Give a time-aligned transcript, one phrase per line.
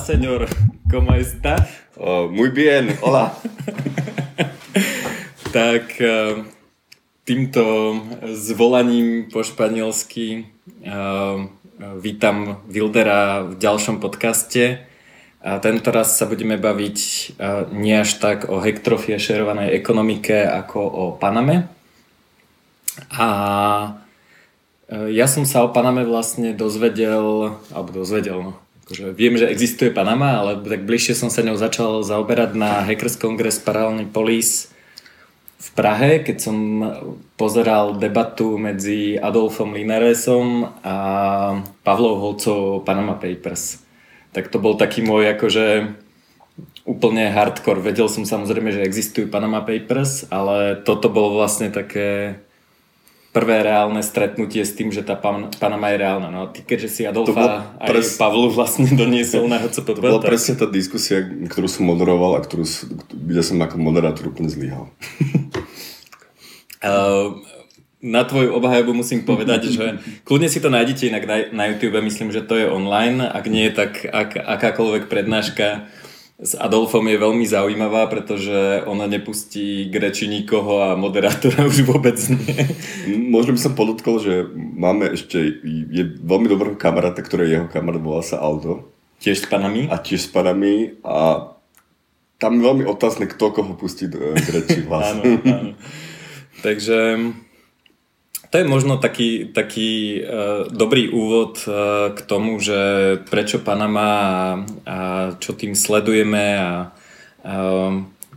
[0.00, 0.48] señor,
[0.90, 1.68] ¿cómo está?
[1.96, 3.36] Oh, muy bien, hola.
[5.52, 6.44] tak eh,
[7.24, 7.96] týmto
[8.32, 10.46] zvolaním po španielsky
[10.82, 11.36] eh,
[12.00, 14.88] vítam Wildera v ďalšom podcaste.
[15.40, 20.80] A tento raz sa budeme baviť eh, nie až tak o Hektrofie šerovanej ekonomike ako
[20.80, 21.68] o Paname.
[23.12, 23.28] A
[24.90, 28.58] ja som sa o Paname vlastne dozvedel, alebo dozvedel, no,
[28.90, 33.14] akože viem, že existuje Panama, ale tak bližšie som sa ňou začal zaoberať na Hackers
[33.14, 34.66] Congress Parallelný Police
[35.62, 36.56] v Prahe, keď som
[37.38, 40.96] pozeral debatu medzi Adolfom Linaresom a
[41.86, 43.78] Pavlou Holcov Panama Papers.
[44.34, 45.94] Tak to bol taký môj akože
[46.82, 47.78] úplne hardcore.
[47.86, 52.42] Vedel som samozrejme, že existujú Panama Papers, ale toto bolo vlastne také
[53.30, 56.28] prvé reálne stretnutie s tým, že tá pan, Panama je reálna.
[56.34, 58.18] No ty keďže si Adolfa aj pres...
[58.18, 59.86] Pavlu vlastne doniesol na HCP.
[59.94, 60.34] To bola tak...
[60.34, 62.66] presne tá diskusia, ktorú som moderoval a ktorú,
[63.14, 64.90] kde som ako moderátor úplne zlyhal.
[66.82, 67.38] uh,
[68.00, 69.84] na tvoju obhajobu musím povedať, že
[70.24, 73.20] kľudne si to nájdete inak na, na YouTube, myslím, že to je online.
[73.20, 75.86] Ak nie, tak ak, akákoľvek prednáška
[76.40, 82.16] s Adolfom je veľmi zaujímavá, pretože ona nepustí k reči nikoho a moderátora už vôbec
[82.32, 82.64] nie.
[83.28, 85.36] Možno by som podotkol, že máme ešte
[85.92, 88.88] je veľmi dobrého kamaráta, ktorý jeho kamarát volá sa Aldo.
[89.20, 89.84] Tiež s panami?
[89.92, 91.52] A tiež s panami a
[92.40, 95.44] tam je veľmi otázne, kto koho pustí k reči vlastne.
[95.44, 95.72] áno, áno.
[96.64, 96.96] Takže
[98.50, 104.18] to je možno taký, taký uh, dobrý úvod uh, k tomu, že prečo Panama a,
[104.86, 104.96] a
[105.38, 106.90] čo tým sledujeme a,
[107.46, 107.54] a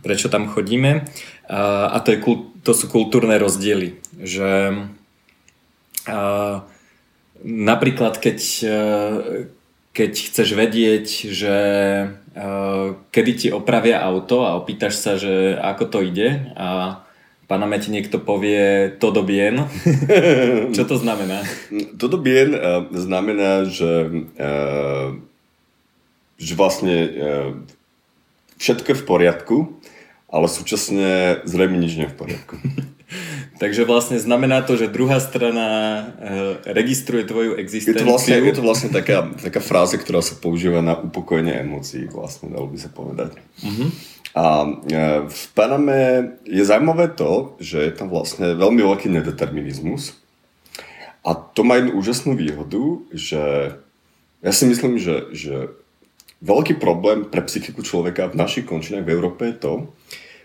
[0.06, 1.02] prečo tam chodíme.
[1.50, 2.18] A, a to, je,
[2.62, 3.98] to sú kultúrne rozdiely.
[4.22, 4.50] Že
[6.06, 6.56] uh,
[7.42, 8.38] napríklad keď,
[8.70, 9.14] uh,
[9.90, 11.56] keď chceš vedieť, že
[12.06, 17.02] uh, kedy ti opravia auto a opýtaš sa, že ako to ide a
[17.44, 19.68] Paname ti niekto povie todo bien.
[20.76, 21.44] Čo to znamená?
[22.00, 24.08] Todo bien uh, znamená, že,
[24.40, 25.12] uh,
[26.40, 27.50] že vlastne uh,
[28.56, 29.56] všetko je v poriadku,
[30.32, 32.54] ale súčasne zrejme nič nie je v poriadku.
[33.62, 36.10] Takže vlastne znamená to, že druhá strana
[36.66, 37.94] registruje tvoju existenciu.
[37.94, 42.10] Je to vlastne, je to vlastne taká, taká fráza, ktorá sa používa na upokojenie emócií,
[42.10, 43.38] vlastne, dalo by sa povedať.
[43.62, 43.94] Uh-huh.
[44.34, 44.70] A e,
[45.30, 50.18] v Paname je zaujímavé to, že je tam vlastne veľmi veľký nedeterminizmus.
[51.22, 53.78] A to má jednu úžasnú výhodu, že
[54.44, 55.72] ja si myslím, že, že
[56.44, 59.72] veľký problém pre psychiku človeka v našich končinách v Európe je to,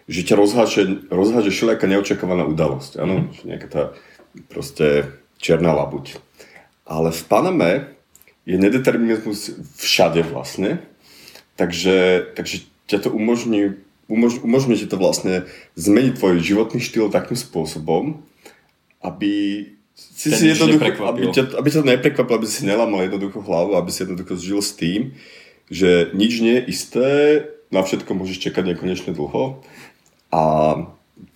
[0.10, 3.02] že ťa rozháže, rozháže všelijaká neočakávaná udalosť.
[3.02, 3.44] Áno, mm.
[3.44, 3.84] nejaká tá
[4.48, 6.22] proste čierna labuť.
[6.86, 7.72] Ale v Paname
[8.46, 10.82] je nedeterminizmus všade vlastne.
[11.58, 13.78] Takže, takže ťa to umožní,
[14.10, 15.46] umož, umožní ti to vlastne
[15.78, 18.26] zmeniť tvoj životný štýl takým spôsobom,
[19.06, 19.64] aby
[19.94, 23.92] si si jednoducho, aby ťa, aby ťa to neprekvapilo, aby si nelamal jednoducho hlavu, aby
[23.94, 25.14] si jednoducho žil s tým,
[25.70, 27.08] že nič nie je isté,
[27.70, 29.62] na všetko môžeš čakať nekonečne dlho
[30.34, 30.42] a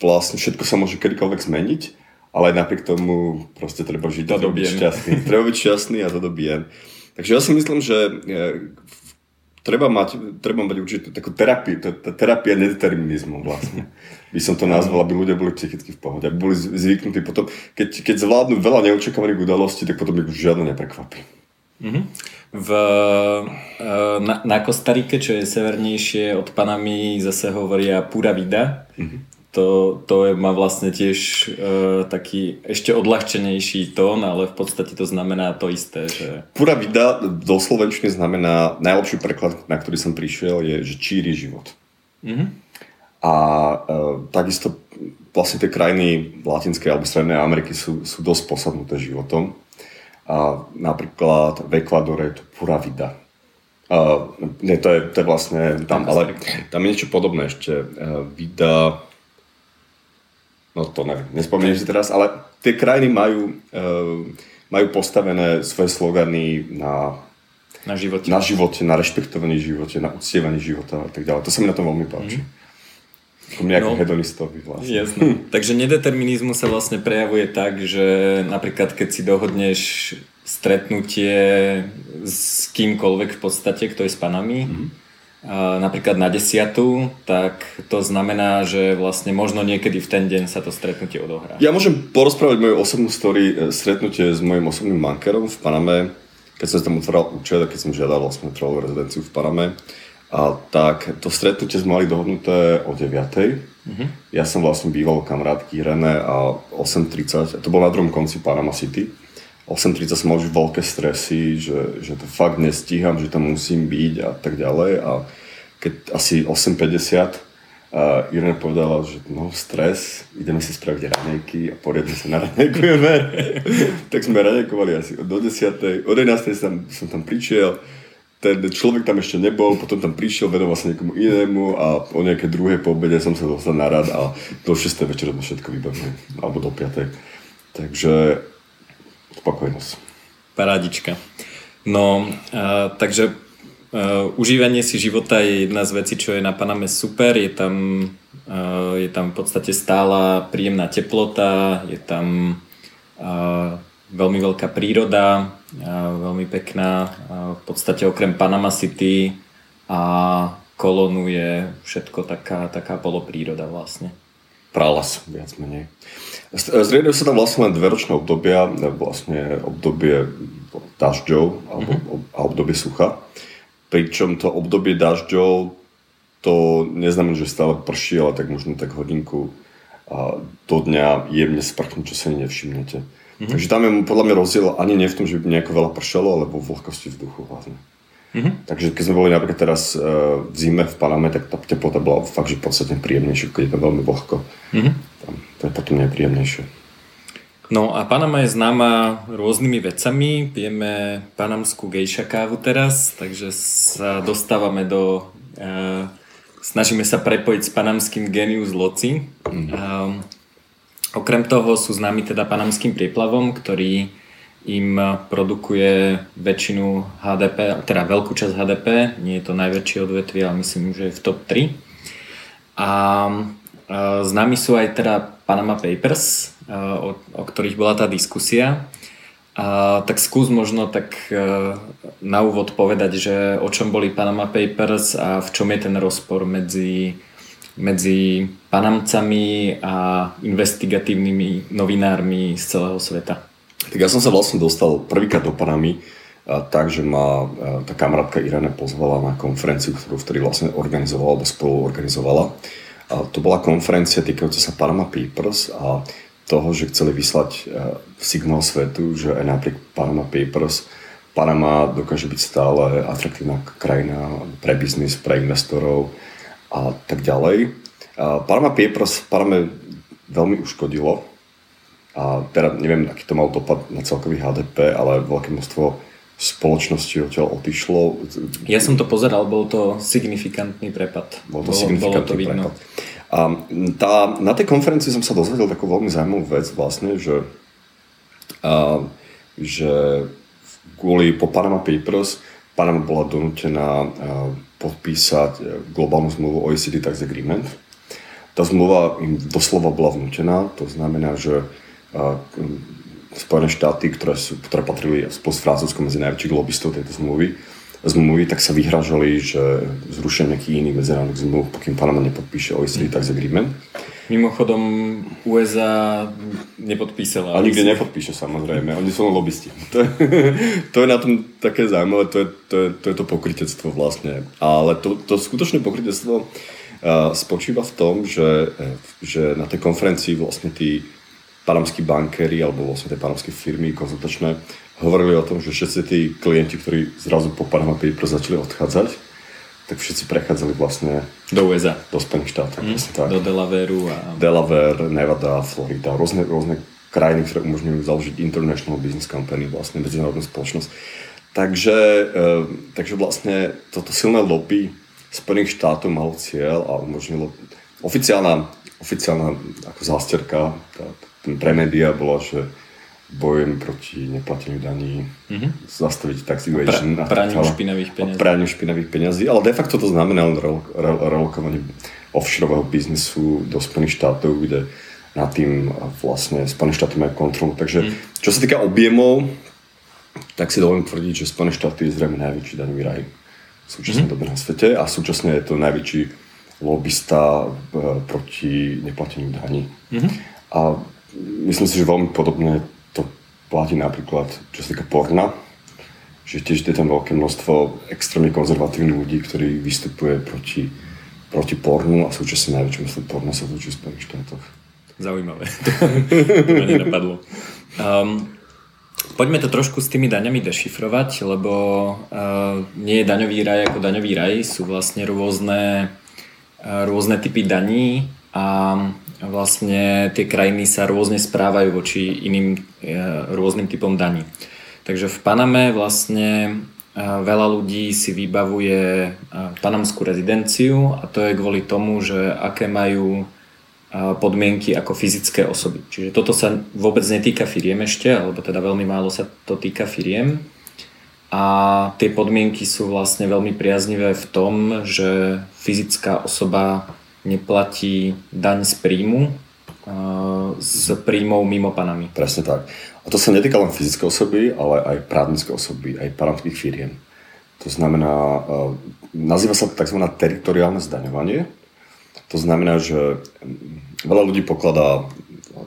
[0.02, 1.82] vlastne všetko sa môže kedykoľvek zmeniť,
[2.34, 5.12] ale aj napriek tomu proste treba žiť, to treba byť šťastný.
[5.30, 6.66] treba byť šťastný a to dobien.
[7.14, 7.96] Takže ja si myslím, že
[8.82, 9.03] v
[9.64, 13.88] treba mať, treba mať určite takú terapiu, tá terapia nedeterminizmu vlastne.
[14.36, 18.04] By som to nazval, aby ľudia boli psychicky v pohode, aby boli zvyknutí potom, keď,
[18.04, 21.24] keď zvládnu veľa neočakávaných udalostí, tak potom ich už žiadne neprekvapí.
[21.84, 22.04] Mm-hmm.
[22.54, 22.70] V,
[23.82, 23.90] e,
[24.22, 28.86] na, na Kostarike, čo je severnejšie od Panamy, zase hovoria pura vida.
[29.00, 31.48] Mm-hmm to, to má vlastne tiež e,
[32.10, 36.10] taký ešte odľahčenejší tón, ale v podstate to znamená to isté.
[36.10, 36.50] Že...
[36.58, 41.70] Pura vida do slovenčiny znamená, najlepší preklad, na ktorý som prišiel, je, že číri život.
[42.26, 42.48] Mm-hmm.
[43.22, 43.76] A e,
[44.34, 44.82] takisto
[45.38, 49.54] vlastne tie krajiny Latinskej alebo Strednej Ameriky sú, sú dosť posadnuté životom.
[50.26, 53.14] A napríklad v Ekvadore je to pura vida.
[53.92, 54.32] Uh,
[54.64, 56.40] nie, to je, to je vlastne tam, ale
[56.72, 57.84] tam je niečo podobné ešte.
[57.84, 59.04] Uh, vida,
[60.74, 62.30] no to neviem, nespomínam si teraz, ale
[62.66, 64.26] tie krajiny majú, uh,
[64.74, 67.22] majú postavené svoje slogany na,
[67.86, 68.28] na, živote.
[68.30, 71.46] na živote, na rešpektovaní živote, na uctievaní života a tak ďalej.
[71.46, 72.42] To sa mi na tom veľmi páči.
[72.42, 72.62] Mm.
[73.54, 74.90] Ako mne no, hedonistovi vlastne.
[74.90, 75.26] Jasné.
[75.54, 79.80] Takže nedeterminizmus sa vlastne prejavuje tak, že napríklad keď si dohodneš
[80.44, 81.38] stretnutie
[82.26, 85.03] s kýmkoľvek v podstate, kto je s panami, mm-hmm
[85.44, 90.72] napríklad na desiatu, tak to znamená, že vlastne možno niekedy v ten deň sa to
[90.72, 91.60] stretnutie odohrá.
[91.60, 95.98] Ja môžem porozprávať moju osobnú story, e, stretnutie s mojim osobným bankerom v Paname,
[96.56, 99.66] keď som tam otváral účet a keď som žiadal vlastne trvalú rezidenciu v Paname,
[100.34, 103.06] a tak to stretnutie sme mali dohodnuté o 9.
[103.14, 104.08] Uh-huh.
[104.34, 109.14] Ja som vlastne býval kamarátky René a 8.30, to bol na druhom konci Panama City.
[109.68, 114.30] 8.30 som už veľké stresy, že, že to fakt nestíham, že tam musím byť a
[114.36, 114.92] tak ďalej.
[115.00, 115.24] A
[115.80, 117.40] keď asi 8.50
[117.94, 123.14] a Irena povedala, že no stres, ideme si spraviť raňajky a poriadne sa naraňajkujeme.
[124.12, 126.10] tak sme raňajkovali asi do 10.
[126.10, 126.58] O 11.
[126.58, 127.80] som, som tam prišiel,
[128.44, 132.52] ten človek tam ešte nebol, potom tam prišiel, venoval sa niekomu inému a o nejaké
[132.52, 134.36] druhé po obede som sa dostal na rad a
[134.68, 134.92] do 6.
[135.08, 136.12] večera sme všetko vybavili,
[136.44, 137.08] alebo do 5.
[137.72, 138.44] Takže
[139.40, 139.90] spokojnosť.
[140.54, 141.18] Parádička.
[141.88, 143.42] No, a, takže
[143.94, 147.38] Uh, užívanie si života je jedna z vecí, čo je na Paname super.
[147.38, 148.02] Je tam,
[148.50, 152.58] uh, je tam v podstate stála príjemná teplota, je tam
[153.22, 153.78] uh,
[154.10, 155.54] veľmi veľká príroda,
[156.18, 157.14] veľmi pekná.
[157.30, 159.38] V podstate okrem Panama City
[159.86, 160.02] a
[160.74, 164.10] kolonu je všetko taká, taká polopríroda vlastne.
[164.74, 165.86] Pralas, viac menej.
[166.58, 168.66] Zriedajú sa tam vlastne len dve ročné obdobia,
[168.98, 170.34] vlastne obdobie
[170.98, 172.34] dažďov alebo, mm-hmm.
[172.34, 173.22] a obdobie sucha.
[173.94, 175.78] Pričom to obdobie dažďov
[176.42, 179.54] to neznamená, že stále prší, ale tak možno tak hodinku
[180.12, 183.00] a do dňa jemne sprchnú, čo sa nevšimnete.
[183.00, 183.50] Mm-hmm.
[183.50, 186.28] Takže tam je podľa mňa rozdiel ani nie v tom, že by nejako veľa pršalo,
[186.42, 187.78] ale vo vlhkosti vzduchu hlavne.
[188.34, 188.66] Mm-hmm.
[188.66, 192.26] Takže keď sme boli napríklad teraz uh, v zime v Paname, tak tá teplota bola
[192.26, 194.36] fakt, že podstatne príjemnejšia, keď je tam veľmi vlhko.
[194.74, 194.94] Mm-hmm.
[195.22, 196.64] Tam, to je potom nepríjemnejšie.
[197.70, 200.50] No a Panama je známa rôznymi vecami.
[200.50, 205.30] Pijeme panamskú gejša kávu teraz, takže sa dostávame do...
[205.58, 206.10] Uh,
[206.66, 209.30] snažíme sa prepojiť s panamským genius loci.
[209.46, 209.70] Mm.
[209.70, 210.12] Uh,
[211.14, 214.10] okrem toho sú známi teda panamským prieplavom, ktorý
[214.66, 214.96] im
[215.28, 218.88] produkuje väčšinu HDP, teda veľkú časť HDP,
[219.20, 221.76] nie je to najväčšie odvetvie, ale myslím, že je v top 3.
[222.80, 222.90] A
[223.30, 228.88] uh, známi sú aj teda Panama Papers, o, o ktorých bola tá diskusia.
[229.54, 231.38] A, tak skús možno tak e,
[232.26, 236.42] na úvod povedať, že o čom boli Panama Papers a v čom je ten rozpor
[236.50, 237.22] medzi,
[237.78, 239.94] medzi Panamcami a
[240.42, 243.53] investigatívnymi novinármi z celého sveta.
[243.90, 246.00] Tak ja som sa vlastne dostal prvýkrát do Panamy,
[246.46, 247.48] takže ma
[247.88, 252.52] tá kamarátka Irene pozvala na konferenciu, ktorú vtedy vlastne organizovala, alebo spolu organizovala.
[253.12, 256.04] A to bola konferencia týkajúca sa Panama Papers a
[256.48, 260.88] toho, že chceli vyslať eh, signál svetu, že aj napriek Panama Papers
[261.34, 266.14] Panama dokáže byť stále atraktívna krajina pre biznis, pre investorov
[266.70, 267.74] a tak ďalej.
[268.46, 269.66] Panama Papers Panama
[270.30, 271.26] veľmi uškodilo
[272.14, 275.98] a teda neviem, aký to mal dopad na celkový HDP, ale veľké množstvo
[276.38, 278.00] spoločnosti odtiaľ odišlo.
[278.70, 281.42] Ja som to pozeral, bol to signifikantný prepad.
[281.50, 282.64] Bol to bolo, signifikantný bolo to vidno.
[282.70, 283.32] prepad.
[283.34, 283.40] A
[283.98, 287.42] tá, na tej konferencii som sa dozvedel takú veľmi zaujímavú vec vlastne, že,
[288.62, 289.02] a,
[289.58, 290.26] že
[291.02, 292.38] kvôli po Panama Papers
[292.74, 294.10] Panama bola donútená
[294.82, 297.64] podpísať e, globálnu zmluvu OECD Tax Agreement.
[298.58, 301.66] Tá zmluva im doslova bola vnútená, to znamená, že
[303.34, 307.58] Spojené štáty, ktoré, sú, ktoré patrili spolu s Francúzskom medzi najväčších lobbystov tejto zmluvy,
[308.04, 313.32] zmluvy, tak sa vyhražali, že zrušia nejaký iný medzinárodný zmluv, pokým Panama nepodpíše OECD Tax
[313.32, 313.72] Agreement.
[314.28, 314.80] Mimochodom
[315.44, 316.28] USA
[316.80, 317.60] nepodpísala.
[317.60, 319.72] A nikdy nepodpíše samozrejme, oni sú len lobbysti.
[319.92, 320.08] To je,
[320.92, 324.48] to je na tom také zaujímavé, to je to, je, to, je to pokrytectvo vlastne.
[324.60, 328.74] Ale to, to skutočné pokrytectvo uh, spočíva v tom, že,
[329.24, 331.04] že na tej konferencii vlastne tí
[331.64, 334.60] panamskí bankéri alebo vlastne tie panamské firmy konzultačné
[335.04, 339.10] hovorili o tom, že všetci tí klienti, ktorí zrazu po Panama Papers začali odchádzať,
[339.84, 342.00] tak všetci prechádzali vlastne do USA.
[342.14, 342.80] Do Spojených štátov.
[342.80, 343.28] Mm, tak.
[343.28, 344.18] Do Delaware a...
[344.40, 346.80] Delaware, Nevada, Florida, rôzne, rôzne
[347.12, 350.90] krajiny, ktoré umožňujú založiť International Business Company, vlastne medzinárodnú spoločnosť.
[351.54, 351.98] Takže,
[352.34, 352.46] e,
[352.98, 354.90] takže vlastne toto silné lobby
[355.30, 357.54] Spojených štátov malo cieľ a umožnilo
[358.02, 358.70] oficiálna,
[359.02, 359.58] oficiálna
[359.94, 360.74] ako zásterka
[361.44, 362.66] pre médiá bola, že
[363.34, 365.90] bojujem proti neplateniu daní, mm-hmm.
[365.90, 368.38] zastaviť tax evasion pra, praniu špinavých peniazí.
[368.38, 370.58] Praniu špinavých peniazí, ale de facto to znamená len
[371.02, 371.82] relokovanie
[372.30, 374.80] offshoreového biznisu do Spojených štátov, kde
[375.34, 375.90] nad tým
[376.22, 377.74] vlastne Spojené štáty majú kontrolu.
[377.74, 378.12] Takže mm.
[378.38, 379.50] čo sa týka objemov,
[380.54, 383.22] tak si dovolím tvrdiť, že Spojené štáty je zrejme najväčší daňový raj
[383.84, 384.32] v súčasnej mm.
[384.32, 386.22] dobe na svete a súčasne je to najväčší
[386.86, 387.68] lobbysta e,
[388.30, 389.90] proti neplateniu daní.
[390.12, 390.32] Mm-hmm.
[390.74, 391.00] A
[391.40, 392.84] myslím si, že veľmi podobne
[393.74, 395.50] platí napríklad, čo sa týka porna,
[396.46, 400.94] že tiež je tam veľké množstvo extrémne konzervatívnych ľudí, ktorí vystupuje proti,
[401.50, 404.64] proti pornu a súčasne najväčšie množstvo porna sa točí v Spojených štátoch.
[405.18, 405.66] Zaujímavé.
[406.70, 407.36] to ma nenapadlo.
[407.98, 408.54] Um,
[409.34, 411.74] poďme to trošku s tými daňami dešifrovať, lebo
[412.30, 416.14] uh, nie je daňový raj ako daňový raj, sú vlastne rôzne,
[416.86, 418.94] uh, rôzne typy daní a
[419.50, 424.48] vlastne tie krajiny sa rôzne správajú voči iným uh, rôznym typom daní.
[425.04, 426.80] Takže v Paname vlastne
[427.14, 429.36] veľa ľudí si vybavuje
[429.86, 433.46] panamskú rezidenciu a to je kvôli tomu, že aké majú
[434.14, 436.06] podmienky ako fyzické osoby.
[436.10, 440.62] Čiže toto sa vôbec netýka firiem ešte, alebo teda veľmi málo sa to týka firiem.
[441.54, 441.64] A
[442.18, 444.74] tie podmienky sú vlastne veľmi priaznivé v tom,
[445.06, 449.52] že fyzická osoba neplatí daň z príjmu
[450.80, 452.28] s príjmov mimo Panamy.
[452.28, 452.92] Presne tak.
[453.24, 457.16] A to sa netýka len fyzické osoby, ale aj právnické osoby, aj panamských firiem.
[457.84, 458.64] To znamená,
[459.32, 460.20] nazýva sa to tzv.
[460.40, 461.68] teritoriálne zdaňovanie,
[462.52, 463.42] to znamená, že
[464.24, 465.26] veľa ľudí pokladá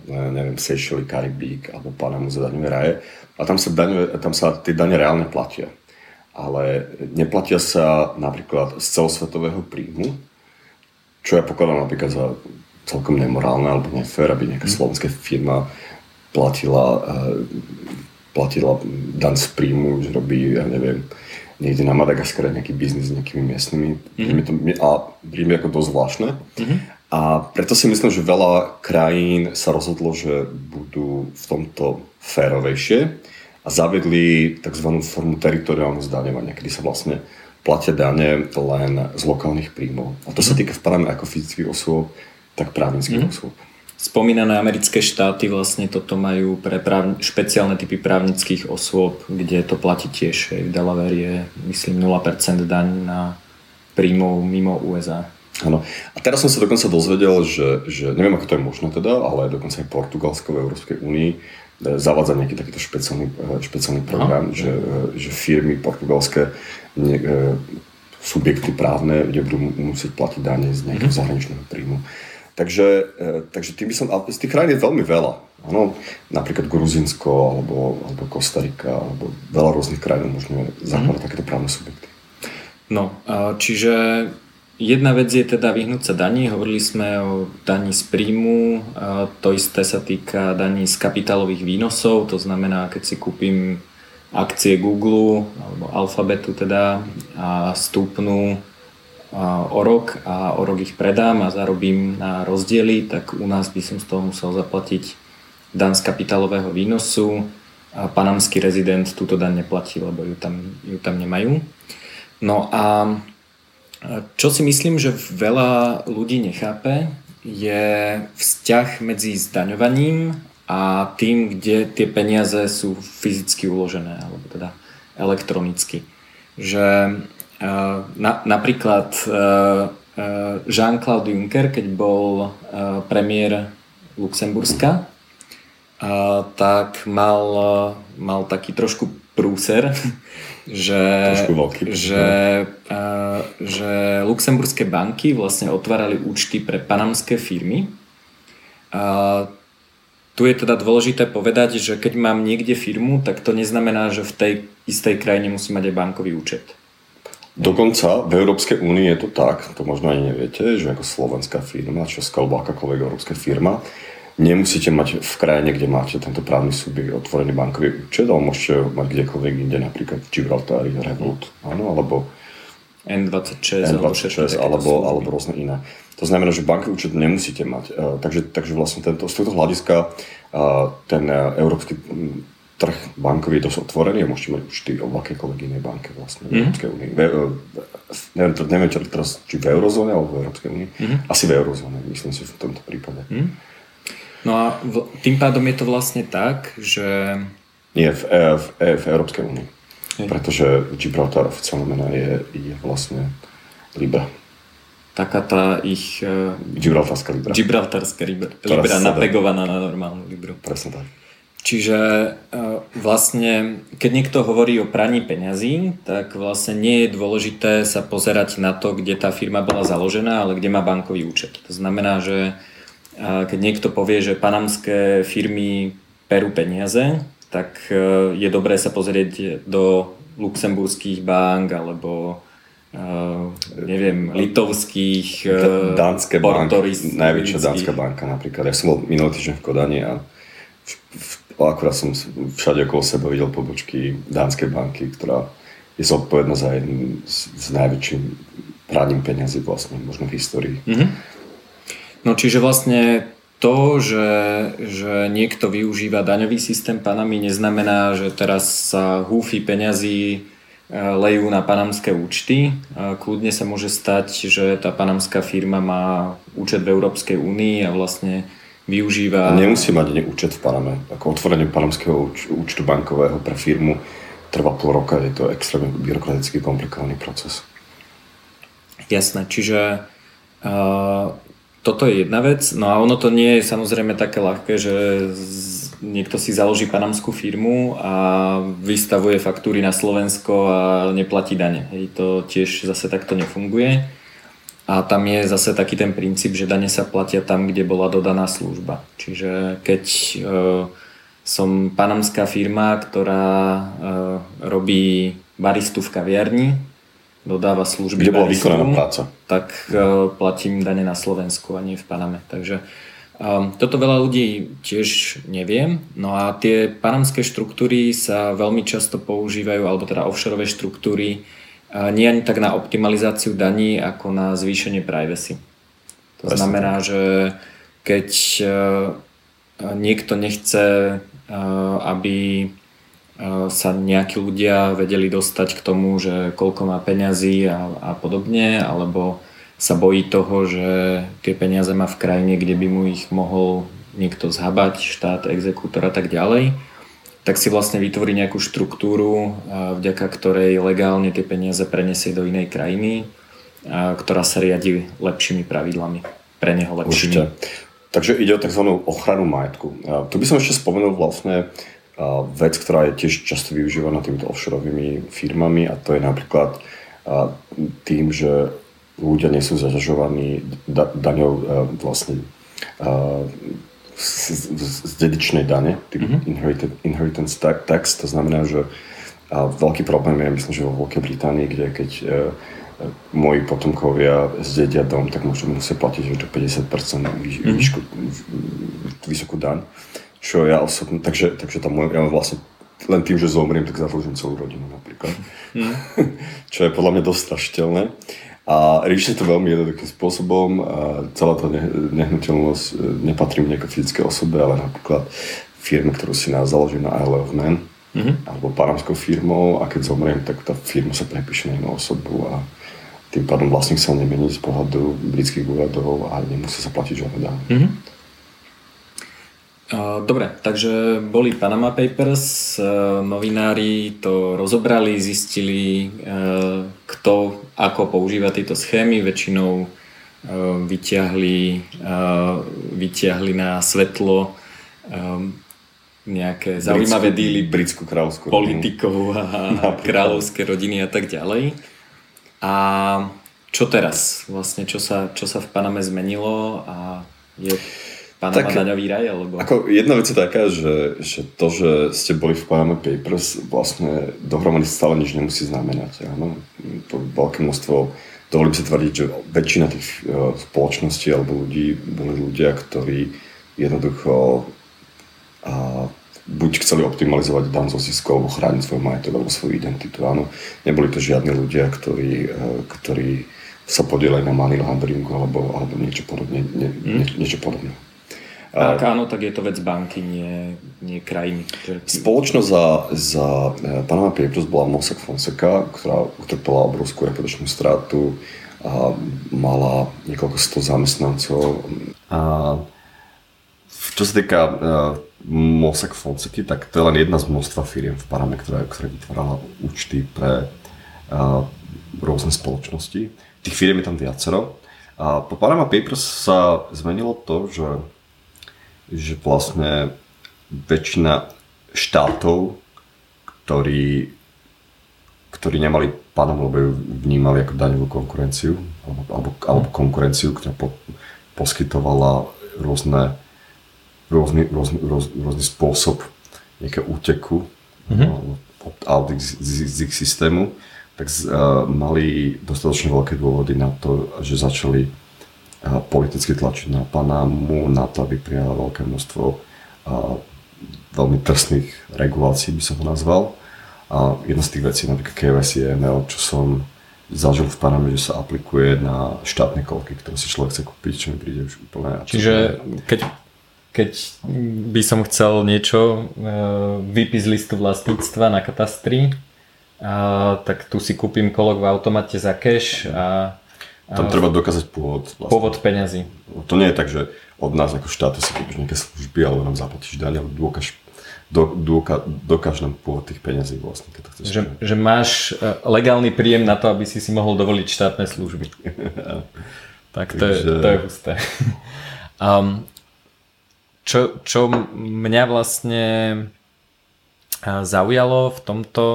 [0.09, 2.93] neviem, Seychelles, Karibík alebo Panamu za daňové raje
[3.39, 5.71] a tam sa, daňové, tam sa tie dane reálne platia.
[6.37, 10.17] Ale neplatia sa napríklad z celosvetového príjmu,
[11.27, 12.25] čo ja pokladám napríklad za
[12.87, 14.75] celkom nemorálne alebo nefér, aby nejaká mhm.
[14.79, 15.67] slovenská firma
[16.31, 17.43] platila, eh,
[18.31, 18.79] platila
[19.19, 21.03] dan z príjmu, že robí, ja neviem,
[21.57, 23.89] niekde na Madagaskare nejaký biznis s nejakými miestnymi.
[24.21, 24.45] Mm-hmm.
[24.45, 24.53] To,
[24.85, 24.89] a
[25.25, 26.29] príjme ako dosť zvláštne.
[26.37, 26.79] Mm-hmm.
[27.17, 27.21] A
[27.57, 33.09] preto si myslím, že veľa krajín sa rozhodlo, že budú v tomto férovejšie
[33.65, 34.89] a zavedli tzv.
[35.01, 37.25] formu teritoriálneho zdaňovania, kedy sa vlastne
[37.67, 40.15] platia dane len z lokálnych príjmov.
[40.25, 40.59] A to sa mhm.
[40.63, 42.15] týka v Paname ako fyzických osôb,
[42.55, 43.35] tak právnických mm-hmm.
[43.35, 43.53] osôb.
[43.97, 47.17] Spomínané americké štáty vlastne toto majú pre práv...
[47.21, 50.53] špeciálne typy právnických osôb, kde to platí tiež.
[50.53, 51.35] V Delaware je,
[51.69, 53.21] myslím, 0% daň na
[53.97, 55.29] príjmov mimo USA.
[55.65, 55.81] Áno.
[56.13, 59.49] A teraz som sa dokonca dozvedel, že, že neviem, ako to je možné teda, ale
[59.49, 61.31] dokonca aj Portugalsko v Európskej únii
[61.83, 66.53] e, zavádza nejaký takýto špeciálny, e, špeciálny program, že, e, že firmy portugalské
[66.97, 67.17] ne,
[68.21, 71.21] subjekty právne, kde budú musieť platiť dane z nejakého mm-hmm.
[71.21, 71.99] zahraničného príjmu.
[72.57, 72.89] Takže,
[73.53, 75.33] takže tým by som, z tých krajín je veľmi veľa.
[75.69, 75.93] Ano,
[76.33, 81.27] napríklad Gruzinsko, alebo, alebo Kostarika, alebo veľa rôznych krajín umožňuje zakladať mm.
[81.29, 82.09] takéto právne subjekty.
[82.89, 83.13] No,
[83.61, 83.93] čiže
[84.77, 86.49] jedna vec je teda vyhnúť sa daní.
[86.53, 87.33] Hovorili sme o
[87.65, 88.85] daní z príjmu,
[89.41, 93.81] to isté sa týka daní z kapitálových výnosov, to znamená, keď si kúpim
[94.37, 97.01] akcie Google alebo Alphabetu teda
[97.39, 98.61] a stúpnú
[99.71, 103.81] o rok a o rok ich predám a zarobím na rozdiely, tak u nás by
[103.83, 105.17] som z toho musel zaplatiť
[105.73, 107.49] dan z kapitálového výnosu.
[107.97, 111.65] A panamský rezident túto daň neplatí, lebo ju tam, ju tam nemajú.
[112.45, 113.09] No a
[114.37, 117.11] čo si myslím, že veľa ľudí nechápe,
[117.47, 117.85] je
[118.35, 120.35] vzťah medzi zdaňovaním
[120.67, 124.75] a tým, kde tie peniaze sú fyzicky uložené, alebo teda
[125.15, 126.03] elektronicky.
[126.59, 127.15] Že
[128.17, 129.37] na, napríklad e, e,
[130.69, 132.49] Jean-Claude Juncker, keď bol e,
[133.09, 133.73] premiér
[134.17, 135.09] Luxemburska,
[136.61, 137.41] tak mal,
[138.21, 139.93] mal taký trošku prúser,
[140.67, 141.37] že,
[141.93, 142.27] že,
[143.61, 143.93] že
[144.25, 147.87] luxemburské banky vlastne otvárali účty pre panamské firmy.
[148.91, 149.47] A
[150.37, 154.33] tu je teda dôležité povedať, že keď mám niekde firmu, tak to neznamená, že v
[154.33, 154.53] tej
[154.89, 156.65] istej krajine musí mať aj bankový účet.
[157.57, 162.05] Dokonca v Európskej únii je to tak, to možno ani neviete, že ako slovenská firma,
[162.05, 163.81] česká alebo akákoľvek európska firma,
[164.37, 169.07] nemusíte mať v krajine, kde máte tento právny subjekt otvorený bankový účet, ale môžete mať
[169.13, 172.29] kdekoľvek inde, napríklad v Gibraltári, Revolut, áno, alebo
[173.07, 175.77] N26, N26 alebo, alebo rôzne iné.
[176.21, 177.85] To znamená, že bankový účet nemusíte mať.
[177.93, 181.29] Uh, takže, takže vlastne tento, z tohto hľadiska uh, ten
[181.61, 181.97] európsky
[182.77, 186.53] trh bankový je dosť otvorený a môžete mať účty o akékoľvek inej banke vlastne v
[186.53, 186.61] mm.
[186.61, 187.09] Európskej únii.
[187.09, 187.17] E,
[188.37, 190.89] neviem, neviem teraz, či v eurozóne alebo v Európskej únii.
[191.01, 191.17] Mm.
[191.25, 193.25] Asi v eurozóne, myslím si v tomto prípade.
[193.33, 193.57] Mm.
[194.47, 197.35] No a v, tým pádom je to vlastne tak, že...
[197.99, 199.67] Nie, v, e, v, e, v Európskej únii.
[200.31, 203.35] Pretože Gibraltar oficiálna mena je, je vlastne
[203.99, 204.31] Libra.
[205.13, 206.23] Taká tá ich...
[206.79, 207.53] Gibraltarská Libra.
[207.53, 210.55] Gibraltarská Libra, Libra napegovaná na normálnu Libru.
[210.63, 211.07] Presne tak.
[211.67, 212.29] Čiže e,
[212.95, 218.71] vlastne, keď niekto hovorí o praní peňazí, tak vlastne nie je dôležité sa pozerať na
[218.71, 221.59] to, kde tá firma bola založená, ale kde má bankový účet.
[221.67, 222.76] To znamená, že e,
[223.21, 225.97] keď niekto povie, že panamské firmy
[226.29, 232.45] perú peniaze, tak e, je dobré sa pozrieť do luxemburských bank alebo
[232.93, 233.49] uh,
[233.81, 236.69] neviem, litovských, uh, Dánske bank,
[237.17, 238.69] najväčšia dánska banka napríklad.
[238.69, 242.13] Ja som bol minulý týždeň v Kodani a v, v, akurát som
[242.53, 245.49] všade okolo seba videl pobočky Dánskej banky, ktorá
[245.97, 248.23] je zodpovedná za jednu z, z najväčším
[248.93, 250.77] praním peniazy vlastne, možno v histórii.
[250.85, 251.09] Mm-hmm.
[252.27, 253.31] No čiže vlastne
[253.63, 254.29] to, že,
[254.83, 260.39] že niekto využíva daňový systém Panamy, neznamená, že teraz sa húfy peňazí e,
[260.93, 262.75] lejú na panamské účty.
[262.93, 268.45] Kľudne sa môže stať, že tá panamská firma má účet v Európskej únii a vlastne
[268.91, 269.55] využíva...
[269.55, 270.93] A nemusí mať ani účet v Paname.
[271.15, 274.03] Ako otvorenie panamského účtu bankového pre firmu
[274.51, 277.63] trvá pol roka, je to extrémne byrokraticky komplikovaný proces.
[279.11, 280.03] Jasné, čiže
[280.67, 281.35] uh,
[281.87, 284.95] toto je jedna vec, no a ono to nie je samozrejme také ľahké, že
[286.03, 288.15] niekto si založí panamskú firmu a
[288.83, 290.79] vystavuje faktúry na Slovensko a
[291.15, 291.87] neplatí dane.
[291.95, 294.03] Hej, to tiež zase takto nefunguje.
[294.87, 298.47] A tam je zase taký ten princíp, že dane sa platia tam, kde bola dodaná
[298.47, 299.03] služba.
[299.19, 300.39] Čiže keď e,
[301.43, 303.83] som panamská firma, ktorá e,
[304.63, 306.67] robí baristu v kaviarni,
[307.47, 308.27] dodáva služby.
[308.27, 309.31] Kde bola vykonaná práca.
[309.47, 312.43] Tak uh, platím dane na Slovensku a nie v Paname.
[312.51, 312.83] Takže
[313.39, 316.03] um, toto veľa ľudí tiež nevie.
[316.19, 321.47] No a tie panamské štruktúry sa veľmi často používajú, alebo teda offshore štruktúry,
[321.95, 325.57] uh, nie ani tak na optimalizáciu daní, ako na zvýšenie privacy.
[326.43, 327.07] To Presne znamená, tak.
[327.09, 327.21] že
[328.03, 328.29] keď
[328.61, 328.69] uh,
[329.77, 331.21] niekto nechce,
[332.01, 332.67] aby
[333.69, 339.45] sa nejakí ľudia vedeli dostať k tomu, že koľko má peňazí a, a podobne, alebo
[339.77, 340.89] sa bojí toho, že
[341.45, 343.85] tie peniaze má v krajine, kde by mu ich mohol
[344.17, 346.73] niekto zhabať, štát, exekútor a tak ďalej,
[347.45, 353.29] tak si vlastne vytvorí nejakú štruktúru, vďaka ktorej legálne tie peniaze prenesie do inej krajiny,
[353.87, 356.25] ktorá sa riadi lepšími pravidlami,
[356.59, 357.37] pre neho lepšími.
[357.37, 357.53] Určite.
[358.17, 358.83] Takže ide o tzv.
[359.05, 359.93] ochranu majetku.
[360.33, 361.69] Tu by som ešte spomenul vlastne
[362.57, 366.81] vec, ktorá je tiež často využívaná týmito offshoreovými firmami a to je napríklad
[368.09, 368.73] tým, že
[369.21, 371.53] ľudia nie sú zaťažovaní da, daňou
[372.01, 372.41] vlastne
[374.17, 376.49] z, z, z dedičnej dane, mm-hmm.
[376.49, 378.89] inherited, inheritance tax, to znamená, že
[379.47, 382.25] a veľký problém je, myslím, že vo Veľkej Británii, kde keď e,
[383.31, 386.91] moji potomkovia zdedia dom, tak môžu musia platiť až do 50%
[387.47, 387.77] výš, mm-hmm.
[387.79, 387.99] výšku,
[389.31, 389.87] vysokú daň
[390.47, 392.63] čo ja osobne, takže, takže tam ja vlastne
[393.11, 395.35] len tým, že zomriem, tak zadlžím celú rodinu napríklad.
[395.75, 395.95] Mm.
[396.73, 398.03] čo je podľa mňa dosť strašiteľné.
[398.67, 400.71] A rieši to veľmi jednoduchým spôsobom.
[400.83, 400.99] A
[401.39, 402.95] celá tá nehnuteľnosť e,
[403.31, 405.27] nepatrí mne ako fyzické osobe, ale napríklad
[405.79, 408.35] firme, ktorú si nás založím na Isle of Man, mm-hmm.
[408.51, 412.59] alebo paramskou firmou a keď zomriem, tak tá firma sa prepíše na inú osobu a
[413.31, 417.63] tým pádom vlastník sa nemení z pohľadu britských úradov a nemusí sa platiť žiadne dáne.
[417.71, 418.16] Mm-hmm.
[420.27, 422.83] Dobre, takže boli Panama Papers, e,
[423.23, 426.35] novinári to rozobrali, zistili, e,
[427.07, 429.89] kto ako používa tieto schémy, väčšinou e,
[430.91, 431.87] vyťahli,
[432.99, 434.59] vyťahli na svetlo
[436.27, 441.79] nejaké zaujímavé díly britskú kráľovskú politikov a kráľovské rodiny a tak ďalej.
[442.59, 442.75] A
[443.71, 444.51] čo teraz?
[444.51, 447.23] Vlastne, čo sa, čo sa v Paname zmenilo a
[447.55, 447.71] je
[448.37, 449.25] Panama tak, daňový raj?
[449.33, 449.55] Alebo...
[449.57, 454.37] Ako jedna vec je taká, že, že to, že ste boli v Panama Papers, vlastne
[454.45, 456.29] dohromady stále nič nemusí znamenať.
[456.29, 456.61] Áno?
[457.09, 458.13] To veľké množstvo,
[458.53, 459.25] dovolím si tvrdiť, že
[459.57, 463.33] väčšina tých uh, spoločností alebo ľudí boli ľudia, ktorí
[463.81, 466.05] jednoducho uh,
[466.45, 470.29] buď chceli optimalizovať dan zo ziskov, alebo chrániť svoj majetok alebo svoju identitu.
[470.29, 470.53] Áno.
[470.85, 473.49] Neboli to žiadni ľudia, ktorí, uh, ktorí
[473.89, 476.69] sa podielali na money launderingu alebo, alebo niečo podobne.
[476.75, 477.97] Nie, nie, niečo podobné.
[478.77, 481.65] Ak áno, tak je to vec banky, nie, nie krajiny.
[482.05, 482.87] Spoločnosť za,
[483.17, 488.37] za e, Panama Papers bola Mossack Fonseca, ktorá utrpela obrovskú reputačnú stratu
[488.85, 489.17] a
[489.49, 491.89] mala niekoľko sto zamestnancov.
[492.29, 492.41] A
[493.89, 494.77] čo sa týka uh,
[495.49, 499.57] Mossack Fonseca, tak to je len jedna z množstva firiem v Paname, ktorá, ktorá vytvárala
[499.81, 500.69] účty pre
[501.33, 501.65] uh,
[502.21, 503.33] rôzne spoločnosti.
[503.65, 504.77] Tých firiem je tam viacero.
[505.17, 507.87] A po Panama Papers sa zmenilo to, že
[509.13, 510.15] že vlastne
[510.71, 511.47] väčšina
[511.95, 512.79] štátov,
[513.47, 514.31] ktorí,
[515.55, 516.91] ktorí nemali pádom, lebo ju
[517.25, 520.93] vnímali ako daňovú konkurenciu, alebo, alebo, alebo konkurenciu, ktorá po,
[521.57, 523.39] poskytovala rôzne,
[524.29, 526.21] rôzny, rôzny, rôzny, rôzny spôsob
[526.83, 527.65] nejaké úteku
[528.13, 528.85] mm-hmm.
[528.85, 530.77] opt-out z, z, z ich systému,
[531.17, 535.09] tak z, uh, mali dostatočne veľké dôvody na to, že začali
[536.11, 539.45] politicky tlačiť na Panamu, na to, aby prijala veľké množstvo
[541.17, 543.43] veľmi drsných regulácií, by som ho nazval.
[544.07, 546.65] A jedna z tých vecí, napríklad KYC ML, čo som
[547.27, 551.27] zažil v Paname, že sa aplikuje na štátne kolky, ktoré si človek chce kúpiť, čo
[551.35, 552.23] mi príde už úplne...
[552.23, 552.79] Čiže
[553.11, 553.27] keď,
[553.91, 554.11] keď
[554.95, 556.31] by som chcel niečo,
[557.11, 559.35] výpis listu vlastníctva na katastri,
[559.99, 563.57] a, tak tu si kúpim kolok v automate za cash a
[564.07, 565.27] tam treba dokázať pôvod.
[565.35, 565.51] Vlastne.
[565.51, 566.31] Pôvod peňazí.
[566.71, 567.27] To nie je tak, že
[567.59, 570.95] od nás ako štátu si kúpiš nejaké služby alebo nám zaplatíš daň, ale dokáž,
[571.51, 574.15] do, doka, dokáž nám pôvod tých peňazí vlastne.
[574.15, 577.59] Keď to chceš že, že máš e, legálny príjem na to, aby si si mohol
[577.59, 578.71] dovoliť štátne služby.
[580.17, 580.71] tak to, Takže...
[580.71, 581.33] je, to je husté.
[582.47, 582.87] um,
[584.07, 586.05] čo, čo mňa vlastne
[587.67, 589.07] zaujalo v tomto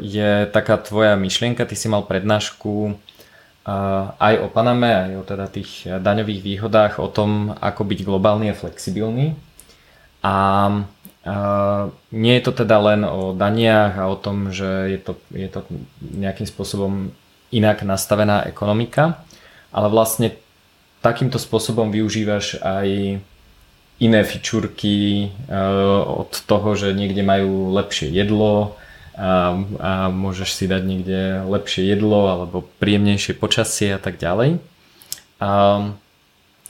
[0.00, 2.96] je taká tvoja myšlienka, ty si mal prednášku
[4.16, 8.56] aj o Paname, aj o teda tých daňových výhodách, o tom, ako byť globálny a
[8.56, 9.36] flexibilný.
[10.24, 10.34] A
[12.08, 15.60] nie je to teda len o daniach a o tom, že je to, je to
[16.00, 17.12] nejakým spôsobom
[17.52, 19.20] inak nastavená ekonomika,
[19.68, 20.36] ale vlastne
[21.04, 23.20] takýmto spôsobom využívaš aj
[23.98, 25.58] iné fičúrky eh,
[26.06, 28.78] od toho, že niekde majú lepšie jedlo
[29.18, 34.62] a, a môžeš si dať niekde lepšie jedlo alebo príjemnejšie počasie a tak ďalej.
[35.42, 35.50] A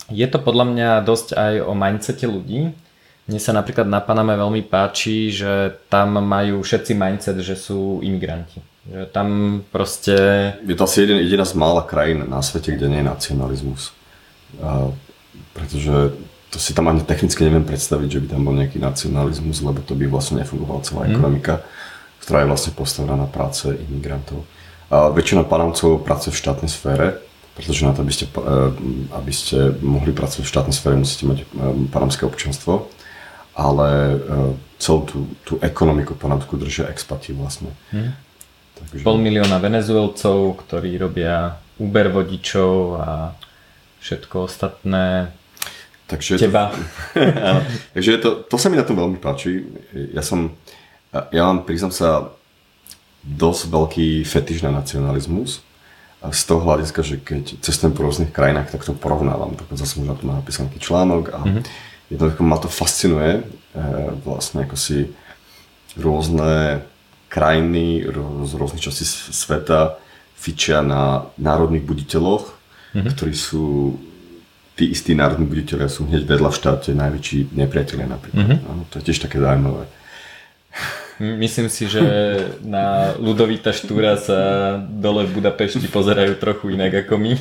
[0.09, 2.73] je to podľa mňa dosť aj o mindsete ľudí.
[3.29, 8.65] Mne sa napríklad na Paname veľmi páči, že tam majú všetci mindset, že sú imigranti.
[8.89, 9.29] Že tam
[9.69, 10.17] proste...
[10.65, 13.93] Je to asi jediná z mála krajín na svete, kde nie je nacionalizmus.
[14.65, 14.89] A,
[15.53, 16.17] pretože
[16.49, 19.93] to si tam ani technicky neviem predstaviť, že by tam bol nejaký nacionalizmus, lebo to
[19.93, 21.09] by vlastne nefungovala celá mm.
[21.13, 21.55] ekonomika,
[22.29, 24.45] ktorá je vlastne postavená na práce imigrantov.
[24.93, 27.25] A väčšina panamcov pracuje v štátnej sfére,
[27.57, 31.39] pretože na to, aby ste, eh, aby ste mohli pracovať v štátnej sfére, musíte mať
[31.41, 31.47] eh,
[31.89, 32.93] panamské občanstvo,
[33.57, 37.73] ale eh, celú tú, tú ekonomiku panamskú držia expati vlastne.
[37.97, 38.13] Mm.
[38.77, 39.03] Takže...
[39.09, 43.33] Pol milióna venezuelcov, ktorí robia Uber vodičov a
[44.05, 45.33] všetko ostatné
[46.09, 46.73] Takže Teba.
[47.13, 47.61] To,
[47.93, 49.69] takže to, to sa mi na tom veľmi páči.
[50.17, 50.57] Ja som,
[51.13, 52.33] ja mám, priznám sa,
[53.25, 55.61] dosť veľký fetiš na nacionalizmus.
[56.19, 59.55] A z toho hľadiska, že keď cestujem po rôznych krajinách, tak to porovnávam.
[59.55, 61.63] Tak zase možno tu mám napísaný článok a mm-hmm.
[62.11, 63.33] jednoducho ma to fascinuje.
[63.39, 63.43] E,
[64.27, 65.15] vlastne ako si
[65.95, 66.83] rôzne
[67.31, 68.03] krajiny
[68.47, 70.01] z rôznych častí sveta
[70.35, 73.11] fičia na národných buditeľoch, mm-hmm.
[73.15, 73.95] ktorí sú
[74.79, 78.47] tí istí národní buditeľia sú hneď vedľa v štáte najväčší nepriatelia napríklad.
[78.47, 78.75] Mm-hmm.
[78.79, 79.91] No, to je tiež také zaujímavé.
[81.19, 82.03] Myslím si, že
[82.63, 84.39] na Ludovita Štúra sa
[84.79, 87.35] dole v Budapešti pozerajú trochu inak ako my.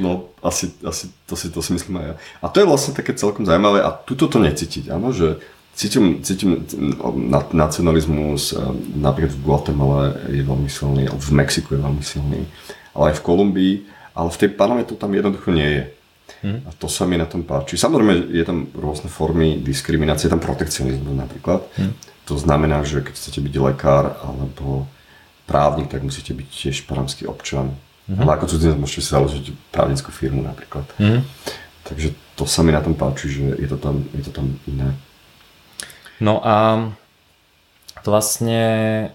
[0.00, 2.14] No, asi, asi to, si, to si myslím aj ja.
[2.40, 5.44] A to je vlastne také celkom zaujímavé a tuto to necítiť, áno, že
[5.76, 6.64] cítim, cítim
[7.52, 8.56] nacionalizmus,
[8.96, 12.40] napríklad v Guatemala je veľmi silný, v Mexiku je veľmi silný,
[12.96, 13.74] ale aj v Kolumbii,
[14.16, 14.50] ale v tej
[14.88, 15.84] to tam jednoducho nie je.
[16.38, 16.60] Hmm.
[16.64, 17.74] A to sa mi na tom páči.
[17.74, 21.66] Samozrejme, je tam rôzne formy diskriminácie, je tam protekcionizmus napríklad.
[21.76, 21.92] Hmm.
[22.28, 24.84] To znamená, že keď chcete byť lekár alebo
[25.48, 27.72] právnik, tak musíte byť tiež panamský občan.
[28.04, 28.20] Hmm.
[28.24, 30.84] Ale ako cudzinec môžete si založiť právnickú firmu napríklad.
[31.00, 31.24] Hmm.
[31.88, 34.92] Takže to sa mi na tom páči, že je to tam, je to tam iné.
[36.20, 36.88] No a
[38.04, 38.62] vlastne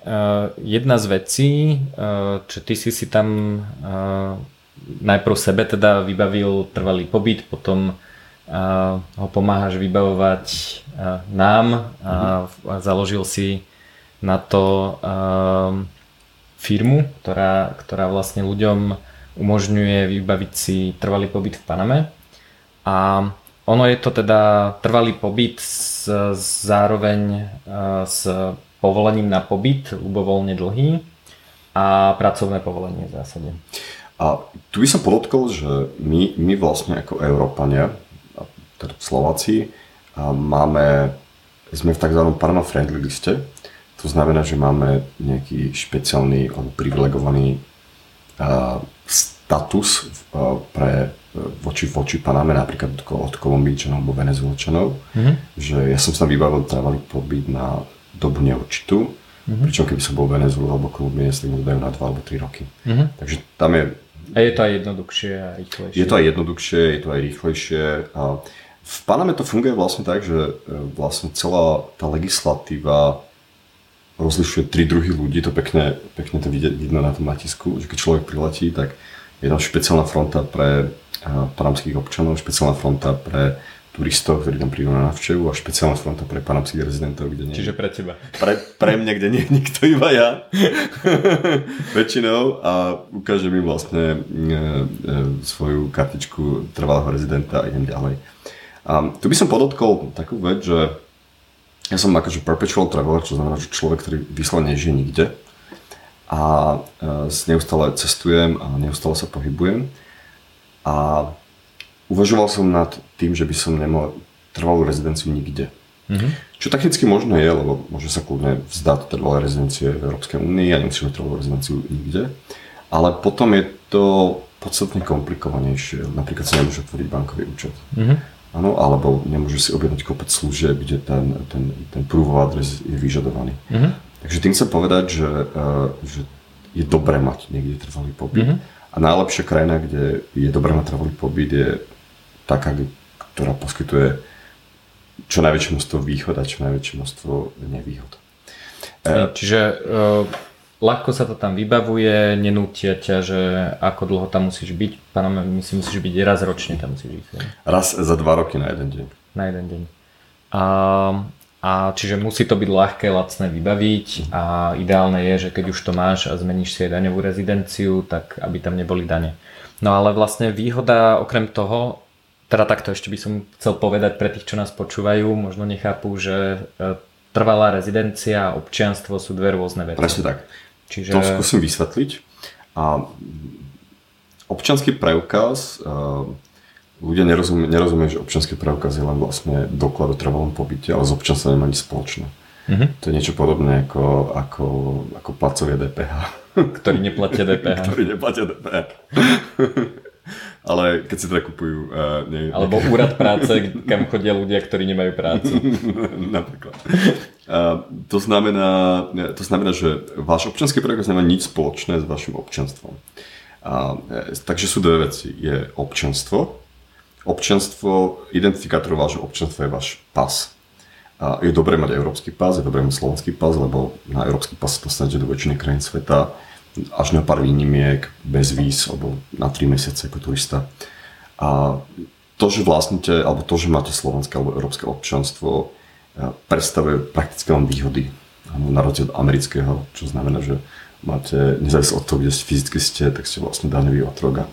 [0.01, 1.51] uh, jedna z vecí,
[1.93, 4.37] uh, čo ty si si tam uh,
[5.01, 7.93] najprv sebe teda vybavil trvalý pobyt, potom
[8.51, 10.45] ho pomáhaš vybavovať
[11.31, 12.69] nám a, mhm.
[12.69, 13.63] a založil si
[14.23, 14.95] na to
[16.59, 18.95] firmu, ktorá, ktorá vlastne ľuďom
[19.35, 21.97] umožňuje vybaviť si trvalý pobyt v Paname.
[22.87, 23.27] A
[23.63, 26.07] ono je to teda trvalý pobyt s,
[26.63, 27.47] zároveň
[28.07, 28.27] s
[28.83, 30.99] povolením na pobyt, ľubovoľne dlhý
[31.71, 33.49] a pracovné povolenie v zásade.
[34.19, 37.91] A tu by som podotkol, že my, my vlastne ako Európania,
[38.99, 39.71] Slováci,
[40.17, 41.15] máme,
[41.71, 42.21] sme v tzv.
[42.37, 43.39] Parma Friendly liste.
[44.03, 52.53] To znamená, že máme nejaký špeciálny alebo privilegovaný uh, status uh, pre voči, voči Paname,
[52.53, 55.35] napríklad od, Kolumbíčanov alebo Venezuelčanov, mm-hmm.
[55.57, 57.81] že ja som sa vybavil trvalý pobyt na
[58.13, 59.63] dobu neurčitú, mm-hmm.
[59.65, 62.63] pričom keby som bol Venezuel alebo Kolumbie, tak mi dajú na 2 alebo 3 roky.
[62.85, 63.07] Mm-hmm.
[63.17, 63.83] Takže tam je
[64.33, 65.99] a je to aj jednoduchšie a rýchlejšie.
[65.99, 67.83] Je to aj jednoduchšie, je to aj rýchlejšie.
[68.15, 68.21] A
[68.83, 70.51] v Paname to funguje vlastne tak, že e,
[70.93, 73.23] vlastne celá tá legislatíva
[74.19, 77.97] rozlišuje tri druhy ľudí, to pekne, pekne to vidieť, vidno na tom natisku, že keď
[77.97, 78.93] človek priletí, tak
[79.41, 80.93] je tam špeciálna fronta pre
[81.57, 83.57] panamských občanov, špeciálna fronta pre
[83.93, 87.77] turistov, ktorí tam prídu na návštevu a špeciálna fronta pre panamských rezidentov, kde nie Čiže
[87.77, 88.17] pre teba.
[88.41, 90.29] Pre, pre mňa, kde nie je nikto, iba ja.
[91.97, 94.57] Väčšinou a ukážem im vlastne e, e,
[95.45, 98.17] svoju kartičku trvalého rezidenta a idem ďalej.
[98.83, 100.91] A tu by som podotkol takú vec, že
[101.91, 105.25] ja som akože perpetual traveler, čo znamená, že človek, ktorý vyslovene nežije nikde
[106.31, 106.41] a
[107.03, 109.91] e, neustále cestujem a neustále sa pohybujem
[110.87, 111.27] a
[112.07, 114.15] uvažoval som nad tým, že by som nemal
[114.55, 115.71] trvalú rezidenciu nikde.
[116.11, 116.31] Mm-hmm.
[116.59, 120.81] Čo technicky možné je, lebo môže sa kľudne vzdať trvalé rezidencie v Európskej únii a
[120.83, 122.31] nemusíš mať trvalú rezidenciu nikde.
[122.93, 124.05] Ale potom je to
[124.59, 126.07] podstatne komplikovanejšie.
[126.13, 127.75] Napríklad si nemôže otvoriť bankový účet.
[127.95, 128.32] Mm-hmm.
[128.53, 132.93] Áno, alebo nemôže si objednať kopec služieb, kde ten, ten, ten proof of address je
[132.93, 133.57] vyžadovaný.
[133.73, 133.91] Mm-hmm.
[134.21, 136.21] Takže tým chcem povedať, že, uh, že
[136.77, 138.45] je dobré mať niekde trvalý pobyt.
[138.45, 138.93] Mm-hmm.
[138.93, 141.81] A najlepšia krajina, kde je dobré mať trvalý pobyt, je
[142.45, 142.77] taká,
[143.33, 144.21] ktorá poskytuje
[145.25, 147.33] čo najväčšie množstvo výhod a čo najväčšie množstvo
[147.73, 148.11] nevýhod.
[149.05, 150.29] E, čiže uh,
[150.83, 153.39] ľahko sa to tam vybavuje, nenútia ťa, že
[153.79, 154.91] ako dlho tam musíš byť.
[155.15, 157.25] Pánom, my si musíš byť raz ročne tam musíš byť.
[157.63, 159.05] Raz za dva roky na jeden deň.
[159.39, 159.81] Na jeden deň.
[160.51, 160.63] A,
[161.63, 165.95] a čiže musí to byť ľahké, lacné vybaviť a ideálne je, že keď už to
[165.95, 169.39] máš a zmeníš si aj daňovú rezidenciu, tak aby tam neboli dane.
[169.79, 172.03] No ale vlastne výhoda okrem toho
[172.53, 176.61] teda takto ešte by som chcel povedať pre tých, čo nás počúvajú, možno nechápu, že
[176.77, 177.01] e,
[177.33, 179.97] trvalá rezidencia a občianstvo sú dve rôzne veci.
[179.97, 180.37] Presne tak.
[180.93, 181.17] Čiže...
[181.17, 182.21] To skúsim vysvetliť.
[182.77, 183.09] A
[184.45, 185.89] občanský preukaz, e,
[187.01, 191.11] ľudia nerozumie, nerozumie, že občanský preukaz je len vlastne doklad o trvalom pobyte, ale s
[191.13, 192.29] občanstvom nemá nič spoločné.
[192.69, 192.87] Mm-hmm.
[193.01, 194.65] To je niečo podobné ako, ako,
[195.17, 196.13] ako placovia DPH.
[196.53, 197.81] Ktorí neplatia DPH.
[197.89, 198.87] Ktorí neplatia DPH
[200.63, 201.91] ale keď si teda kupujú...
[201.91, 202.87] Uh, ne, Alebo ne...
[202.95, 203.51] úrad práce,
[203.83, 205.53] kam chodia ľudia, ktorí nemajú prácu.
[206.39, 206.75] Napríklad.
[207.43, 208.71] Uh, to, znamená,
[209.35, 212.95] to znamená, že váš občanský preukaz nemá nič spoločné s vašim občanstvom.
[213.59, 213.99] Uh,
[214.47, 215.35] takže sú dve veci.
[215.35, 216.63] Je občanstvo.
[217.27, 220.55] Občanstvo, identifikátor vášho občanstva je váš pas.
[221.19, 224.75] A je dobré mať európsky pas, je dobré mať slovenský pas, lebo na európsky pas
[224.75, 226.35] sa dostanete do väčšiny krajín sveta
[226.93, 230.65] až na pár výnimiek, bez víz, alebo na 3 mesiace ako turista.
[231.37, 231.79] A
[232.37, 235.73] to, že vlastnite, alebo to, že máte slovenské alebo európske občanstvo,
[236.17, 238.09] e, predstavuje prakticky len výhody.
[238.53, 240.61] Na rozdiel od amerického, čo znamená, že
[241.05, 244.45] máte, nezávisle od toho, kde fyzicky ste, tak ste vlastne daňový otrok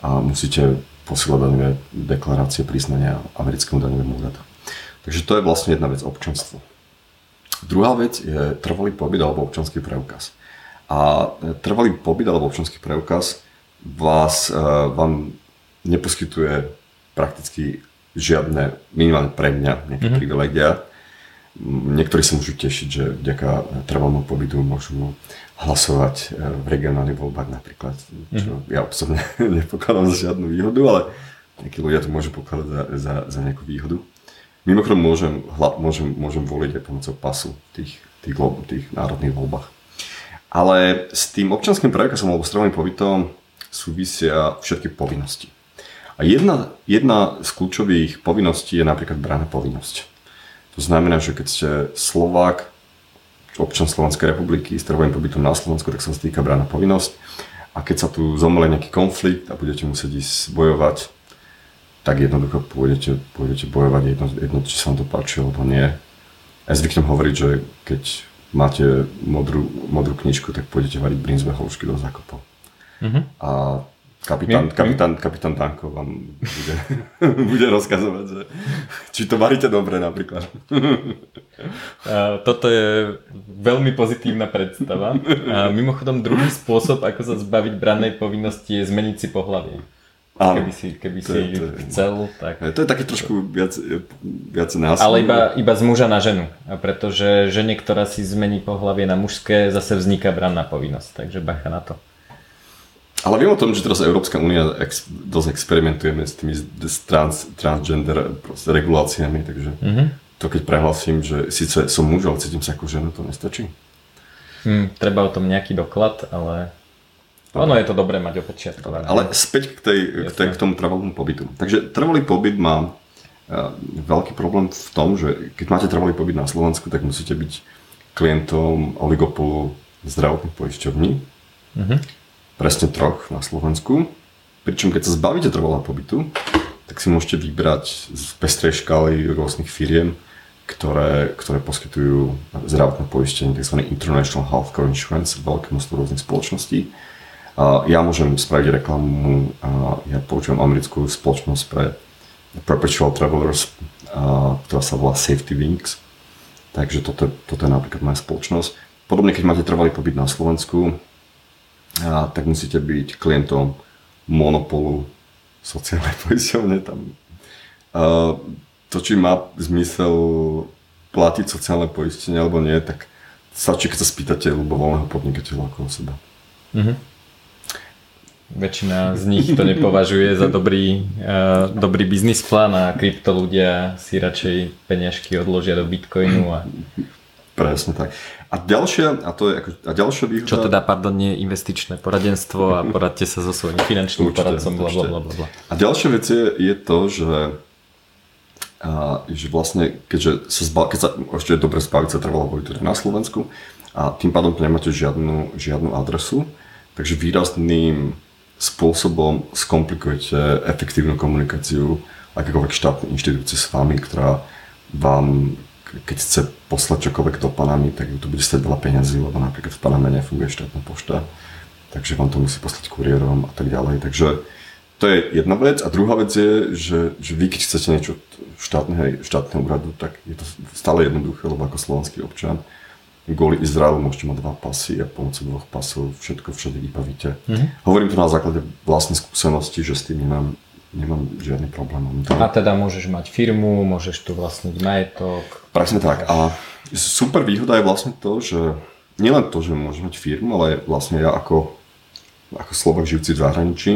[0.00, 4.40] a musíte posielať daňové deklarácie, priznania americkému daňovému úradu.
[5.02, 6.62] Takže to je vlastne jedna vec, občanstvo.
[7.64, 10.32] Druhá vec je trvalý pobyt alebo občanský preukaz.
[10.90, 11.30] A
[11.62, 13.46] trvalý pobyt alebo občanský preukaz
[13.80, 14.58] vás, e,
[14.90, 15.30] vám
[15.86, 16.66] neposkytuje
[17.14, 17.80] prakticky
[18.18, 20.20] žiadne, minimálne pre mňa, nejaké mm-hmm.
[20.20, 20.68] privilegia.
[21.62, 23.48] Niektorí sa môžu tešiť, že vďaka
[23.86, 25.14] trvalnému pobytu môžu
[25.62, 27.94] hlasovať e, v regionálnych voľbách napríklad,
[28.34, 28.74] čo mm-hmm.
[28.74, 29.22] ja osobne
[29.62, 31.00] nepokladám za žiadnu výhodu, ale
[31.62, 34.02] nejakí ľudia to môžu pokladať za, za, za nejakú výhodu.
[34.66, 37.92] Mimochodom môžem, môžem, môžem voliť aj pomocou pasu v tých,
[38.26, 38.36] tých,
[38.68, 39.79] tých národných voľbách.
[40.50, 43.30] Ale s tým občanským preukazom alebo stravným pobytom
[43.70, 45.46] súvisia všetky povinnosti.
[46.18, 50.04] A jedna, jedna z kľúčových povinností je napríklad brána povinnosť.
[50.76, 52.68] To znamená, že keď ste Slovák,
[53.56, 57.16] občan Slovenskej republiky s trvalým pobytom na Slovensku, tak sa týka brána povinnosť.
[57.72, 61.08] A keď sa tu zomle nejaký konflikt a budete musieť ísť bojovať,
[62.02, 65.94] tak jednoducho pôjdete, pôjdete bojovať jedno, jedno, či sa vám to páči alebo nie.
[66.66, 67.48] Ja zvyknem hovoriť, že
[67.86, 68.02] keď
[68.50, 72.42] máte modrú, modrú knižku, tak pôjdete variť brinzové holušky do zákopov.
[73.00, 73.22] Uh-huh.
[73.40, 73.50] A
[74.26, 76.74] kapitán, kapitán, kapitán Tanko vám bude,
[77.50, 78.40] bude rozkazovať, že
[79.14, 80.44] či to varíte dobre napríklad.
[82.44, 83.16] Toto je
[83.48, 85.16] veľmi pozitívna predstava.
[85.48, 89.99] A mimochodom druhý spôsob, ako sa zbaviť brannej povinnosti je zmeniť si pohľavie.
[90.40, 90.56] Áno.
[90.56, 92.64] Keby si, keby to si je, to je, chcel, tak...
[92.72, 93.76] To je také trošku viac,
[94.24, 95.04] viac násilné.
[95.04, 96.48] Ale iba, iba z muža na ženu.
[96.64, 101.08] A pretože žene, ktorá si zmení pohlavie na mužské, zase vzniká branná povinnosť.
[101.12, 102.00] Takže bacha na to.
[103.20, 106.56] Ale viem o tom, že teraz Európska únia ex, dosť experimentujeme s tými
[107.04, 110.06] trans, transgender reguláciami, takže mm-hmm.
[110.40, 113.68] to keď prehlasím, že síce som muž, ale cítim sa ako žena, to nestačí.
[114.64, 116.72] Hmm, treba o tom nejaký doklad, ale
[117.54, 119.10] ono je to dobré mať opečiatkované.
[119.10, 119.98] Ale späť k, tej,
[120.30, 121.50] k, tej, k tomu trvalom pobytu.
[121.58, 122.94] Takže trvalý pobyt má
[124.06, 127.52] veľký problém v tom, že keď máte trvalý pobyt na Slovensku, tak musíte byť
[128.14, 129.74] klientom oligopolu
[130.06, 131.10] zdravotných poisťovní.
[131.74, 131.98] Uh-huh.
[132.54, 134.06] Presne troch na Slovensku.
[134.62, 136.30] Pričom keď sa zbavíte trvalého pobytu,
[136.86, 140.14] tak si môžete vybrať z pestrej škály rôznych firiem,
[140.70, 142.38] ktoré, ktoré poskytujú
[142.70, 143.82] zdravotné poistenie, tzv.
[143.90, 146.90] International Healthcare Insurance, veľké množstvo rôznych spoločností.
[147.60, 149.52] Ja môžem spraviť reklamu,
[150.08, 151.92] ja používam americkú spoločnosť pre
[152.64, 153.68] Perpetual Travelers,
[154.64, 156.00] ktorá sa volá Safety Wings.
[156.72, 158.72] Takže toto, toto je napríklad moja spoločnosť.
[159.10, 160.96] Podobne, keď máte trvalý pobyt na Slovensku,
[162.32, 163.76] tak musíte byť klientom
[164.24, 165.04] monopolu
[165.60, 167.12] sociálnej poisťovne tam.
[168.90, 170.14] To, či má zmysel
[171.12, 173.10] platiť sociálne poistenie alebo nie, tak
[173.52, 176.14] stačí, keď sa spýtate ľubovoľného podnikateľa ako seba.
[176.70, 177.09] Mm-hmm.
[178.50, 184.18] Väčšina z nich to nepovažuje za dobrý, uh, dobrý biznis plán a krypto ľudia si
[184.18, 186.50] radšej peniažky odložia do bitcoinu.
[186.50, 186.66] A...
[187.54, 188.10] Presne tak.
[188.50, 190.50] A ďalšia, a to je ako, a ďalšia výhoda...
[190.50, 194.72] Čo teda, pardon, nie je investičné poradenstvo a poradte sa so svojím finančným určite, poradcom,
[194.74, 195.46] bla, bla, bla, bla.
[195.70, 197.34] A ďalšia vec je, je to, že,
[198.82, 201.08] a, že vlastne, keďže sa, zba, keď sa
[201.38, 203.46] ešte je dobre zbaviť sa trvalo teda na Slovensku
[203.94, 206.42] a tým pádom nemáte žiadnu, žiadnu adresu,
[206.98, 208.18] takže výrazným
[208.60, 210.36] spôsobom skomplikujete
[210.68, 211.96] efektívnu komunikáciu
[212.36, 214.44] akékoľvek štátnej inštitúcie s vami, ktorá
[214.92, 215.56] vám,
[216.04, 219.82] keď chce poslať čokoľvek do Panamy, tak to bude stať veľa peňazí, lebo napríklad v
[219.82, 221.24] Paname nefunguje štátna pošta,
[221.90, 224.04] takže vám to musí poslať kuriérom a tak ďalej.
[224.04, 224.44] Takže
[225.00, 225.80] to je jedna vec.
[225.80, 228.12] A druhá vec je, že, že vy keď chcete niečo
[228.60, 230.44] štátneho, štátneho úradu, tak je to
[230.76, 232.60] stále jednoduché, lebo ako slovenský občan
[233.34, 237.36] kvôli Izraelu môžete mať dva pasy a pomocou dvoch pasov všetko všade vybavíte.
[237.46, 237.68] Mm-hmm.
[237.86, 240.46] Hovorím to na základe vlastnej skúsenosti, že s tým nemám,
[240.90, 242.24] nemám žiadny problém.
[242.26, 245.44] A teda môžeš mať firmu, môžeš tu vlastniť majetok.
[245.70, 246.26] Presne tak.
[246.26, 246.50] A
[246.94, 248.74] super výhoda je vlastne to, že
[249.20, 251.76] nielen to, že môžem mať firmu, ale vlastne ja ako,
[252.56, 253.92] ako Slovak žijúci v zahraničí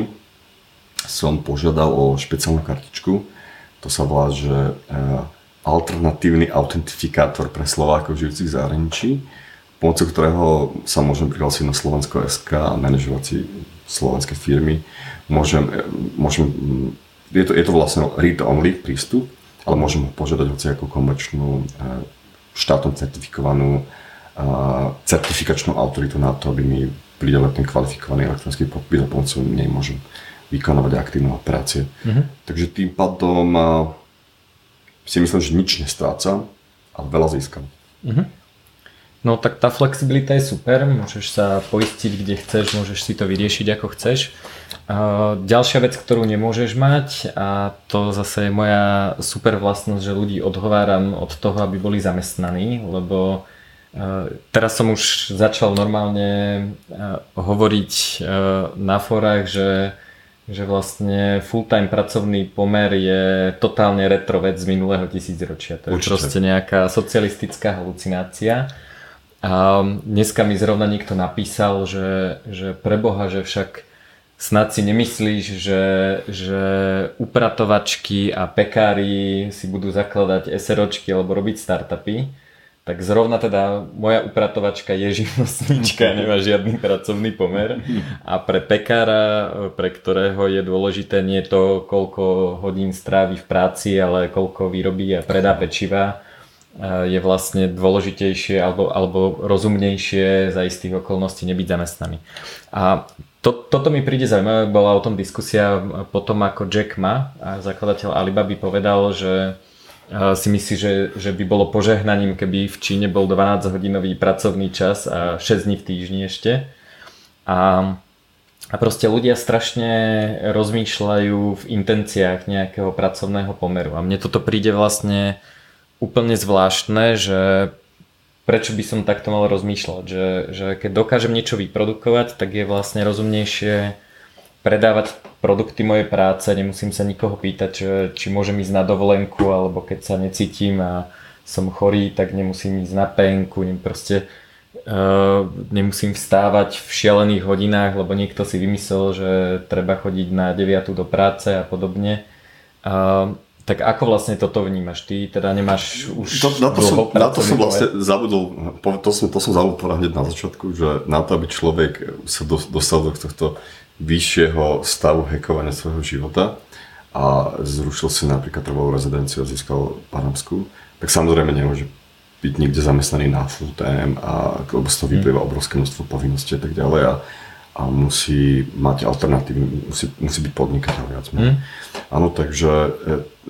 [1.05, 3.25] som požiadal o špeciálnu kartičku.
[3.85, 5.21] To sa volá, že eh,
[5.65, 9.11] alternatívny autentifikátor pre Slovákov žijúcich v zahraničí,
[9.81, 10.47] pomocou ktorého
[10.85, 13.37] sa môžem prihlásiť na Slovensko SK a manažovať si
[13.89, 14.85] slovenské firmy.
[15.29, 15.65] Môžem,
[16.17, 16.53] môžem,
[17.33, 19.29] je, to, je to vlastne read-only prístup,
[19.65, 22.05] ale môžem ho požiadať hoci ako komerčnú eh,
[22.53, 26.81] štátom certifikovanú eh, certifikačnú autoritu na to, aby mi
[27.17, 29.97] pridal ten kvalifikovaný elektronický podpis a pomocou nej môžem
[30.53, 31.89] vykonávať aktívne operácie.
[32.05, 32.25] Mm-hmm.
[32.45, 33.65] Takže tým pádom eh,
[35.05, 36.49] si myslím, že nič nestrácam,
[36.97, 37.69] ale veľa získam.
[38.05, 38.25] Uh-huh.
[39.25, 43.67] No tak tá flexibilita je super, môžeš sa poistiť kde chceš, môžeš si to vyriešiť
[43.73, 44.37] ako chceš.
[45.49, 51.17] Ďalšia vec, ktorú nemôžeš mať a to zase je moja super vlastnosť, že ľudí odhováram
[51.17, 53.49] od toho, aby boli zamestnaní, lebo
[53.97, 56.29] uh, teraz som už začal normálne
[56.93, 58.21] uh, hovoriť
[58.77, 59.97] na forách, že
[60.45, 63.23] že vlastne full-time pracovný pomer je
[63.57, 65.81] totálne retro vec z minulého tisícročia.
[65.81, 66.11] To je Určite.
[66.13, 68.69] proste nejaká socialistická halucinácia.
[69.45, 73.85] A dneska mi zrovna niekto napísal, že, že preboha, že však
[74.37, 75.85] snad si nemyslíš, že,
[76.29, 76.63] že
[77.17, 82.44] upratovačky a pekári si budú zakladať SROčky alebo robiť startupy
[82.85, 87.81] tak zrovna teda moja upratovačka je živnostníčka, nemá žiadny pracovný pomer
[88.21, 94.29] a pre pekára, pre ktorého je dôležité nie to, koľko hodín strávi v práci, ale
[94.29, 96.21] koľko vyrobí a predá pečiva,
[97.07, 102.19] je vlastne dôležitejšie alebo, alebo rozumnejšie za istých okolností nebyť zamestnaný.
[102.75, 103.07] A
[103.47, 105.79] to, toto mi príde zaujímavé, bola o tom diskusia
[106.11, 107.31] potom ako Jack Ma,
[107.63, 109.55] zakladateľ Alibaba, povedal, že
[110.13, 115.41] si myslí, že, že by bolo požehnaním, keby v Číne bol 12-hodinový pracovný čas a
[115.41, 116.69] 6 dní v týždni ešte.
[117.49, 117.95] A,
[118.69, 119.93] a proste ľudia strašne
[120.53, 123.97] rozmýšľajú v intenciách nejakého pracovného pomeru.
[123.97, 125.41] A mne toto príde vlastne
[126.05, 127.73] úplne zvláštne, že
[128.45, 133.01] prečo by som takto mal rozmýšľať, že, že keď dokážem niečo vyprodukovať, tak je vlastne
[133.09, 133.97] rozumnejšie
[134.65, 135.13] predávať
[135.45, 140.01] produkty mojej práce, nemusím sa nikoho pýtať, že, či môžem ísť na dovolenku, alebo keď
[140.01, 141.13] sa necítim a
[141.45, 144.25] som chorý, tak nemusím ísť na penku, proste
[144.89, 149.31] uh, nemusím vstávať v šialených hodinách, lebo niekto si vymyslel, že
[149.69, 152.25] treba chodiť na 9 do práce a podobne.
[152.81, 153.37] Uh,
[153.69, 155.09] tak ako vlastne toto vnímaš?
[155.09, 159.29] Ty teda nemáš už to, na, to som, na to som vlastne zabudol, to som,
[159.33, 161.93] to som zabudol povedať na začiatku, že na to, aby človek
[162.29, 163.57] sa dostal do tohto
[164.03, 166.59] vyššieho stavu hekovania svojho života,
[167.15, 170.67] a zrušil si napríklad trvalú rezidenciu a získal Panamskú,
[170.99, 171.87] tak samozrejme nemôže
[172.43, 175.15] byť niekde zamestnaný na full time a lebo z toho mhm.
[175.17, 177.15] vyplýva obrovské množstvo povinností a tak ďalej a,
[177.79, 181.27] a musí mať alternatívy, musí, musí byť podnikateľ viac.
[181.35, 181.59] Mm.
[182.11, 182.91] Áno, takže e,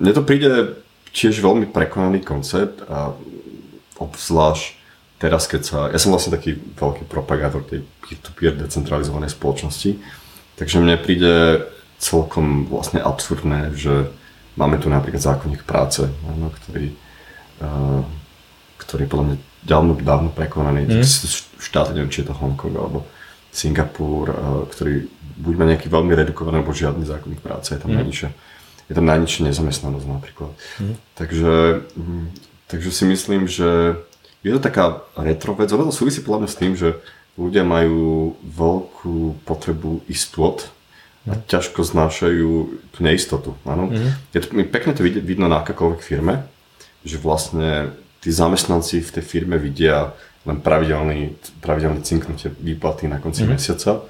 [0.01, 0.81] mne to príde
[1.13, 3.13] tiež veľmi prekonaný koncept a
[4.01, 4.65] obzvlášť
[5.21, 5.79] teraz, keď sa...
[5.93, 10.01] Ja som vlastne taký veľký propagátor tej peer-to-peer decentralizovanej spoločnosti,
[10.61, 11.67] takže mne príde
[11.99, 14.11] celkom vlastne absurdné, že
[14.55, 16.95] máme tu napríklad zákonník práce, áno, ktorý,
[17.65, 18.03] uh,
[18.79, 20.85] ktorý je podľa mňa dávno, dávno prekonaný.
[20.91, 21.07] Mm.
[21.59, 23.09] Štát, neviem, či je to Hongkong alebo
[23.51, 24.37] Singapur, uh,
[24.69, 27.99] ktorý buď má nejaký veľmi redukovaný, alebo žiadny zákonník práce, je tam mm.
[28.03, 28.31] najnižšia
[28.85, 30.53] je tam najnižšia nezamestnanosť napríklad.
[30.81, 30.95] Mm.
[31.17, 31.55] Takže,
[31.97, 32.27] mm,
[32.69, 33.97] takže si myslím, že
[34.45, 37.01] je to taká retro vec, ono to súvisí podľa mňa s tým, že
[37.35, 40.71] ľudia majú veľkú potrebu istôt
[41.25, 41.45] a mhm.
[41.49, 42.51] ťažko znášajú
[42.93, 43.51] tú neistotu.
[43.65, 43.89] Áno?
[43.89, 44.11] Mm-hmm.
[44.37, 46.45] Je to, pekne to vidno na akákoľvek firme,
[47.01, 50.13] že vlastne tí zamestnanci v tej firme vidia
[50.45, 51.33] len pravidelný,
[51.65, 53.57] pravidelné cinknutie výplaty na konci mm-hmm.
[53.57, 54.05] mesiaca,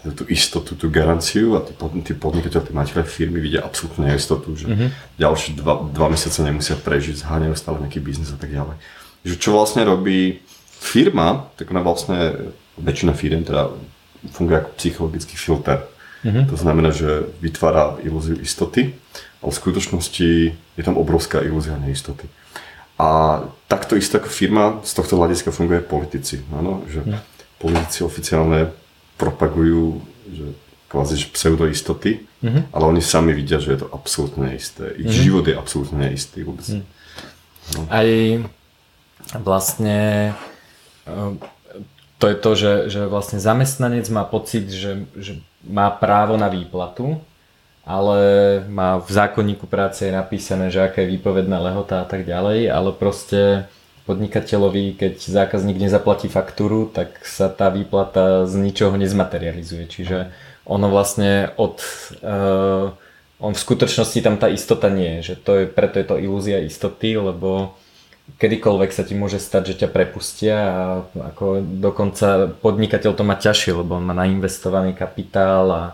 [0.00, 1.72] tú istotu, tú garanciu a tí,
[2.04, 5.16] tí podnikateľi, tí majiteľe firmy vidia absolútne neistotu, že mm-hmm.
[5.16, 8.76] ďalšie dva, dva mesiace nemusia prežiť, zháňajú stále nejaký biznis a tak ďalej
[9.24, 10.40] že čo vlastne robí
[10.80, 13.70] firma, tak ona vlastne, väčšina firm teda
[14.32, 15.84] funguje ako psychologický filter.
[16.20, 16.44] Mm-hmm.
[16.52, 18.92] To znamená, že vytvára ilúziu istoty,
[19.40, 22.28] ale v skutočnosti je tam obrovská ilúzia neistoty.
[23.00, 26.44] A takto isto ako firma z tohto hľadiska funguje politici.
[26.52, 26.84] Áno?
[26.84, 27.20] Že mm.
[27.56, 28.68] politici oficiálne
[29.16, 30.46] propagujú že
[30.90, 32.62] kvázi že pseudoistoty, mm-hmm.
[32.74, 34.90] ale oni sami vidia, že je to absolútne neisté.
[34.98, 35.24] Ich mm-hmm.
[35.24, 36.66] život je absolútne neistý vôbec.
[36.66, 36.84] Mm.
[37.70, 37.80] No.
[37.86, 38.08] Aj
[39.38, 39.98] vlastne
[42.20, 47.16] to je to, že, že vlastne zamestnanec má pocit, že, že má právo na výplatu,
[47.80, 48.20] ale
[48.68, 52.92] má v zákonníku práce je napísané, že aká je výpovedná lehota a tak ďalej, ale
[52.92, 53.64] proste
[54.04, 59.88] podnikateľovi, keď zákazník nezaplatí faktúru, tak sa tá výplata z ničoho nezmaterializuje.
[59.88, 60.28] Čiže
[60.68, 61.80] ono vlastne od...
[62.20, 62.92] Uh,
[63.40, 66.60] on v skutočnosti tam tá istota nie je, že to je, preto je to ilúzia
[66.60, 67.72] istoty, lebo
[68.38, 70.76] kedykoľvek sa ti môže stať, že ťa prepustia a
[71.34, 75.84] ako dokonca podnikateľ to má ťažšie, lebo on má nainvestovaný kapitál a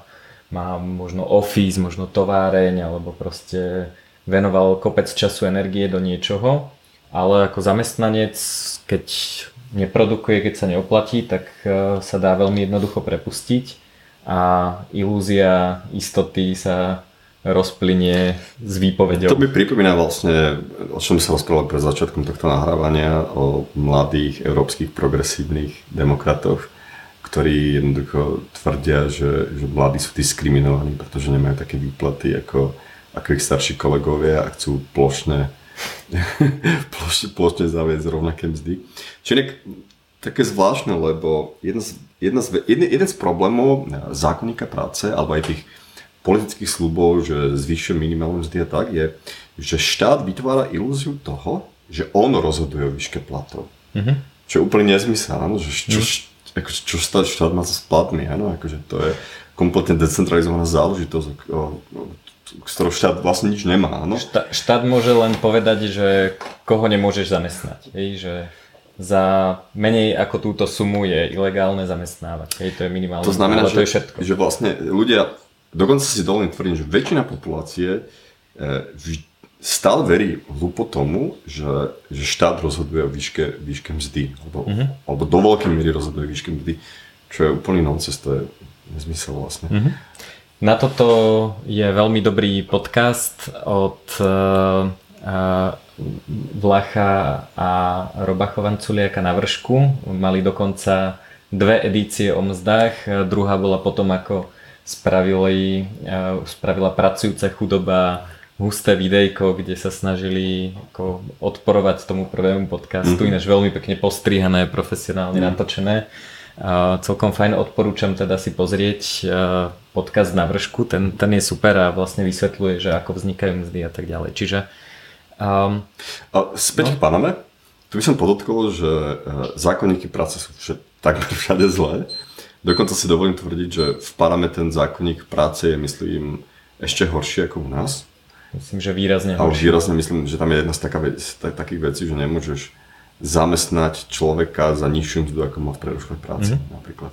[0.51, 3.91] má možno office, možno továreň alebo proste
[4.27, 6.71] venoval kopec času, energie do niečoho,
[7.15, 8.35] ale ako zamestnanec,
[8.91, 9.07] keď
[9.75, 13.79] neprodukuje, keď sa neoplatí, tak e, sa dá veľmi jednoducho prepustiť
[14.27, 14.39] a
[14.91, 17.06] ilúzia istoty sa
[17.47, 19.31] rozplynie s výpovedou.
[19.31, 24.91] To mi pripomína vlastne, o čom sa rozprávali pred začiatkom tohto nahrávania, o mladých európskych
[24.91, 26.67] progresívnych demokratoch,
[27.23, 32.75] ktorí jednoducho tvrdia, že, že mladí sú diskriminovaní, pretože nemajú také výplaty ako,
[33.15, 35.51] ako ich starší kolegovia a chcú plošne,
[36.95, 38.83] plošne, plošne zaviesť rovnaké mzdy.
[39.23, 39.63] Čiže
[40.19, 45.55] také zvláštne, lebo jedna z, jedna z, jeden, jeden z problémov zákonníka práce, alebo aj
[45.55, 45.63] tých
[46.27, 49.15] politických slubov, že zvyšuje minimálne mzdy a tak, je,
[49.55, 53.71] že štát vytvára ilúziu toho, že on rozhoduje o výške platov.
[53.95, 54.17] Mm-hmm.
[54.51, 56.59] Čo je úplne nezmysel, áno, že čo, mm.
[56.59, 59.11] ako, čo štát, štát má sa s platmi, áno, akože to je
[59.55, 62.01] kompletne decentralizovaná záležitosť, o, o,
[62.67, 64.03] z ktorou štát vlastne nič nemá.
[64.03, 64.19] Áno?
[64.19, 66.09] Štát, štát môže len povedať, že
[66.67, 67.81] koho nemôžeš zamestnať.
[67.95, 68.35] Hej, že
[68.97, 69.25] za
[69.77, 72.61] menej ako túto sumu je ilegálne zamestnávať.
[72.65, 73.27] Hej, to je minimálne.
[73.29, 74.17] To znamená, že, to je všetko.
[74.25, 75.37] že vlastne ľudia
[75.77, 78.09] dokonca si dovolím tvrdiť, že väčšina populácie
[78.57, 79.21] e,
[79.61, 84.87] stále verí hlúpo tomu, že, že štát rozhoduje o výške, výške mzdy, alebo, mm-hmm.
[85.05, 86.73] alebo do veľkej miery rozhoduje o výške mzdy,
[87.29, 88.43] čo je úplný nonsense, to je
[88.97, 89.69] nezmysel vlastne.
[89.69, 89.93] Mm-hmm.
[90.57, 91.07] Na toto
[91.69, 94.89] je veľmi dobrý podcast od uh,
[96.57, 97.13] Vlacha
[97.53, 97.71] a
[98.25, 100.09] Roba Chovanculiaka na vršku.
[100.17, 101.21] Mali dokonca
[101.53, 104.49] dve edície o mzdách, druhá bola potom ako
[104.87, 105.91] spravili,
[106.47, 113.31] spravila pracujúca chudoba husté videjko, kde sa snažili ako odporovať tomu prvému podcastu, mm-hmm.
[113.37, 115.53] ináč veľmi pekne postrihané, profesionálne mm-hmm.
[115.53, 115.97] natočené.
[116.57, 121.77] Uh, celkom fajn, odporúčam teda si pozrieť uh, podcast na vršku, ten, ten je super
[121.77, 124.33] a vlastne vysvetľuje, že ako vznikajú mzdy a tak ďalej.
[124.33, 124.59] Čiže...
[125.37, 125.85] Um,
[126.33, 126.93] a späť no?
[126.97, 127.31] k Paname,
[127.93, 132.09] tu by som podotkol, že uh, zákonníky práce sú všet, takmer všade zlé,
[132.67, 136.43] Dokonca si dovolím tvrdiť, že v Paname ten zákonník práce je, myslím,
[136.83, 138.11] ešte horší ako u nás.
[138.51, 139.43] Myslím, že výrazne horší.
[139.47, 142.75] Ale výrazne myslím, že tam je jedna z taká vec, takých vecí, že nemôžeš
[143.23, 146.75] zamestnať človeka za nižšiu mzdu, ako má v preruškovej práci mm-hmm.
[146.75, 147.13] napríklad.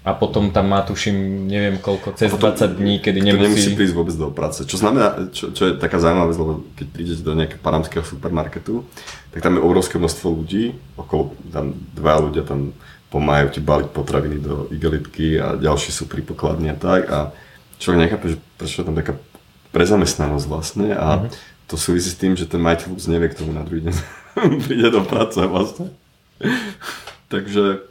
[0.00, 3.44] A potom tam má, tuším, neviem koľko, cez 20 dní, kedy nemusí...
[3.44, 4.64] nemusí prísť vôbec do práce.
[4.64, 8.82] Čo znamená, čo, čo je taká zaujímavá vec, lebo keď prídete do nejakého panamského supermarketu,
[9.30, 12.72] tak tam je obrovské množstvo ľudí, okolo tam dva ľudia tam
[13.10, 17.10] pomáhajú ti baliť potraviny do igelitky a ďalší sú pri pokladni a tak.
[17.10, 17.34] A
[17.82, 19.18] človek nechápe, že prečo tam taká
[19.74, 21.30] prezamestnanosť vlastne a mm-hmm.
[21.66, 23.94] to súvisí s tým, že ten majiteľ vôbec nevie, k tomu na druhý deň
[24.66, 25.94] príde do práce vlastne.
[27.32, 27.90] takže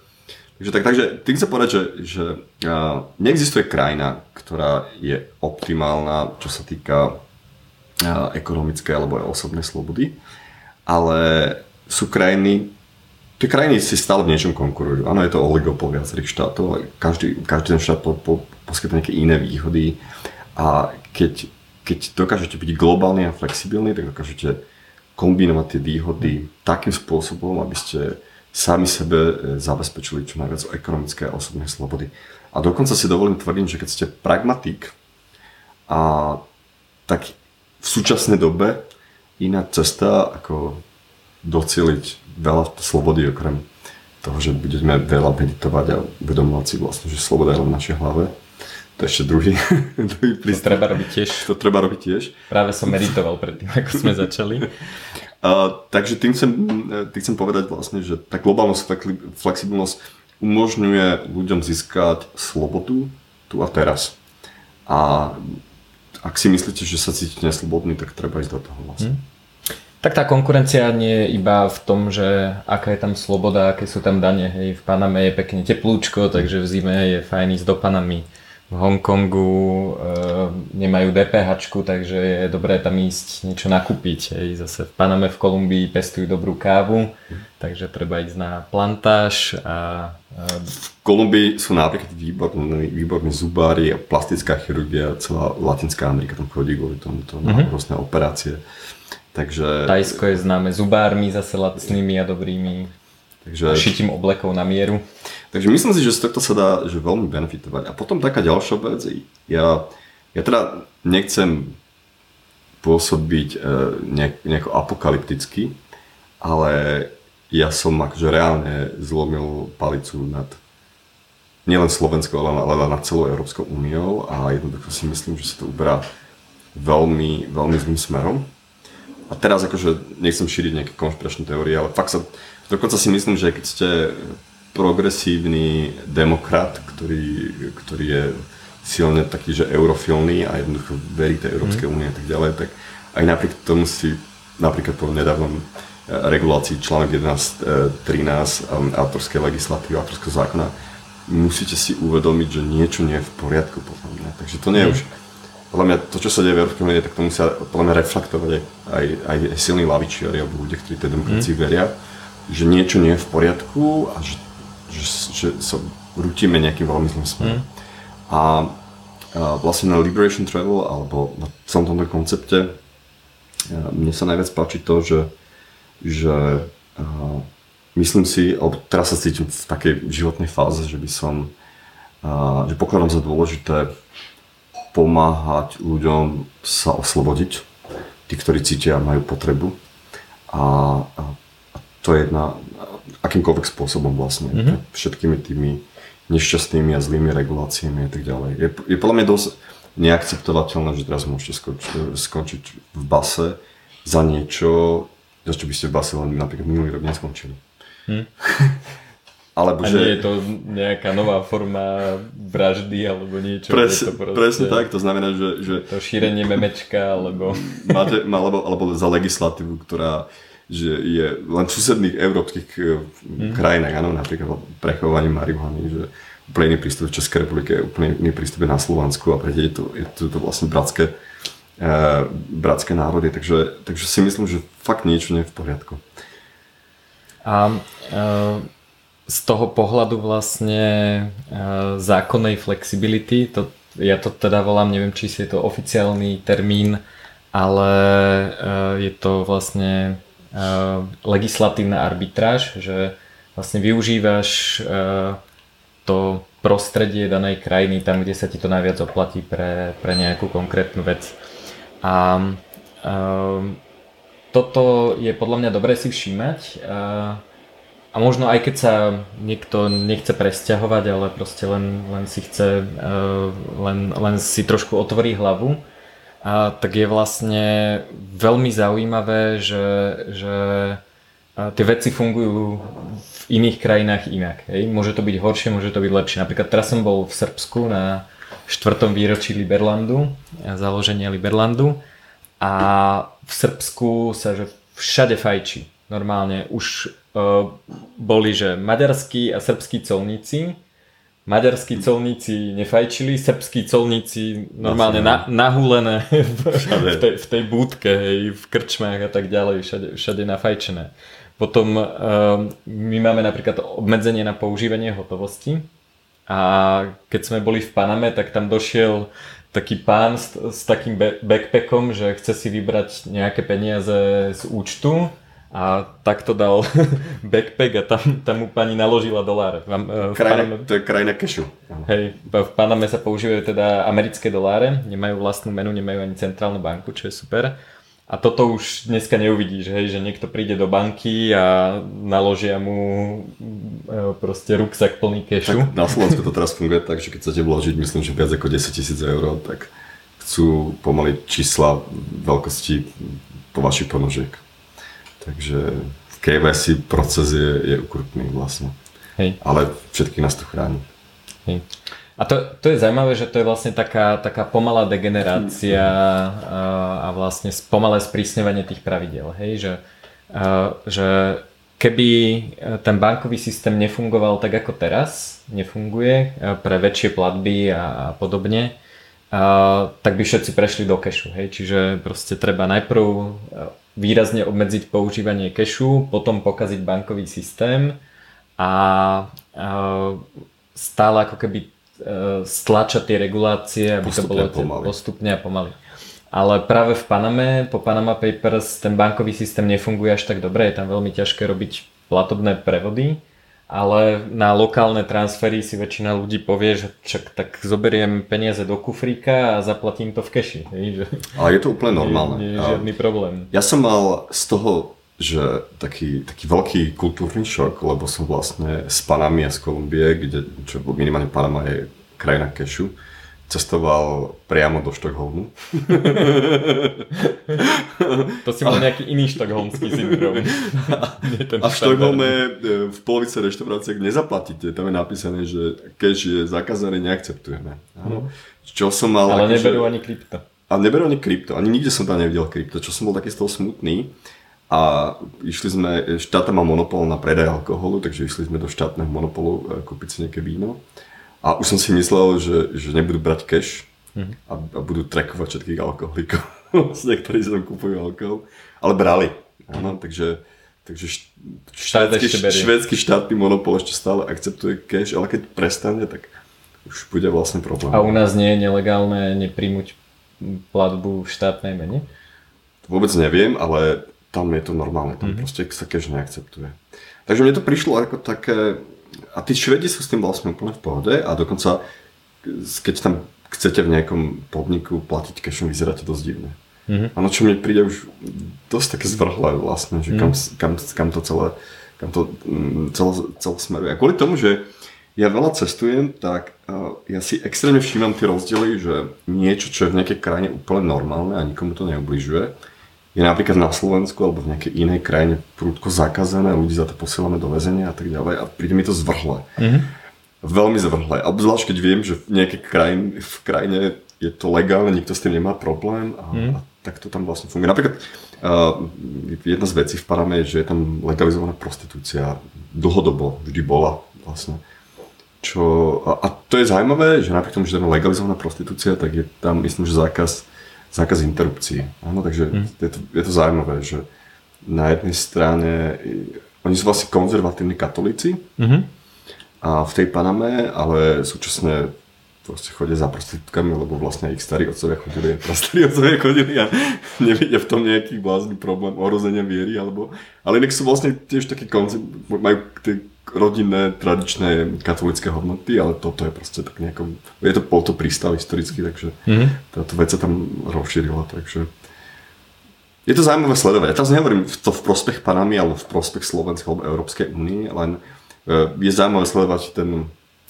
[0.59, 2.23] Takže, tak, takže tým chcem povedať, že, že
[2.67, 10.19] uh, neexistuje krajina, ktorá je optimálna, čo sa týka uh, ekonomickej alebo aj osobnej slobody,
[10.83, 11.19] ale
[11.87, 12.75] sú krajiny,
[13.39, 15.07] tie krajiny si stále v niečom konkurujú.
[15.07, 19.15] Áno, je to oligopol viacerých štátov, ale každý, každý ten štát po, po, poskytne nejaké
[19.15, 19.95] iné výhody
[20.59, 21.47] a keď,
[21.87, 24.59] keď dokážete byť globálny a flexibilný, tak dokážete
[25.15, 26.33] kombinovať tie výhody
[26.67, 28.19] takým spôsobom, aby ste
[28.51, 32.11] sami sebe e, zabezpečili čo najviac ekonomické a osobné slobody.
[32.51, 34.91] A dokonca si dovolím tvrdiť, že keď ste pragmatik
[35.87, 36.35] a
[37.07, 37.31] tak
[37.79, 38.83] v súčasnej dobe
[39.39, 40.81] iná cesta, ako
[41.45, 43.61] docieliť veľa slobody, okrem
[44.19, 47.95] toho, že budeme veľa meditovať a uvedomovať si vlastne, že sloboda je len v našej
[47.99, 48.23] hlave.
[48.99, 49.53] To je ešte druhý,
[50.11, 50.67] druhý prístup.
[50.67, 51.29] To treba robiť tiež.
[51.47, 52.23] To treba robiť tiež.
[52.51, 54.55] Práve som meditoval predtým, ako sme začali.
[55.39, 56.51] Uh, takže tým chcem,
[57.15, 58.91] tým chcem povedať vlastne, že tá globálnosť,
[59.39, 60.03] flexibilnosť
[60.43, 63.07] umožňuje ľuďom získať slobodu
[63.47, 64.19] tu a teraz.
[64.83, 65.31] A
[66.19, 69.15] ak si myslíte, že sa cítite neslobodný, tak treba ísť do toho vlastne.
[69.15, 69.38] Hmm.
[69.99, 73.99] Tak tá konkurencia nie je iba v tom, že aká je tam sloboda, aké sú
[73.99, 74.47] tam dane.
[74.47, 78.23] Hej, v Paname je pekne teplúčko, takže v zime je fajn ísť do Panamy
[78.69, 79.91] v Hongkongu e,
[80.77, 81.49] nemajú DPH,
[81.81, 84.37] takže je dobré tam ísť niečo nakúpiť.
[84.37, 84.61] Ej.
[84.61, 87.09] Zase v Paname, v Kolumbii pestujú dobrú kávu,
[87.57, 89.57] takže treba ísť na plantáž.
[89.65, 90.45] A, a...
[90.61, 96.77] V Kolumbii sú napríklad výborní, výborní zubári a plastická chirurgia, celá Latinská Amerika tam chodí
[96.77, 97.97] kvôli tomu, to mm-hmm.
[97.97, 98.61] operácie.
[99.33, 99.85] Takže...
[99.87, 102.89] Tajsko je známe zubármi zase lacnými a dobrými.
[103.43, 103.77] Takže...
[103.77, 104.99] Šitím oblekov na mieru.
[105.49, 107.89] Takže myslím si, že z tohto sa dá že veľmi benefitovať.
[107.89, 109.01] A potom taká ďalšia vec,
[109.49, 109.89] ja,
[110.37, 111.73] ja teda nechcem
[112.79, 113.57] pôsobiť e,
[114.07, 115.75] nejak, nejako apokalypticky,
[116.39, 117.05] ale
[117.49, 120.47] ja som akože reálne zlomil palicu nad
[121.67, 125.69] nielen Slovenskou, ale, ale nad celou Európskou úniou a jednoducho si myslím, že sa to
[125.69, 126.01] uberá
[126.77, 128.37] veľmi, veľmi zlým smerom.
[129.29, 132.19] A teraz akože nechcem šíriť nejaké konšpiračné teórie, ale fakt sa,
[132.67, 133.87] dokonca si myslím, že keď ste
[134.73, 137.53] progresívny demokrat, ktorý,
[137.85, 138.23] ktorý je
[138.81, 141.93] silne taký, že eurofilný a jednoducho verí tej Európskej mhm.
[141.93, 142.11] únie mm.
[142.11, 142.69] a tak ďalej, tak
[143.17, 144.17] aj napriek tomu si
[144.57, 145.61] napríklad po nedávnom e,
[146.09, 148.01] regulácii článok 11.13
[148.73, 150.67] um, autorskej legislatívy, autorského zákona,
[151.29, 154.29] musíte si uvedomiť, že niečo nie je v poriadku podľa mňa.
[154.41, 154.93] Takže to nie je mm.
[154.97, 155.01] už
[155.69, 158.51] podľa mňa to, čo sa deje v Európskej únie, tak to musia podľa mňa reflektovať
[158.57, 161.61] aj, aj, aj silní lavičiari alebo ľudia, ktorí tej demokracii mm.
[161.61, 161.85] veria,
[162.49, 164.37] že niečo nie je v poriadku a že
[164.89, 165.77] že, že sa
[166.17, 167.61] rútime nejakým veľmi zlým smerom.
[167.61, 167.65] Mm.
[168.29, 168.41] A, a
[169.61, 172.73] vlastne na Liberation Travel alebo na celom tomto koncepte
[173.69, 175.19] mne sa najviac páči to, že,
[176.01, 176.35] že
[176.97, 177.03] a,
[177.99, 181.51] myslím si, alebo teraz sa cítim v takej životnej fáze, že by som,
[182.25, 183.93] a, že pokladám za dôležité
[184.91, 187.51] pomáhať ľuďom sa oslobodiť,
[188.29, 189.73] tí, ktorí cítia a majú potrebu.
[190.49, 190.63] A,
[191.05, 191.23] a
[192.01, 192.57] to je jedna,
[193.21, 194.77] akýmkoľvek spôsobom vlastne, mm-hmm.
[194.95, 195.71] všetkými tými
[196.29, 198.51] nešťastnými a zlými reguláciami a tak ďalej.
[198.57, 199.47] Je, je podľa mňa dosť
[199.97, 201.81] neakceptovateľné, že teraz môžete skoč,
[202.15, 202.63] skončiť
[202.93, 203.57] v base
[204.05, 205.05] za niečo,
[205.43, 207.57] za čo by ste v base len napríklad minulý rok neskončili.
[208.05, 208.25] Hm.
[209.57, 209.97] Alebo a že...
[209.97, 210.31] nie je to
[210.71, 213.73] nejaká nová forma vraždy alebo niečo.
[213.73, 215.49] Pres, to proste, presne tak, to znamená, že...
[215.65, 217.57] že to šírenie memečka alebo...
[217.91, 220.31] Máte, alebo, alebo za legislatívu, ktorá
[220.69, 223.57] že je len v susedných európskych mm.
[223.57, 226.01] krajinách, áno, napríklad prechovanie marihuany, že
[226.45, 229.89] úplne iný prístup v Českej republike, úplne iný prístup na Slovensku a pre je to,
[229.97, 235.33] je to, to vlastne bratské, uh, bratské národy, takže, takže si myslím, že fakt niečo
[235.33, 235.93] nie je v poriadku.
[237.45, 238.61] A uh,
[239.29, 240.85] z toho pohľadu vlastne
[241.53, 243.69] uh, zákonnej flexibility, to,
[244.01, 246.97] ja to teda volám, neviem, či si je to oficiálny termín,
[247.53, 247.91] ale
[248.57, 250.17] uh, je to vlastne
[250.49, 250.99] Eh,
[251.29, 253.13] legislatívna arbitráž, že
[253.53, 255.37] vlastne využívaš eh,
[256.09, 261.05] to prostredie danej krajiny tam, kde sa ti to najviac oplatí pre, pre nejakú konkrétnu
[261.05, 261.31] vec.
[262.03, 263.77] A um,
[264.51, 266.83] toto je podľa mňa dobré si všímať.
[268.09, 268.93] A možno aj keď sa
[269.37, 275.37] niekto nechce presťahovať, ale proste len, len si chce, uh, len, len si trošku otvorí
[275.37, 275.77] hlavu,
[276.39, 277.65] a tak je vlastne
[278.15, 279.87] veľmi zaujímavé, že,
[280.31, 280.55] že
[281.75, 282.79] tie veci fungujú
[283.19, 284.63] v iných krajinách inak.
[284.71, 284.87] Hej.
[284.87, 286.39] Môže to byť horšie, môže to byť lepšie.
[286.39, 288.23] Napríklad teraz som bol v Srbsku na
[288.71, 290.31] štvrtom výročí Liberlandu,
[290.63, 291.99] založenia Liberlandu
[292.63, 292.73] a
[293.43, 295.91] v Srbsku sa že všade fajčí.
[296.09, 297.69] Normálne už uh,
[298.17, 300.73] boli, že maďarskí a srbskí colníci.
[301.45, 306.25] Maďarskí colníci nefajčili, srbskí colníci normálne na, nahulené
[306.57, 311.13] v, v, tej, v tej búdke, hej, v krčmách a tak ďalej, všade, všade nafajčené.
[311.61, 312.05] Potom um,
[312.85, 315.85] my máme napríklad obmedzenie na používanie hotovosti.
[316.49, 316.59] A
[317.29, 319.29] keď sme boli v Paname, tak tam došiel
[319.69, 321.13] taký pán s, s takým
[321.45, 325.29] backpackom, že chce si vybrať nejaké peniaze z účtu
[325.69, 326.81] a takto dal
[327.53, 329.85] backpack a tam, tam mu pani naložila doláre.
[329.85, 331.69] V, krajina, Paname, to je krajina kešu.
[332.09, 337.13] Hej, v Paname sa používajú teda americké doláre, nemajú vlastnú menu, nemajú ani centrálnu banku,
[337.13, 337.77] čo je super.
[338.29, 343.01] A toto už dneska neuvidíš, hej, že niekto príde do banky a naložia mu
[344.05, 345.89] e, proste ruksak plný kešu.
[345.89, 348.69] Tak na Slovensku to teraz funguje tak, že keď chcete vložiť, myslím, že viac ako
[348.69, 349.89] 10 tisíc eur, tak
[350.45, 352.05] chcú pomaly čísla
[352.45, 353.09] veľkosti
[353.73, 354.53] po vašich ponožiek.
[355.45, 355.79] Takže
[356.39, 358.91] KYC proces je, je ukrutný vlastne.
[359.39, 359.59] Hej.
[359.63, 360.99] Ale všetky nás to chráni.
[361.67, 361.83] Hej.
[362.39, 366.81] A to, to je zaujímavé, že to je vlastne taká, taká pomalá degenerácia a,
[367.23, 369.51] a vlastne pomalé sprísňovanie tých pravidel.
[369.59, 369.71] Hej?
[369.83, 369.93] Že,
[370.55, 370.63] a,
[371.03, 371.27] že
[371.99, 372.29] keby
[373.03, 378.95] ten bankový systém nefungoval tak ako teraz, nefunguje pre väčšie platby a, a podobne,
[379.49, 381.53] a, tak by všetci prešli do kešu.
[381.53, 381.73] Hej?
[381.73, 383.25] Čiže proste treba najprv
[384.19, 388.17] výrazne obmedziť používanie kešu, potom pokaziť bankový systém
[388.77, 389.49] a,
[390.99, 391.87] stále ako keby e,
[392.67, 395.05] stlačať tie regulácie, aby postupne to bolo pomaly.
[395.07, 395.91] postupne a pomaly.
[396.49, 400.97] Ale práve v Paname, po Panama Papers, ten bankový systém nefunguje až tak dobre, je
[400.97, 403.39] tam veľmi ťažké robiť platobné prevody
[403.89, 409.75] ale na lokálne transfery si väčšina ľudí povie, že čak tak zoberiem peniaze do kufríka
[409.75, 410.81] a zaplatím to v keši.
[410.93, 411.25] Že...
[411.57, 412.61] Ale je to úplne normálne.
[412.61, 413.53] Nie, nie je žiadny problém.
[413.73, 419.19] Ja som mal z toho, že taký, taký veľký kultúrny šok, lebo som vlastne z
[419.25, 423.09] Panamy a z Kolumbie, kde, čo minimálne Panama je krajina kešu,
[423.69, 425.69] cestoval priamo do Štokholmu.
[428.65, 430.57] to si mal nejaký iný štokholmský syndrom.
[431.77, 432.67] a v Štokholme e,
[433.13, 434.89] v polovice reštaurácií nezaplatíte.
[434.89, 438.01] Tam je napísané, že cash je zakázané, neakceptujeme.
[438.17, 438.49] No.
[438.81, 439.53] Čo som mal...
[439.53, 440.07] Ale neberú že...
[440.09, 440.57] ani krypto.
[440.89, 441.77] A neberú ani krypto.
[441.77, 444.33] Ani nikde som tam nevidel krypto, čo som bol taký z toho smutný.
[444.89, 449.85] A išli sme, štát mal monopol na predaj alkoholu, takže išli sme do štátneho monopolu
[449.85, 450.97] e, kúpiť si nejaké víno.
[451.59, 454.55] A už som si myslel, že, že nebudú brať cash mm-hmm.
[454.71, 456.63] a, a budú trackovať všetkých alkoholikov,
[456.95, 458.63] vlastne, ktorí si tam kúpujú alkohol.
[459.03, 459.47] Ale brali.
[459.89, 460.61] Áno, takže
[461.09, 461.49] takže
[461.89, 466.45] švédsky, švédsky štátny monopol ešte stále akceptuje cash, ale keď prestane, tak
[467.09, 468.13] už bude vlastne problém.
[468.13, 470.13] A u nás nie je nelegálne nepríjmuť
[470.93, 472.21] platbu v štátnej mene?
[473.09, 475.61] Vôbec neviem, ale tam je to normálne, tam mm-hmm.
[475.65, 476.93] proste sa cash neakceptuje.
[477.49, 479.01] Takže mne to prišlo ako také,
[479.55, 482.03] a tí Švedi sú s tým vlastne úplne v pohode a dokonca
[483.03, 483.33] keď tam
[483.69, 484.41] chcete v nejakom
[484.73, 486.71] podniku platiť cashom, vyzeráte dosť divne.
[487.09, 487.29] Mm-hmm.
[487.33, 488.29] A čo mne príde už
[488.93, 490.77] dosť také zvrhlé vlastne, že kam, mm.
[490.77, 491.67] kam, kam to celé,
[492.21, 494.09] kam to mm, celé, celé smeruje.
[494.13, 494.85] A kvôli tomu, že
[495.33, 499.13] ja veľa cestujem, tak uh, ja si extrémne všímam tie rozdiely, že
[499.49, 502.77] niečo, čo je v nejakej krajine úplne normálne a nikomu to neubližuje,
[503.37, 507.61] je napríklad na Slovensku alebo v nejakej inej krajine prúdko zakázané, ľudí za to posielame
[507.61, 509.61] do väzenia a tak ďalej a príde mi to zvrhle.
[509.77, 510.01] Mm-hmm.
[510.59, 511.37] Veľmi zvrhle.
[511.39, 513.97] A obzvlášť keď viem, že v nejakej krajine, v krajine
[514.41, 516.71] je to legálne, nikto s tým nemá problém a, mm.
[516.75, 517.91] a tak to tam vlastne funguje.
[517.91, 518.15] Napríklad
[518.63, 519.07] uh,
[519.63, 522.59] jedna z vecí v Paname je, že je tam legalizovaná prostitúcia.
[522.95, 524.79] Dlhodobo vždy bola vlastne.
[525.59, 525.83] Čo,
[526.23, 529.43] a, a to je zaujímavé, že napriek tomu, že je tam legalizovaná prostitúcia, tak je
[529.59, 530.63] tam myslím, že zákaz
[531.11, 532.05] zákaz interrupcií.
[532.21, 532.85] Áno, takže mm.
[533.01, 534.21] je, to, je to zaujímavé, že
[534.85, 535.91] na jednej strane
[536.87, 539.01] oni sú vlastne konzervatívni katolíci mm-hmm.
[539.83, 542.15] a v tej Paname, ale súčasne
[542.63, 546.85] proste chodia za prostitútkami, lebo vlastne ich starí otcovia chodili, starí otcovia chodili a
[547.43, 550.29] nevidia v tom nejaký blázny problém ohrozenia viery, alebo,
[550.61, 556.45] ale inak sú vlastne tiež taký koncept, majú tie rodinné, tradičné katolické hodnoty, ale toto
[556.45, 559.69] je proste tak nejako, je to, bol to prístav historicky, takže mm-hmm.
[559.93, 561.89] táto vec sa tam rozšírila, takže
[563.29, 564.07] je to zaujímavé sledovať.
[564.09, 568.17] Ja teraz nehovorím to v prospech Panamy alebo v prospech Slovenskej alebo Európskej únie, len
[568.65, 570.09] e, je zaujímavé sledovať ten,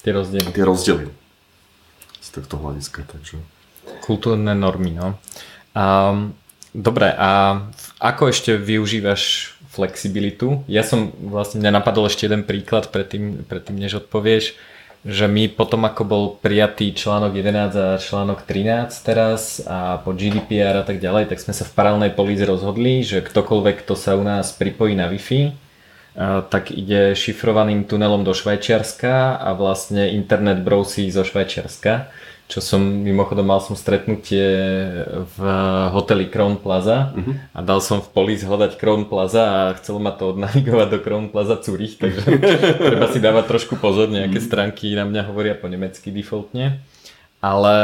[0.04, 0.48] tie rozdiely.
[0.52, 1.06] Tie rozdiely
[2.20, 3.08] z tohto hľadiska.
[3.08, 3.40] Takže.
[4.04, 5.16] Kultúrne normy, no.
[5.72, 6.14] A,
[6.76, 7.64] dobre, a
[7.98, 10.66] ako ešte využívaš flexibilitu?
[10.66, 14.58] Ja som vlastne, mňa napadol ešte jeden príklad predtým, predtým než odpovieš
[15.00, 20.76] že my potom ako bol prijatý článok 11 a článok 13 teraz a po GDPR
[20.76, 24.20] a tak ďalej, tak sme sa v paralelnej políze rozhodli, že ktokoľvek, kto sa u
[24.20, 25.56] nás pripojí na Wi-Fi,
[26.52, 32.12] tak ide šifrovaným tunelom do Švajčiarska a vlastne internet brousí zo Švajčiarska
[32.50, 34.42] čo som mimochodom mal som stretnutie
[35.38, 35.38] v
[35.94, 37.54] hoteli Crown Plaza uh-huh.
[37.54, 41.30] a dal som v polis hľadať Crown Plaza a chcel ma to odnavigovať do Crown
[41.30, 42.26] Plaza Zurich, takže
[42.90, 44.50] treba si dávať trošku pozor, nejaké uh-huh.
[44.50, 46.82] stránky na mňa hovoria po nemecky defaultne.
[47.38, 47.74] Ale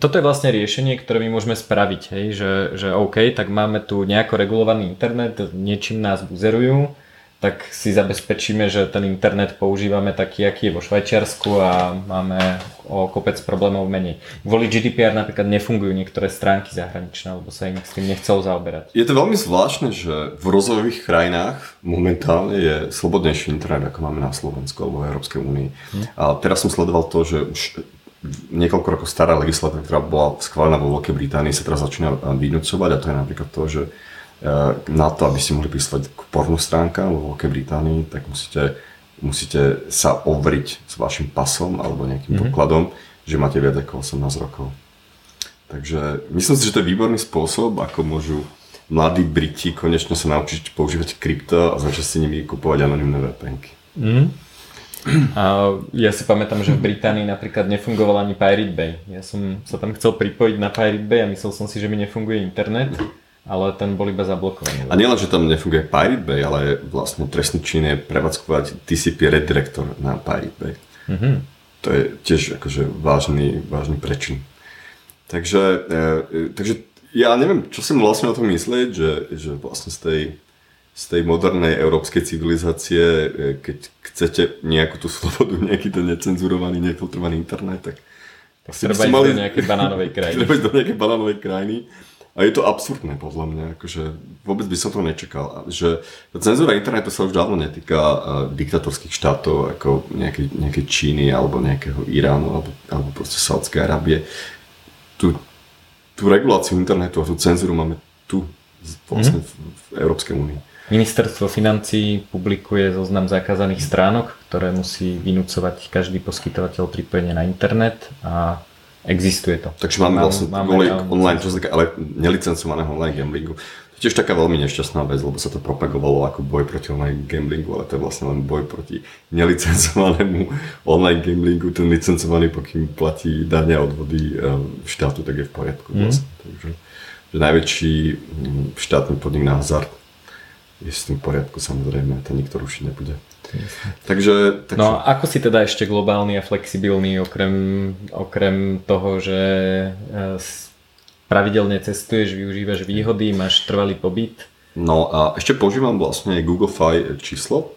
[0.00, 4.08] toto je vlastne riešenie, ktoré my môžeme spraviť, hej, že, že OK, tak máme tu
[4.08, 6.96] nejako regulovaný internet, niečím nás buzerujú,
[7.42, 12.38] tak si zabezpečíme, že ten internet používame taký, aký je vo Švajčiarsku a máme
[12.86, 14.22] o kopec problémov menej.
[14.46, 18.94] Kvôli GDPR napríklad nefungujú niektoré stránky zahraničné, lebo sa im s tým nechcel zaoberať.
[18.94, 24.30] Je to veľmi zvláštne, že v rozvojových krajinách momentálne je slobodnejší internet, ako máme na
[24.30, 25.68] Slovensku alebo v Európskej únii.
[25.74, 26.04] Hm.
[26.14, 27.60] A teraz som sledoval to, že už
[28.54, 33.00] niekoľko rokov stará legislatíva, ktorá bola schválená vo Veľkej Británii, sa teraz začína vynúcovať a
[33.02, 33.82] to je napríklad to, že
[34.90, 38.74] na to, aby ste mohli pristať k pornu stránka vo Veľkej Británii, tak musíte,
[39.22, 42.50] musíte sa ovriť s vašim pasom alebo nejakým mm-hmm.
[42.50, 42.90] dokladom,
[43.22, 44.74] že máte viac ako 18 rokov.
[45.70, 48.38] Takže myslím si, že to je výborný spôsob, ako môžu
[48.92, 53.70] mladí Briti konečne sa naučiť používať krypto a začať si nimi kupovať anonimné VPNky.
[53.96, 54.26] Mm.
[55.34, 59.02] A ja si pamätám, že v Británii napríklad nefungoval ani Pirate Bay.
[59.10, 61.98] Ja som sa tam chcel pripojiť na Pirate Bay a myslel som si, že mi
[61.98, 62.94] nefunguje internet
[63.42, 64.86] ale ten bol iba zablokovaný.
[64.86, 69.98] A nielen, že tam nefunguje Pirate Bay, ale vlastne trestný čin je prevádzkovať TCP redirector
[69.98, 70.74] na Pirate Bay.
[71.10, 71.34] Mm-hmm.
[71.82, 74.46] To je tiež akože vážny, vážny prečin.
[75.26, 75.98] Takže, e,
[76.30, 80.20] e, takže ja neviem, čo si vlastne o tom myslieť, že, že vlastne z tej,
[80.94, 83.26] z tej modernej európskej civilizácie, e,
[83.58, 87.96] keď chcete nejakú tú slobodu, nejaký ten necenzurovaný, nefiltrovaný internet, tak
[88.62, 89.34] Treba ísť mali...
[89.34, 90.38] do nejakej banánovej krajiny.
[90.38, 91.76] Treba ísť do nejakej banánovej krajiny
[92.32, 94.02] a je to absurdné podľa mňa, akože
[94.48, 95.68] vôbec by som to nečakal.
[95.68, 96.00] Že
[96.40, 98.16] cenzúra internetu sa už dávno netýka uh,
[98.48, 104.24] diktatorských štátov ako nejakej, nejakej Číny alebo nejakého Iránu alebo, alebo proste Saudskej Arábie.
[105.20, 105.36] Tú,
[106.16, 108.48] tú reguláciu internetu a tú cenzúru máme tu
[109.12, 109.46] vlastne mm.
[109.46, 110.58] v, v Európskej únii.
[110.88, 118.60] Ministerstvo financí publikuje zoznam zakázaných stránok, ktoré musí vynúcovať každý poskytovateľ pripojenia na internet a
[119.02, 119.74] Existuje to.
[119.82, 120.78] Takže máme vlastne máme
[121.10, 123.54] online, čo sa týka ale nelicencovaného online gamblingu.
[123.58, 127.26] To je tiež taká veľmi nešťastná vec, lebo sa to propagovalo ako boj proti online
[127.26, 129.02] gamblingu, ale to je vlastne len boj proti
[129.34, 130.50] nelicencovanému
[130.94, 131.74] online gamblingu.
[131.74, 135.90] Ten licencovaný, pokým platí dania odvody eh, štátu, tak je v poriadku.
[135.90, 136.06] Mm.
[136.06, 136.26] Vlastne.
[136.42, 136.70] Takže
[137.32, 139.88] že najväčší mm, štátny podnik na hazard
[140.84, 143.16] je s tým v poriadku, samozrejme, to nikto rušiť nebude.
[144.08, 144.80] Takže, takže...
[144.80, 147.54] No ako si teda ešte globálny a flexibilný okrem,
[148.12, 149.40] okrem toho, že
[149.92, 150.40] e,
[151.28, 154.48] pravidelne cestuješ, využívaš výhody, máš trvalý pobyt?
[154.72, 157.76] No a ešte používam vlastne Google Fi číslo,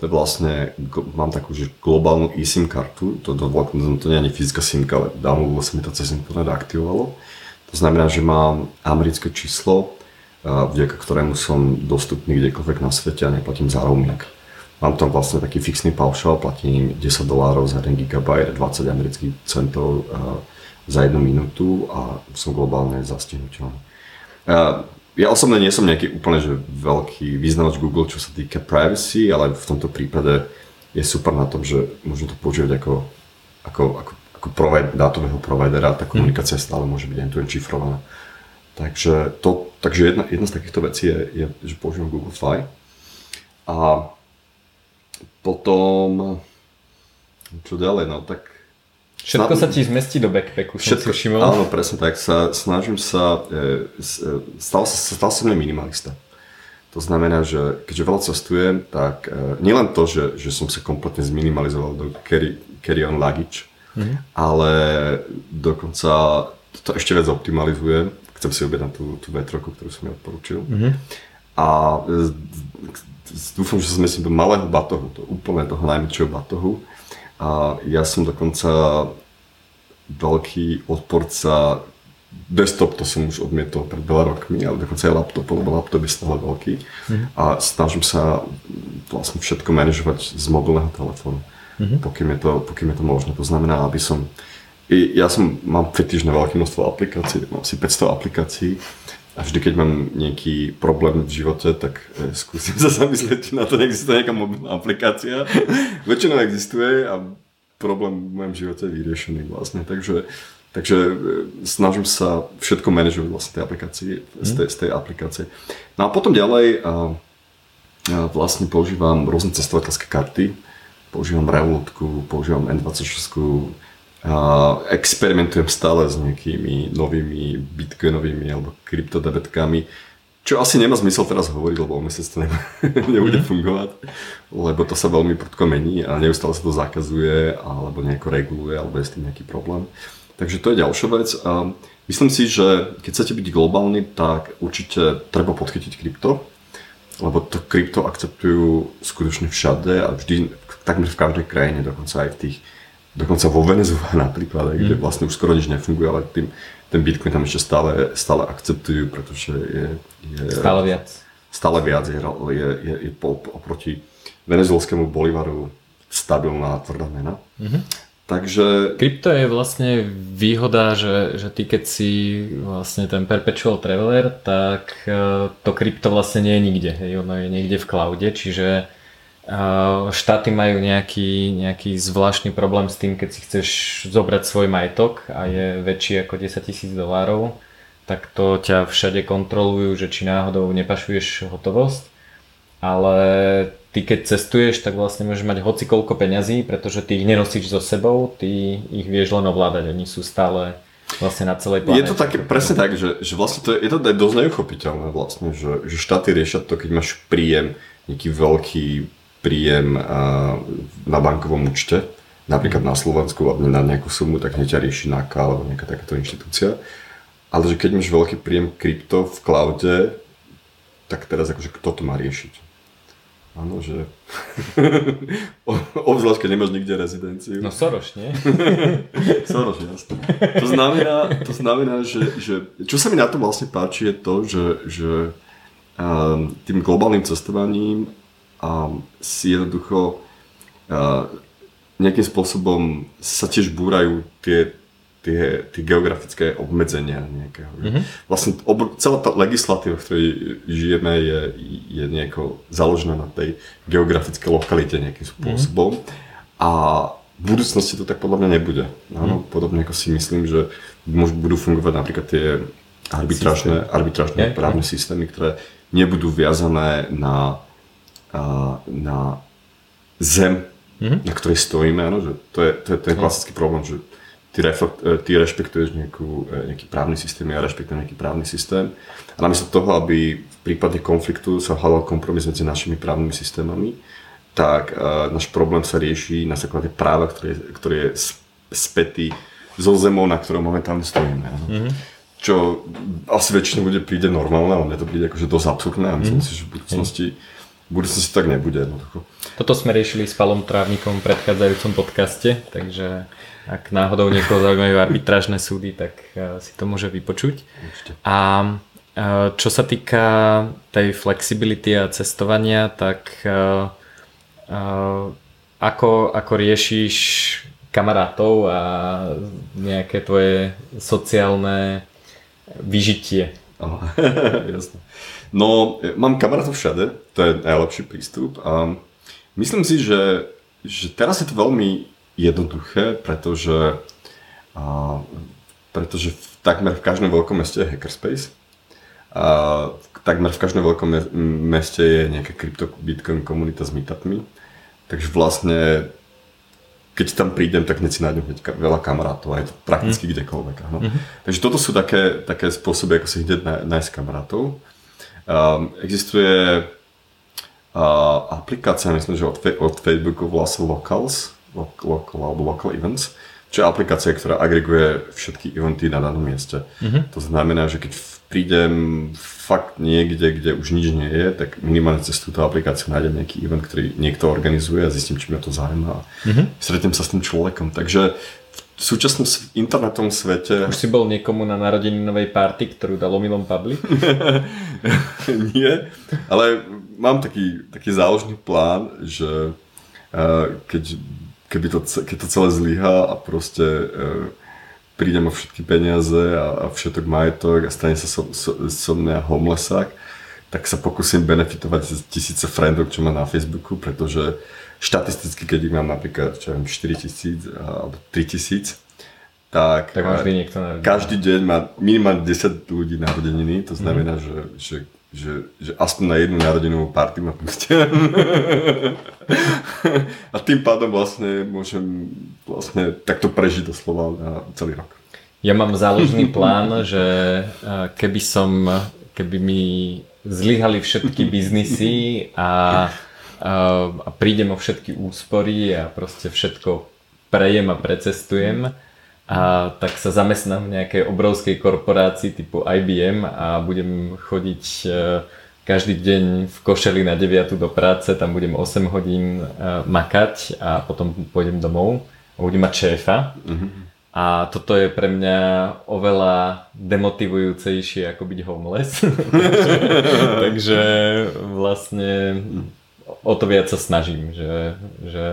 [0.00, 0.72] to je vlastne,
[1.12, 3.52] mám takú že globálnu eSIM kartu, to, to,
[4.00, 7.12] to, nie je fyzická SIMka, ale dávno sa mi to cez internet aktivovalo.
[7.68, 9.92] To znamená, že mám americké číslo,
[10.44, 14.24] vďaka ktorému som dostupný kdekoľvek na svete a neplatím za roaming.
[14.80, 20.08] Mám tam vlastne taký fixný paušal, platím 10 dolárov za 1 GB, 20 amerických centov
[20.08, 20.40] uh,
[20.88, 23.76] za jednu minútu a som globálne zastihnutelný.
[24.48, 24.88] Uh,
[25.20, 29.52] ja osobne nie som nejaký úplne že veľký význavač Google, čo sa týka privacy, ale
[29.52, 30.48] v tomto prípade
[30.96, 33.04] je super na tom, že môžem to používať ako,
[33.68, 38.00] ako, ako, ako provide, dátového providera, tá komunikácia stále môže byť end-to-end šifrovaná.
[38.80, 42.64] Takže, to, takže jedna, jedna z takýchto vecí je, je že používam Google Fi.
[43.68, 44.08] A
[45.40, 46.38] potom,
[47.66, 48.46] čo ďalej, no tak...
[49.20, 51.40] Všetko sa ti zmestí do backpacku, všetko, som si všimol.
[51.44, 52.16] Áno, presne tak.
[52.16, 56.16] Sa, snažím sa, e, e, stal, stal mne minimalista.
[56.96, 61.20] To znamená, že keďže veľa cestujem, tak e, nielen to, že, že som sa kompletne
[61.22, 64.16] zminimalizoval do carry, carry on luggage, mm-hmm.
[64.34, 64.72] ale
[65.52, 66.10] dokonca
[66.82, 68.10] to ešte viac optimalizujem.
[68.40, 70.64] Chcem si objednať tú, tú vetroku, ktorú som mi odporúčil.
[70.64, 70.92] Mm-hmm.
[71.60, 71.68] A
[73.54, 76.82] dúfam, že sa zmestím do malého batohu, do úplne toho najmäčšieho batohu.
[77.40, 78.68] A ja som dokonca
[80.10, 81.80] veľký odporca
[82.30, 86.10] desktop to som už odmietol pred veľa rokmi, ale dokonca aj laptop, lebo laptop je
[86.14, 86.74] stále veľký.
[86.78, 87.26] Mm-hmm.
[87.34, 88.46] A snažím sa
[89.10, 91.42] vlastne všetko manažovať z mobilného telefónu,
[91.78, 91.98] mm-hmm.
[91.98, 93.30] pokým, je to, pokým je to možné.
[93.34, 94.26] To znamená, aby som...
[94.90, 98.72] Ja som, mám fetiš na veľké množstvo aplikácií, mám asi 500 aplikácií
[99.38, 103.78] a vždy, keď mám nejaký problém v živote, tak e, skúsim sa zamyslieť, na to
[103.78, 105.46] neexistuje nejaká mobilná aplikácia.
[106.10, 107.22] Väčšinou existuje a
[107.78, 109.86] problém v mojom živote je vyriešený vlastne.
[109.86, 110.26] Takže
[110.70, 111.14] Takže e,
[111.66, 115.44] snažím sa všetko manažovať vlastne tej aplikácii, z, tej, z tej aplikácie.
[115.98, 116.94] No a potom ďalej a, a
[118.30, 120.54] vlastne používam rôzne cestovateľské karty,
[121.10, 123.34] používam Revolutku, používam N26,
[124.20, 124.36] a
[124.92, 129.88] experimentujem stále s nejakými novými bitcoinovými alebo kryptodebetkami,
[130.44, 132.44] čo asi nemá zmysel teraz hovoriť, lebo o mesiac to
[133.14, 133.46] nebude mm.
[133.48, 133.90] fungovať,
[134.52, 139.00] lebo to sa veľmi prudko mení a neustále sa to zakazuje alebo nejako reguluje, alebo
[139.00, 139.84] je s tým nejaký problém.
[140.40, 141.28] Takže to je ďalšia vec.
[141.44, 141.68] A
[142.08, 146.48] myslím si, že keď chcete byť globálny, tak určite treba podchytiť krypto,
[147.20, 150.48] lebo to krypto akceptujú skutočne všade a vždy,
[150.88, 152.56] takmer v každej krajine, dokonca aj v tých,
[153.14, 154.78] dokonca vo Venezuele napríklad, mm.
[154.78, 156.46] kde vlastne už skoro nič nefunguje, ale tým,
[156.90, 159.86] ten Bitcoin tam ešte stále, stále akceptujú, pretože je,
[160.34, 160.44] je...
[160.50, 161.06] Stále viac.
[161.50, 163.10] Stále viac je, je, je, je
[163.54, 164.02] oproti
[164.46, 165.70] venezuelskému bolivaru
[166.10, 167.38] stabilná tvrdá mena.
[167.58, 167.82] Mm-hmm.
[168.30, 168.94] Takže...
[168.94, 170.06] Krypto je vlastne
[170.38, 172.10] výhoda, že, že ty keď si
[172.62, 176.92] vlastne ten perpetual traveler, tak e, to krypto vlastne nie je nikde.
[176.94, 178.86] Hej, ono je niekde v cloude, čiže
[180.14, 183.68] štáty majú nejaký, nejaký zvláštny problém s tým, keď si chceš
[184.06, 187.58] zobrať svoj majetok a je väčší ako 10 tisíc dolárov,
[188.06, 192.06] tak to ťa všade kontrolujú, že či náhodou nepašuješ hotovosť.
[192.80, 193.18] Ale
[193.90, 197.82] ty keď cestuješ, tak vlastne môžeš mať hoci koľko peňazí, pretože ty ich nenosíš so
[197.82, 200.78] sebou, ty ich vieš len ovládať, oni sú stále
[201.18, 202.06] vlastne na celej planete.
[202.06, 205.08] Je to také, presne tak, že, že vlastne to je, je to aj dosť neuchopiteľné
[205.10, 207.74] vlastne, že, že štáty riešia to, keď máš príjem,
[208.06, 208.86] nejaký veľký
[209.40, 209.96] príjem
[211.08, 212.04] na bankovom účte,
[212.50, 216.76] napríklad na Slovensku na nejakú sumu, tak hneď ťa rieši NAKA alebo nejaká takáto inštitúcia.
[217.50, 219.96] Ale že keď máš veľký príjem krypto v cloude,
[221.10, 222.70] tak teraz akože kto to má riešiť?
[223.58, 224.06] Áno, že
[225.98, 227.58] obzvlášť, keď nemáš nikde rezidenciu.
[227.58, 228.30] No Soroš, nie?
[229.50, 230.22] Soroš, jasne.
[230.62, 232.54] To znamená, to znamená že, že
[232.86, 235.10] čo sa mi na tom vlastne páči je to, že, že
[235.98, 238.06] um, tým globálnym cestovaním
[238.60, 240.20] um, si jednoducho
[240.88, 241.28] uh,
[242.00, 242.80] nejakým spôsobom
[243.20, 244.72] sa tiež búrajú tie
[245.20, 247.72] tie, tie geografické obmedzenia nejakého.
[247.76, 248.02] Mm-hmm.
[248.24, 250.28] Vlastne obr- celá tá legislatíva, v ktorej
[250.64, 251.40] žijeme, je,
[251.92, 255.32] je nejako založená na tej geografickej lokalite nejakým mhm.
[255.36, 255.90] spôsobom.
[256.00, 256.60] Mm-hmm.
[256.60, 256.70] A
[257.40, 258.84] v budúcnosti to tak podľa mňa nebude.
[259.12, 259.52] Áno, mm-hmm.
[259.52, 260.72] Podobne ako si myslím, že
[261.08, 262.44] budú fungovať napríklad tie
[263.12, 267.58] arbitrážne, arbitrážne yeah, právne systémy, ktoré nebudú viazané na,
[268.86, 269.42] na
[270.20, 270.68] zem,
[271.00, 271.20] mm-hmm.
[271.24, 272.00] na ktorej stojíme.
[272.04, 273.96] Áno, že to, je, to, je, to je klasický problém, že
[274.52, 278.92] ty, reflekt, e, ty rešpektuješ nejakú, e, nejaký právny systém, ja rešpektujem nejaký právny systém.
[279.34, 283.96] A namiesto toho, aby v prípade konfliktu sa hľadal kompromis medzi našimi právnymi systémami,
[284.50, 288.34] tak uh, náš problém sa rieši na základe práva, ktoré, ktoré je
[288.68, 289.30] spätý
[289.78, 291.48] so zemou, na ktorom momentálne stojíme.
[291.48, 291.90] Mm-hmm.
[292.42, 292.84] Čo
[293.30, 296.52] asi väčšine bude príde normálne, ale mne to príde akože dosť absurdné a myslím mm-hmm.
[296.52, 297.26] si, že v budúcnosti
[297.90, 299.26] v budúcnosti tak nebude jednoducho.
[299.58, 303.26] Toto sme riešili s Palom Trávnikom v predchádzajúcom podcaste, takže
[303.66, 307.66] ak náhodou niekoho zaujímajú arbitrážne súdy, tak eh, si to môže vypočuť.
[307.66, 308.10] Určite.
[308.22, 308.38] A
[309.18, 310.24] eh, čo sa týka
[310.94, 313.90] tej flexibility a cestovania, tak eh,
[315.82, 317.16] ako, ako riešiš
[317.90, 318.80] kamarátov a
[319.74, 322.06] nejaké tvoje sociálne
[322.78, 323.58] vyžitie?
[323.82, 323.98] Oh,
[324.78, 325.02] jasne.
[325.50, 328.94] No, mám kamarátov všade, to je najlepší prístup a
[329.58, 330.46] myslím si, že,
[330.86, 332.06] že teraz je to veľmi
[332.38, 333.98] jednoduché, pretože,
[334.78, 334.82] a,
[335.90, 338.54] pretože v, takmer v každom veľkom meste je hackerspace.
[339.30, 339.44] A
[339.94, 341.20] v, takmer v každom veľkom me,
[341.78, 344.42] meste je nejaká krypto bitcoin komunita s meetupmi.
[345.10, 346.10] Takže vlastne
[347.18, 350.30] keď tam prídem, tak hneď si nájdem hneď veľa kamarátov, aj prakticky mm.
[350.32, 350.76] kdekoľvek.
[350.88, 350.98] No.
[351.04, 351.20] Mm-hmm.
[351.44, 354.80] Takže toto sú také, také spôsoby, ako si hneď nájsť kamarátov.
[355.50, 362.94] Um, existuje uh, aplikácia, myslím, že od, od Facebooku volá sa Locals, local alebo local
[362.94, 363.34] events,
[363.70, 366.86] čo je aplikácia, ktorá agreguje všetky eventy na danom mieste.
[367.02, 367.34] Mm-hmm.
[367.34, 368.12] To znamená, že keď
[368.50, 368.94] prídem
[369.38, 373.86] fakt niekde, kde už nič nie je, tak minimálne cez túto aplikáciu nájdem nejaký event,
[373.86, 376.66] ktorý niekto organizuje a zistím, či mňa to zaujíma mm-hmm.
[376.82, 377.94] stretnem sa s tým človekom.
[377.94, 378.59] Takže v
[379.00, 380.84] v súčasnom internetovom svete...
[380.84, 383.96] Už si bol niekomu na narodeninovej party, ktorú dal omylom Pabli?
[385.72, 386.12] Nie,
[386.52, 386.84] ale
[387.16, 389.72] mám taký, taký záložný plán, že
[390.36, 391.16] uh, keď,
[391.72, 394.52] keby to, keď to celé zlyhá a proste uh,
[395.16, 399.48] prídem o všetky peniaze a, a všetok majetok a stane sa so, so, so mňa
[399.48, 400.12] homelessák,
[400.68, 404.60] tak sa pokúsim benefitovať z tisíce friendov, čo má na Facebooku, pretože
[405.00, 409.00] štatisticky, keď ich mám napríklad, čo viem, 4 tisíc alebo 3 tisíc,
[409.72, 414.42] tak, tak máš niekto každý deň má minimálne 10 ľudí narodeniny, to znamená, mm.
[414.42, 414.96] že, že,
[415.30, 418.10] že, že aspoň na jednu narodenovú party ma pustia.
[420.54, 422.34] A tým pádom vlastne môžem
[422.66, 425.14] vlastne takto prežiť doslova na celý rok.
[425.62, 427.22] Ja mám záložný plán, že
[428.18, 428.90] keby som,
[429.38, 429.82] keby mi
[430.42, 433.08] zlyhali všetky biznisy a
[433.60, 437.06] a prídem o všetky úspory a proste všetko
[437.52, 438.96] prejem a precestujem
[439.50, 445.08] a tak sa zamestnám v nejakej obrovskej korporácii typu IBM a budem chodiť e,
[445.82, 449.62] každý deň v košeli na 9 do práce, tam budem 8 hodín e,
[450.06, 452.22] makať a potom pôjdem domov
[452.54, 453.58] a budem mať šéfa.
[453.66, 453.90] Mm-hmm.
[454.30, 455.58] A toto je pre mňa
[456.06, 459.26] oveľa demotivujúcejšie ako byť homeless.
[459.50, 459.94] takže,
[460.70, 461.02] takže
[461.74, 462.30] vlastne
[463.42, 465.44] o to viac sa snažím, že, že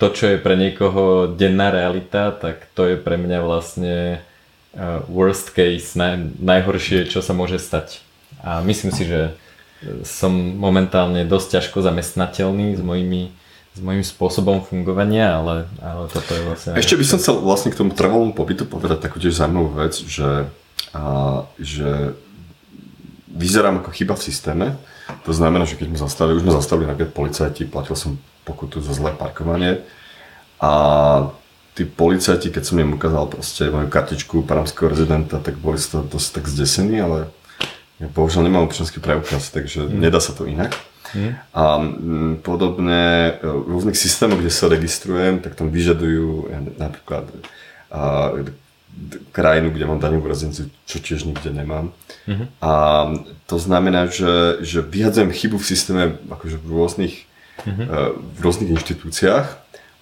[0.00, 4.24] to, čo je pre niekoho denná realita, tak to je pre mňa vlastne
[4.76, 8.00] uh, worst case, naj, najhoršie, čo sa môže stať.
[8.40, 9.36] A myslím si, že
[10.04, 13.32] som momentálne dosť ťažko zamestnateľný s mojimi
[13.70, 16.74] s mojím spôsobom fungovania, ale, ale toto je vlastne...
[16.74, 20.50] Ešte by som chcel vlastne k tomu trvalom pobytu povedať takú tiež zaujímavú vec, že,
[20.90, 21.02] a,
[21.54, 22.18] že
[23.30, 24.66] vyzerám ako chyba v systéme,
[25.24, 28.96] to znamená, že keď sme zastavili, už sme zastavili napríklad policajti, platil som pokutu za
[28.96, 29.84] zlé parkovanie
[30.60, 30.72] a
[31.74, 36.02] tí policajti, keď som im ukázal proste moju kartičku panamského rezidenta, tak boli z toho
[36.04, 37.30] dosť tak zdesení, ale
[38.00, 40.00] ja bohužiaľ nemám občanský preukaz, takže mm.
[40.00, 40.72] nedá sa to inak.
[41.12, 41.32] Mm.
[41.52, 47.24] A m, podobne v rôznych systémoch, kde sa registrujem, tak tam vyžadujú ja, napríklad
[47.90, 48.34] a,
[49.32, 51.90] krajinu, kde mám daňovú rezidenciu, čo tiež nikde nemám.
[52.28, 52.46] Uh-huh.
[52.60, 52.72] A
[53.48, 57.14] to znamená, že, že vyhadzujem chybu v systéme akože v rôznych,
[57.64, 58.14] uh-huh.
[58.16, 59.46] v rôznych inštitúciách,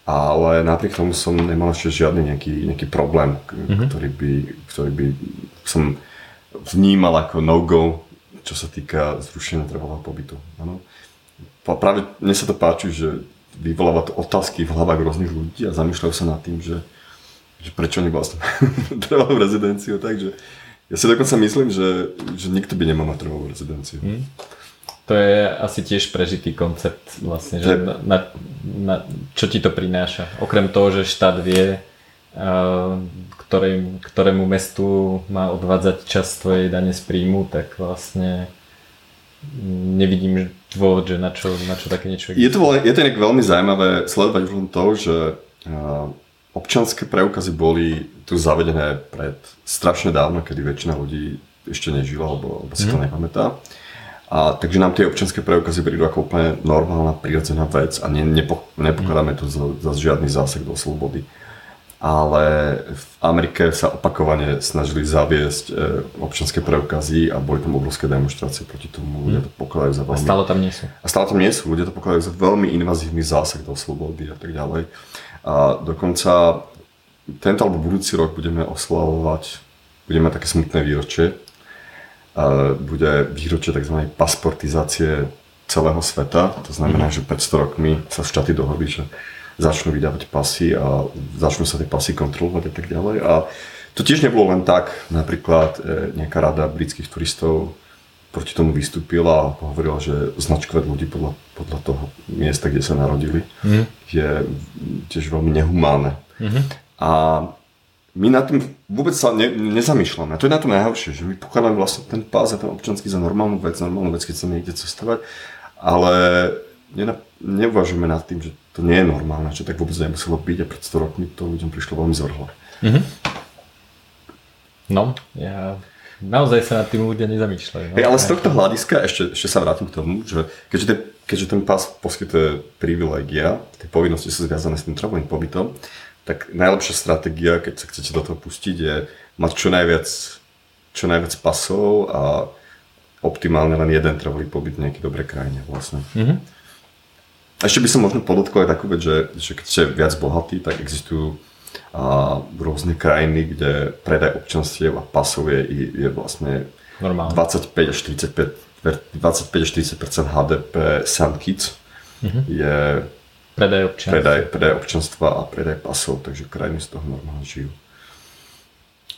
[0.08, 3.86] ale napriek tomu som nemal ešte žiadny nejaký, nejaký problém, uh-huh.
[3.86, 4.32] ktorý, by,
[4.72, 5.06] ktorý by
[5.62, 6.00] som
[6.74, 8.08] vnímal ako no-go,
[8.42, 10.40] čo sa týka zrušenia trvalého pobytu.
[10.56, 10.80] Ano.
[11.62, 13.20] Práve mne sa to páči, že
[13.60, 16.80] vyvoláva to otázky v hlavách rôznych ľudí a zamýšľajú sa nad tým, že
[17.58, 18.38] že prečo oni vlastne
[19.06, 20.34] trvalú rezidenciu, takže
[20.88, 24.00] ja si dokonca myslím, že, že nikto by nemal mať trvalú rezidenciu.
[24.00, 24.24] Hmm.
[25.08, 28.18] To je asi tiež prežitý koncept vlastne, že na, na,
[28.64, 28.96] na,
[29.32, 30.28] čo ti to prináša.
[30.36, 31.80] Okrem toho, že štát vie,
[32.36, 33.00] uh,
[33.48, 38.52] ktorej, ktorému mestu má odvádzať čas tvojej dane z príjmu, tak vlastne
[39.96, 42.44] nevidím dôvod, že na čo, na čo také niečo existuje.
[42.44, 45.16] Je to, je to veľmi zaujímavé sledovať v to, že
[45.72, 46.12] uh,
[46.58, 51.38] občanské preukazy boli tu zavedené pred strašne dávno, kedy väčšina ľudí
[51.70, 53.06] ešte nežila, alebo, alebo si to mm.
[53.06, 53.54] nepamätá.
[54.28, 58.68] A takže nám tie občanské preukazy prídu ako úplne normálna, prirodzená vec a ne, nepo,
[58.76, 61.24] nepokladáme to za, za žiadny zásah do slobody.
[61.98, 62.44] Ale
[62.94, 65.72] v Amerike sa opakovane snažili zaviesť e,
[66.22, 69.26] občanské preukazy a boli tam obrovské demonstrácie proti tomu.
[69.26, 70.22] Ľudia to pokladajú za veľmi...
[70.22, 70.84] A stále tam nie sú.
[70.86, 71.66] A stále tam nie sú.
[71.66, 74.86] Ľudia to pokladajú za veľmi invazívny zásah do slobody a tak ďalej.
[75.48, 76.60] A dokonca
[77.40, 79.64] tento alebo budúci rok budeme oslavovať,
[80.04, 81.26] budeme mať také smutné výročie.
[82.84, 84.12] Bude výročie tzv.
[84.12, 85.28] pasportizácie
[85.68, 86.52] celého sveta.
[86.68, 87.14] To znamená, mm.
[87.16, 89.04] že 500 rokmi sa štáty dohodli, že
[89.60, 93.16] začnú vydávať pasy a začnú sa tie pasy kontrolovať a tak ďalej.
[93.20, 93.32] A
[93.92, 94.94] to tiež nebolo len tak.
[95.10, 97.74] Napríklad e, nejaká rada britských turistov
[98.28, 103.40] proti tomu vystúpila a hovorila, že značkovať ľudí podľa, podľa toho miesta, kde sa narodili,
[103.64, 103.84] mm.
[104.12, 104.28] je
[105.08, 106.12] tiež veľmi nehumánne.
[106.36, 106.64] Mm-hmm.
[107.00, 107.10] A
[108.18, 108.60] my na tým
[108.90, 110.36] vôbec sa ne, nezamýšľame.
[110.36, 113.08] A to je na to najhoršie, že my pokladáme vlastne ten pás a ten občanský
[113.08, 115.24] za normálnu vec, normálnu vec, keď sa niekde cestovať,
[115.80, 116.12] ale
[116.92, 120.66] ne, neuvažujeme nad tým, že to nie je normálne, že tak vôbec nemuselo byť a
[120.68, 122.48] pred 100 rokmi to ľuďom prišlo veľmi zorhle.
[122.84, 123.02] Mm-hmm.
[124.88, 125.76] No, ja
[126.22, 127.86] naozaj sa nad tým ľudia nezamýšľajú.
[127.92, 127.96] No?
[127.96, 131.46] Hey, ale z tohto hľadiska, ešte, ešte sa vrátim k tomu, že keďže ten, keďže
[131.50, 135.74] ten pás poskytuje privilegia, tie povinnosti sú zviazané s tým trvalým pobytom,
[136.26, 138.94] tak najlepšia stratégia, keď sa chcete do toho pustiť, je
[139.40, 140.06] mať čo najviac,
[140.92, 142.22] čo najviac pasov a
[143.24, 146.04] optimálne len jeden trvalý pobyt v nejakej dobrej krajine vlastne.
[146.14, 146.38] Mm-hmm.
[147.58, 150.78] Ešte by som možno podotkol aj takú vec, že, že keď ste viac bohatí, tak
[150.78, 151.34] existujú
[151.92, 155.62] a rôzne krajiny, kde predaj občanstiev a pasov je,
[155.92, 157.34] je vlastne Normálne.
[157.34, 160.74] 25 až 45, 25 až 40 HDP
[161.06, 161.78] Sun Kids
[162.22, 162.42] mm-hmm.
[162.50, 162.76] je
[163.54, 164.12] predaj občanstva.
[164.14, 167.70] Predaj, predaj občanstva a predaj pasov, takže krajiny z toho normálne žijú.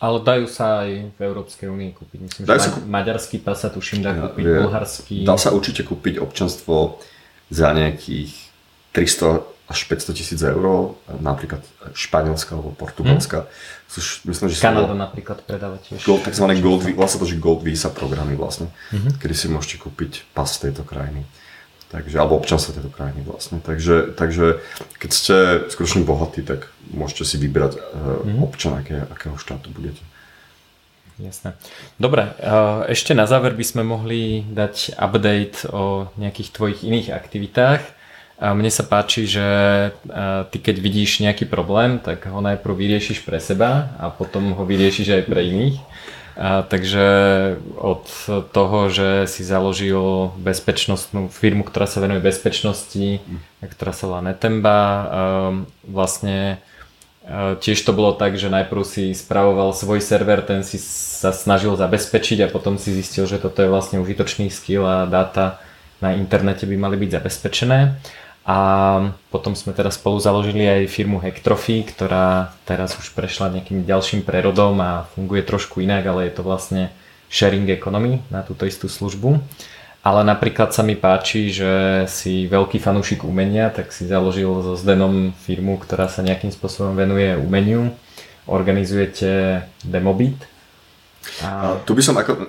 [0.01, 2.19] Ale dajú sa aj v Európskej únii kúpiť.
[2.25, 2.89] Myslím, dajú že sa kúp...
[2.89, 5.17] maďarský pas sa tuším dá kúpiť, ja, bulharský.
[5.29, 7.05] Dá sa určite kúpiť občanstvo
[7.53, 8.33] za nejakých
[8.97, 11.63] 300 až 500 tisíc eur, napríklad
[11.95, 13.47] Španielska alebo Portugalska.
[13.47, 13.87] Hmm.
[13.87, 16.03] Sú, myslím, že Kanada napríklad predáva tiež.
[16.03, 19.23] Gold, takzvané gold, vlastne to, že gold visa programy vlastne, hmm.
[19.23, 21.23] kedy si môžete kúpiť pas tejto krajiny.
[21.91, 23.59] Takže, alebo občanstvo tejto krajiny vlastne.
[23.59, 24.63] Takže, takže
[25.03, 25.37] keď ste
[25.75, 28.39] skutočne bohatí, tak môžete si vybrať mm-hmm.
[28.47, 29.99] občan, aké, akého štátu budete.
[31.19, 31.59] Jasné.
[31.99, 32.31] Dobre,
[32.87, 37.83] ešte na záver by sme mohli dať update o nejakých tvojich iných aktivitách.
[38.41, 39.45] Mne sa páči, že
[40.49, 45.21] ty keď vidíš nejaký problém, tak ho najprv vyriešiš pre seba a potom ho vyriešiš
[45.21, 45.77] aj pre iných.
[46.41, 47.05] A, takže
[47.77, 48.09] od
[48.57, 53.21] toho, že si založil bezpečnostnú firmu, ktorá sa venuje bezpečnosti,
[53.61, 54.81] ktorá sa volá Netemba,
[55.85, 56.65] vlastne
[57.61, 62.49] tiež to bolo tak, že najprv si spravoval svoj server, ten si sa snažil zabezpečiť
[62.49, 65.61] a potom si zistil, že toto je vlastne užitočný skill a dáta
[66.01, 68.01] na internete by mali byť zabezpečené.
[68.49, 68.57] A
[69.29, 74.81] potom sme teda spolu založili aj firmu Hectrophy, ktorá teraz už prešla nejakým ďalším prerodom
[74.81, 76.89] a funguje trošku inak, ale je to vlastne
[77.29, 79.39] sharing economy na túto istú službu.
[80.01, 85.37] Ale napríklad sa mi páči, že si veľký fanúšik umenia, tak si založil so Zdenom
[85.45, 87.93] firmu, ktorá sa nejakým spôsobom venuje umeniu.
[88.49, 90.41] Organizujete Demobit.
[91.45, 91.77] A...
[91.77, 92.45] A tu by som ako, uh,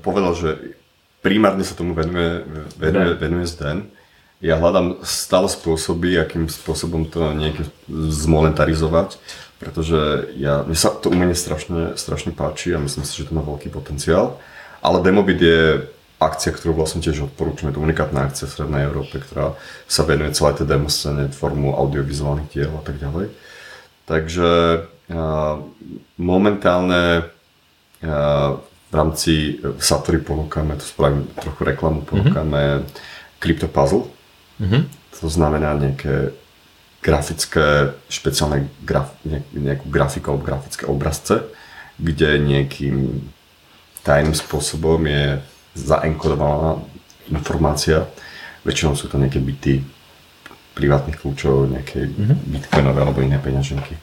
[0.00, 0.80] povedal, že
[1.20, 2.40] primárne sa tomu venuje,
[2.80, 3.84] venuje, venuje Zden
[4.44, 9.16] ja hľadám stále spôsoby, akým spôsobom to niekým zmonetarizovať,
[9.56, 13.40] pretože ja, mne sa to umenie strašne, strašne páči a myslím si, že to má
[13.40, 14.36] veľký potenciál.
[14.84, 15.88] Ale Demobit je
[16.20, 19.56] akcia, ktorú vlastne tiež odporúčame, to unikátna akcia v Strednej Európe, ktorá
[19.88, 23.32] sa venuje celej tej demo scéne formou audiovizuálnych diel a tak ďalej.
[24.04, 24.48] Takže
[24.84, 25.64] uh,
[26.20, 27.32] momentálne
[28.04, 33.40] uh, v rámci Satory ponúkame, tu spravím trochu reklamu, ponúkame mm-hmm.
[33.40, 34.13] Crypto Puzzle,
[34.60, 34.82] Mm-hmm.
[35.20, 36.34] To znamená nejaké
[37.04, 39.12] grafické, špeciálne graf,
[39.52, 41.44] nejakú grafiku alebo grafické obrazce,
[42.00, 43.28] kde nejakým
[44.02, 45.38] tajným spôsobom je
[45.76, 46.80] zaenkodovaná
[47.28, 48.08] informácia.
[48.64, 49.84] Väčšinou sú to nejaké byty
[50.74, 52.38] privátnych kľúčov, nejaké mm-hmm.
[52.50, 53.94] bitcoinové alebo iné peňaženky.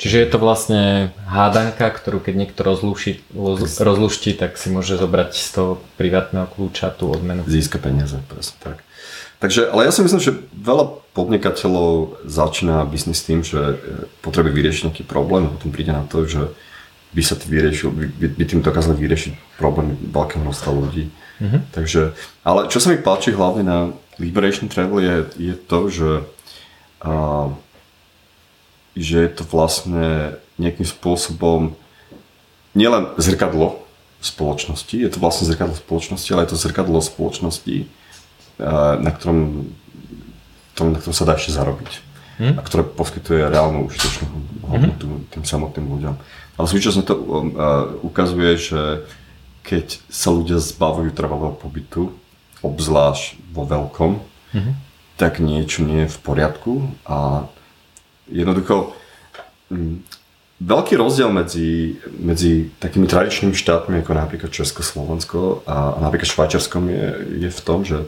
[0.00, 3.20] Čiže je to vlastne hádanka, ktorú keď niekto rozluší,
[3.76, 7.44] rozluští, tak si môže zobrať z toho privátneho kľúča tú odmenu.
[7.44, 8.76] Získa peniaze, presne tak.
[9.40, 13.76] Takže, ale ja si myslím, že veľa podnikateľov začína biznis tým, že e,
[14.20, 16.52] potrebuje vyriešiť nejaký problém a potom príde na to, že
[17.16, 21.08] by sa vyriešil, by, by tým dokázali vyriešiť problém veľkého množstva ľudí.
[21.40, 21.60] Mm-hmm.
[21.72, 22.12] Takže,
[22.44, 23.78] ale čo sa mi páči hlavne na
[24.20, 26.12] Liberation Travel je, je to, že,
[27.00, 27.12] a,
[28.92, 31.72] že je to vlastne nejakým spôsobom
[32.76, 33.80] nielen zrkadlo
[34.20, 37.88] spoločnosti, je to vlastne zrkadlo spoločnosti, ale je to zrkadlo spoločnosti,
[39.00, 39.70] na ktorom,
[40.80, 41.90] na ktorom sa dá ešte zarobiť.
[42.40, 42.56] Hmm?
[42.56, 44.26] A ktoré poskytuje reálnu užitočnú
[44.64, 45.28] hodnotu hmm?
[45.28, 46.14] tým samotným ľuďom.
[46.56, 47.52] Ale súčasne to um,
[48.04, 48.80] ukazuje, že
[49.64, 52.12] keď sa ľudia zbavujú trvalého pobytu,
[52.60, 54.20] obzvlášť vo veľkom,
[54.52, 54.72] hmm.
[55.16, 56.72] tak niečo nie je v poriadku
[57.08, 57.48] a
[58.28, 58.92] jednoducho
[59.72, 60.04] um,
[60.60, 66.84] veľký rozdiel medzi, medzi takými tradičnými štátmi ako napríklad Česko, Slovensko a, a napríklad Švajčiarskom
[66.92, 67.06] je,
[67.48, 68.04] je v tom, že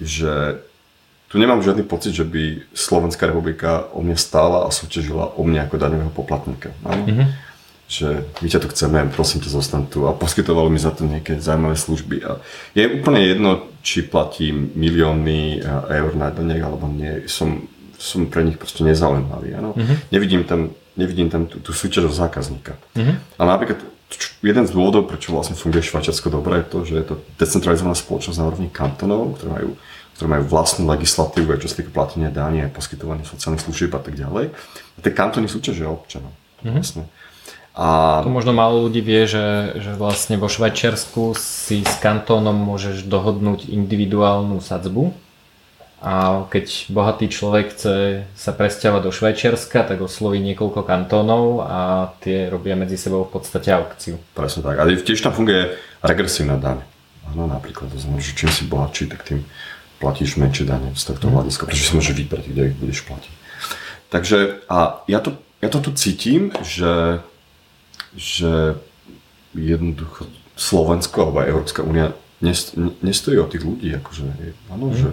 [0.00, 0.62] že
[1.28, 5.60] tu nemám žiadny pocit, že by Slovenská republika o mne stála a súťažila o mne
[5.68, 6.72] ako daňového poplatníka.
[6.88, 7.28] Mm-hmm.
[7.88, 8.08] Že
[8.40, 11.76] my ťa tu chceme, prosím ťa, zostan tu a poskytovalo mi za to nejaké zaujímavé
[11.76, 12.16] služby.
[12.24, 12.40] A
[12.72, 15.60] je úplne jedno, či platím milióny
[15.92, 17.28] eur na daniach alebo nie.
[17.28, 17.68] Som,
[18.00, 19.52] som pre nich proste nezaujímavý.
[19.52, 19.96] Mm-hmm.
[20.08, 22.72] Nevidím tam, nevidím tam tú, tú súťaž od zákazníka.
[22.96, 23.16] Mm-hmm.
[23.36, 23.84] A napríklad
[24.42, 28.38] jeden z dôvodov, prečo vlastne funguje Švajčiarsko dobre, je to, že je to decentralizovaná spoločnosť
[28.38, 29.70] na úrovni kantonov, ktoré majú,
[30.16, 34.16] ktoré majú vlastnú legislatívu, čo sa týka platenia daní a poskytovania sociálnych služieb a tak
[34.16, 34.54] ďalej.
[34.96, 36.32] A tie kantony súťažia občanov.
[36.64, 36.74] Mm-hmm.
[36.74, 37.04] Vlastne.
[37.78, 37.86] A...
[38.26, 43.70] To možno málo ľudí vie, že, že vlastne vo Švajčiarsku si s kantónom môžeš dohodnúť
[43.70, 45.14] individuálnu sadzbu
[45.98, 52.46] a keď bohatý človek chce sa presťahovať do Švajčiarska, tak osloví niekoľko kantónov a tie
[52.46, 54.14] robia medzi sebou v podstate aukciu.
[54.34, 54.78] Presne tak.
[54.78, 55.74] Ale tiež tam funguje
[56.06, 56.86] regresívna daň.
[57.34, 59.42] Áno, napríklad, to znamená, že čím si bohatší, tak tým
[59.98, 61.34] platíš menšie dane z tohto mhm.
[61.34, 63.34] hľadiska, pretože si môžeš vybrať, kde ich budeš platiť.
[64.08, 64.38] Takže
[64.70, 67.18] a ja to ja to tu cítim, že,
[68.14, 68.78] že
[69.54, 72.14] jednoducho Slovensko alebo Európska únia
[73.02, 73.90] nestojí o tých ľudí.
[73.98, 74.22] Akože,
[74.70, 74.94] áno, mm.
[74.94, 75.08] že,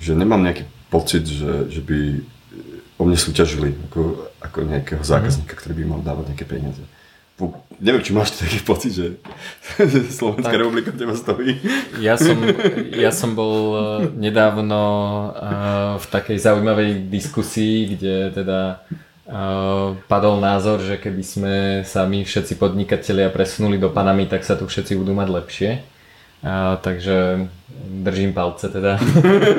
[0.00, 1.98] že nemám nejaký pocit, že, že by
[2.96, 5.60] o mne súťažili ako, ako nejakého zákazníka, mm.
[5.60, 6.82] ktorý by mal dávať nejaké peniaze.
[7.36, 9.06] Po, neviem, či máš taký pocit, že,
[9.76, 11.60] že Slovenská tak, republika teba stojí.
[12.00, 12.40] Ja som,
[12.96, 13.82] ja som bol eh,
[14.16, 18.80] nedávno uh, v takej zaujímavej diskusii, kde teda
[20.06, 24.70] padol názor, že keby sme sa my všetci podnikatelia presunuli do Panamy, tak sa tu
[24.70, 25.70] všetci budú mať lepšie.
[26.82, 27.48] Takže
[27.86, 28.96] držím palce teda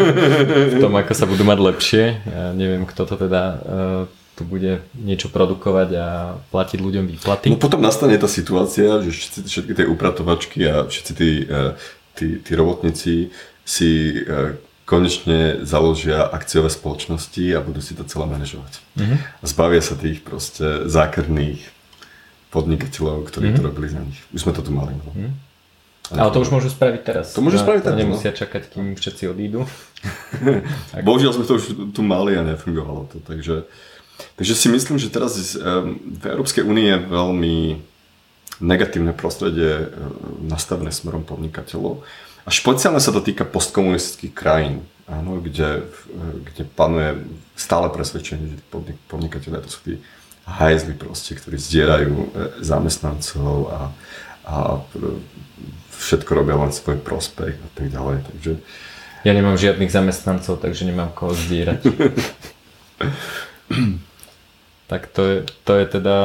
[0.74, 2.04] v tom, ako sa budú mať lepšie.
[2.26, 3.58] Ja neviem, kto to teda uh,
[4.38, 6.08] tu bude niečo produkovať a
[6.54, 7.50] platiť ľuďom výplaty.
[7.50, 11.32] No potom nastane tá situácia, že všetci, všetky tie upratovačky a všetci tí,
[12.14, 13.34] tí, tí robotníci
[13.66, 14.22] si
[14.88, 18.80] konečne založia akciové spoločnosti a budú si to celé manažovať.
[18.96, 19.18] Mm-hmm.
[19.44, 21.60] A zbavia sa tých proste zákerných
[22.56, 23.60] podnikateľov, ktorí mm-hmm.
[23.60, 24.24] to robili za nich.
[24.32, 24.96] Už sme to tu mali.
[24.96, 25.12] No.
[25.12, 25.32] Mm-hmm.
[26.16, 27.36] Ale to už môžu spraviť teraz.
[27.36, 27.98] To môžu spraviť teraz.
[28.00, 28.38] Nemusia no.
[28.40, 29.68] čakať, kým všetci odídu.
[31.08, 33.18] Bohužiaľ sme to už tu mali a nefungovalo to.
[33.28, 33.68] Takže,
[34.40, 37.56] takže si myslím, že teraz v Európskej únii je veľmi
[38.64, 39.92] negatívne prostredie
[40.48, 42.02] nastavené smerom podnikateľov.
[42.48, 45.84] A špeciálne sa to týka postkomunistických krajín, áno, kde,
[46.48, 47.28] kde panuje
[47.60, 48.58] stále presvedčenie, že
[49.12, 49.94] podnikatelia to sú tí
[50.48, 52.32] hajzli proste, ktorí zdierajú
[52.64, 53.80] zamestnancov a,
[54.48, 54.80] a
[55.92, 58.24] všetko robia len svoj prospech a tak ďalej.
[58.32, 58.52] Takže...
[59.28, 61.84] Ja nemám žiadnych zamestnancov, takže nemám koho zdierať.
[64.92, 65.38] tak to je,
[65.68, 66.18] to je teda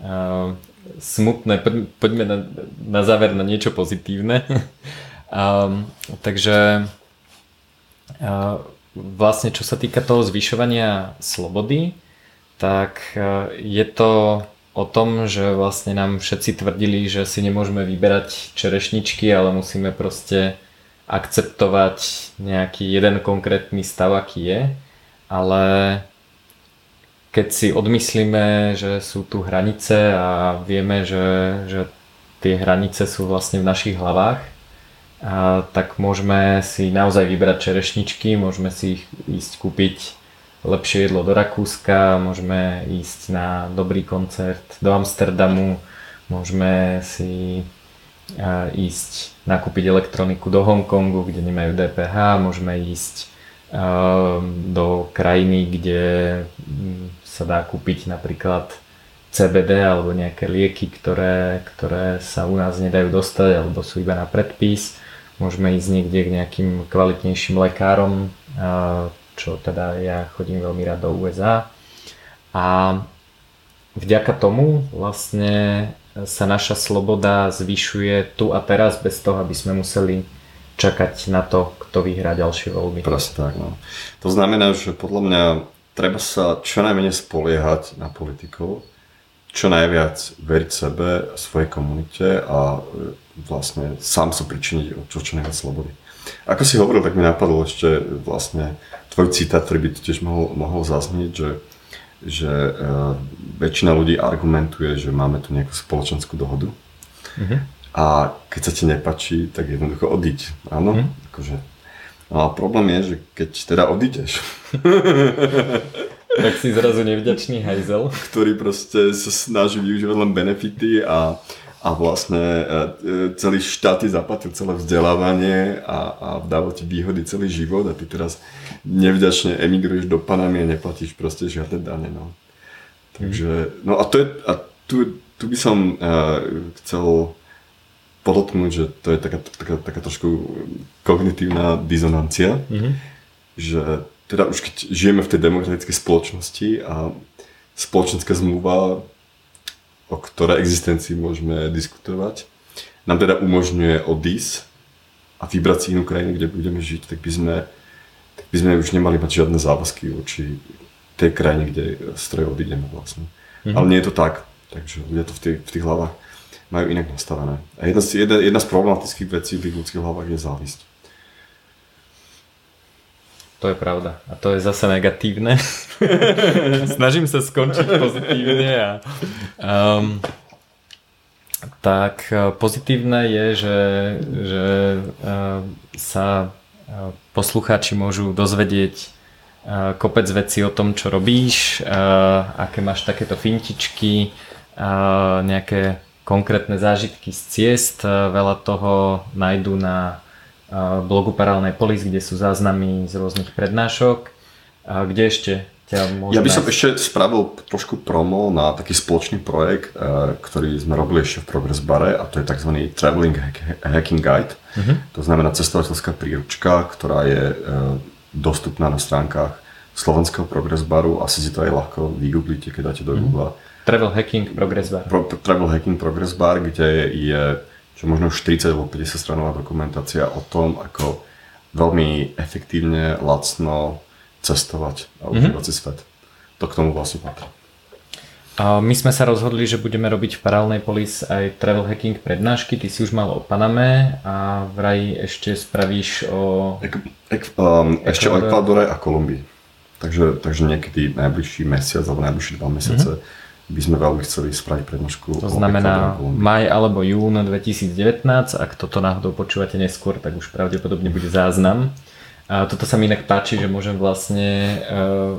[0.00, 0.56] uh,
[0.96, 1.60] smutné.
[2.00, 2.36] Poďme na,
[2.80, 4.42] na záver na niečo pozitívne.
[5.28, 5.92] Um,
[6.24, 6.88] takže
[8.16, 8.56] uh,
[8.96, 11.92] vlastne čo sa týka toho zvyšovania slobody,
[12.56, 14.40] tak uh, je to
[14.78, 20.54] o tom, že vlastne nám všetci tvrdili, že si nemôžeme vyberať čerešničky, ale musíme proste
[21.10, 21.98] akceptovať
[22.38, 24.60] nejaký jeden konkrétny stav, aký je.
[25.26, 25.62] Ale
[27.34, 31.26] keď si odmyslíme, že sú tu hranice a vieme, že,
[31.66, 31.80] že
[32.38, 34.46] tie hranice sú vlastne v našich hlavách,
[35.18, 40.17] a, tak môžeme si naozaj vybrať čerešničky, môžeme si ich ísť kúpiť
[40.64, 45.78] lepšie jedlo do Rakúska, môžeme ísť na dobrý koncert do Amsterdamu,
[46.26, 47.62] môžeme si
[48.38, 53.30] a, ísť nakúpiť elektroniku do Hongkongu, kde nemajú DPH, môžeme ísť
[53.70, 54.42] a,
[54.74, 56.02] do krajiny, kde
[57.22, 58.74] sa dá kúpiť napríklad
[59.30, 64.24] CBD alebo nejaké lieky, ktoré, ktoré sa u nás nedajú dostať alebo sú iba na
[64.24, 64.96] predpis.
[65.38, 68.34] Môžeme ísť niekde k nejakým kvalitnejším lekárom,
[69.38, 71.70] čo teda ja chodím veľmi rád do USA.
[72.50, 72.98] A
[73.94, 75.88] vďaka tomu vlastne
[76.26, 80.26] sa naša sloboda zvyšuje tu a teraz bez toho, aby sme museli
[80.78, 83.06] čakať na to, kto vyhrá ďalšie voľby.
[83.06, 83.54] Presne tak.
[83.54, 83.78] No.
[84.22, 85.42] To znamená, že podľa mňa
[85.94, 88.86] treba sa čo najmenej spoliehať na politikov,
[89.50, 92.78] čo najviac veriť sebe, svojej komunite a
[93.46, 95.90] vlastne sám sa pričiniť o čo, čo najviac slobody.
[96.46, 98.78] Ako si hovoril, tak mi napadlo ešte vlastne
[99.18, 101.50] tvoj citát, ktorý by tiež mohol, mohol zaznieť, že,
[102.22, 103.18] že uh,
[103.58, 106.70] väčšina ľudí argumentuje, že máme tu nejakú spoločenskú dohodu
[107.34, 107.58] mm-hmm.
[107.98, 110.70] a keď sa ti nepačí, tak jednoducho odiť.
[110.70, 110.94] Áno?
[110.94, 111.26] Mm-hmm.
[111.34, 111.56] Akože,
[112.30, 114.38] no a problém je, že keď teda odídeš,
[116.38, 118.14] tak si zrazu nevďačný hajzel.
[118.30, 121.42] Ktorý proste sa snaží využívať len benefity a
[121.78, 122.78] a vlastne e, e,
[123.38, 128.02] celý štát ti zaplatil celé vzdelávanie a, a dával ti výhody celý život a ty
[128.02, 128.42] teraz
[128.82, 132.10] nevďačne emigruješ do Panamy a neplatíš proste žiadne dane.
[132.10, 132.34] No.
[133.14, 134.52] Takže, no a to je, a
[134.90, 136.42] tu, tu by som uh,
[136.82, 137.34] chcel
[138.26, 140.28] podotknúť, že to je taká, taká, taká trošku
[141.06, 142.92] kognitívna dizonancia, mm-hmm.
[143.56, 143.82] že
[144.28, 147.10] teda už keď žijeme v tej demokratickej spoločnosti a
[147.78, 149.00] spoločenská zmluva
[150.08, 152.48] o ktorej existencii môžeme diskutovať,
[153.08, 154.68] nám teda umožňuje odísť
[155.40, 157.54] a vybrať si inú krajinu, kde budeme žiť, tak by sme,
[158.36, 160.60] tak by sme už nemali mať žiadne záväzky voči
[161.16, 163.26] tej krajine, kde stroj odídeme vlastne.
[163.64, 163.74] Mm-hmm.
[163.74, 166.12] Ale nie je to tak, takže ľudia to v tých, v tých hlavách
[166.68, 167.56] majú inak nastavené.
[167.80, 170.78] A jedna z, jedna, jedna z problematických vecí v ľudských hlavách je závisť.
[173.58, 174.22] To je pravda.
[174.30, 175.58] A to je zase negatívne.
[176.96, 178.70] Snažím sa skončiť pozitívne.
[178.78, 178.90] A,
[179.98, 180.22] um,
[181.82, 183.78] tak e, pozitívne je, že,
[184.22, 184.66] že
[185.02, 185.66] uh,
[185.98, 189.18] sa uh, poslucháči môžu dozvedieť
[189.98, 191.84] kopec vecí o tom, čo robíš,
[192.56, 194.32] aké máš takéto fintičky,
[195.44, 198.00] nejaké konkrétne zážitky z ciest.
[198.08, 200.24] Veľa toho nájdú na
[201.04, 204.32] blogu Paralelnej polis, kde sú záznamy z rôznych prednášok.
[204.84, 205.52] Kde ešte
[205.88, 206.00] ťa
[206.36, 211.24] Ja by som ešte spravil trošku promo na taký spoločný projekt, e, ktorý sme robili
[211.24, 212.92] ešte v Progress Bare a to je tzv.
[212.92, 213.32] Traveling
[213.80, 214.52] Hacking Guide.
[214.76, 215.00] Uh-huh.
[215.16, 217.56] To znamená cestovateľská príručka, ktorá je e,
[218.36, 219.56] dostupná na stránkach
[219.96, 221.24] slovenského Progress Baru.
[221.24, 223.24] Asi si to aj ľahko vygooglíte, keď dáte do uh-huh.
[223.24, 223.50] Google.
[223.88, 225.08] Travel Hacking Progress Bar.
[225.08, 227.42] Pro, Travel Hacking Progress Bar, kde je
[227.98, 231.18] čo možno už 40 alebo 50 stranová dokumentácia o tom, ako
[231.74, 233.98] veľmi efektívne, lacno
[234.40, 235.32] cestovať a mhm.
[235.34, 235.66] užívať mm-hmm.
[235.66, 235.98] si svet.
[236.62, 237.46] To k tomu vlastne patrí.
[238.58, 242.74] A my sme sa rozhodli, že budeme robiť v paralelnej polis aj travel hacking prednášky.
[242.74, 246.74] Ty si už mal o Paname a vraj ešte spravíš o...
[246.82, 246.98] Ek,
[247.30, 249.46] ek, um, ešte o Ekvádore a Kolumbii.
[250.02, 253.46] Takže, takže niekedy najbližší mesiac alebo najbližšie dva mesiace mm-hmm.
[253.68, 255.44] By sme veľmi chceli spraviť prednášku.
[255.44, 258.24] To znamená maj alebo jún 2019.
[258.56, 261.92] Ak toto náhodou počúvate neskôr, tak už pravdepodobne bude záznam.
[262.48, 265.36] A toto sa mi inak páči, že môžem vlastne uh,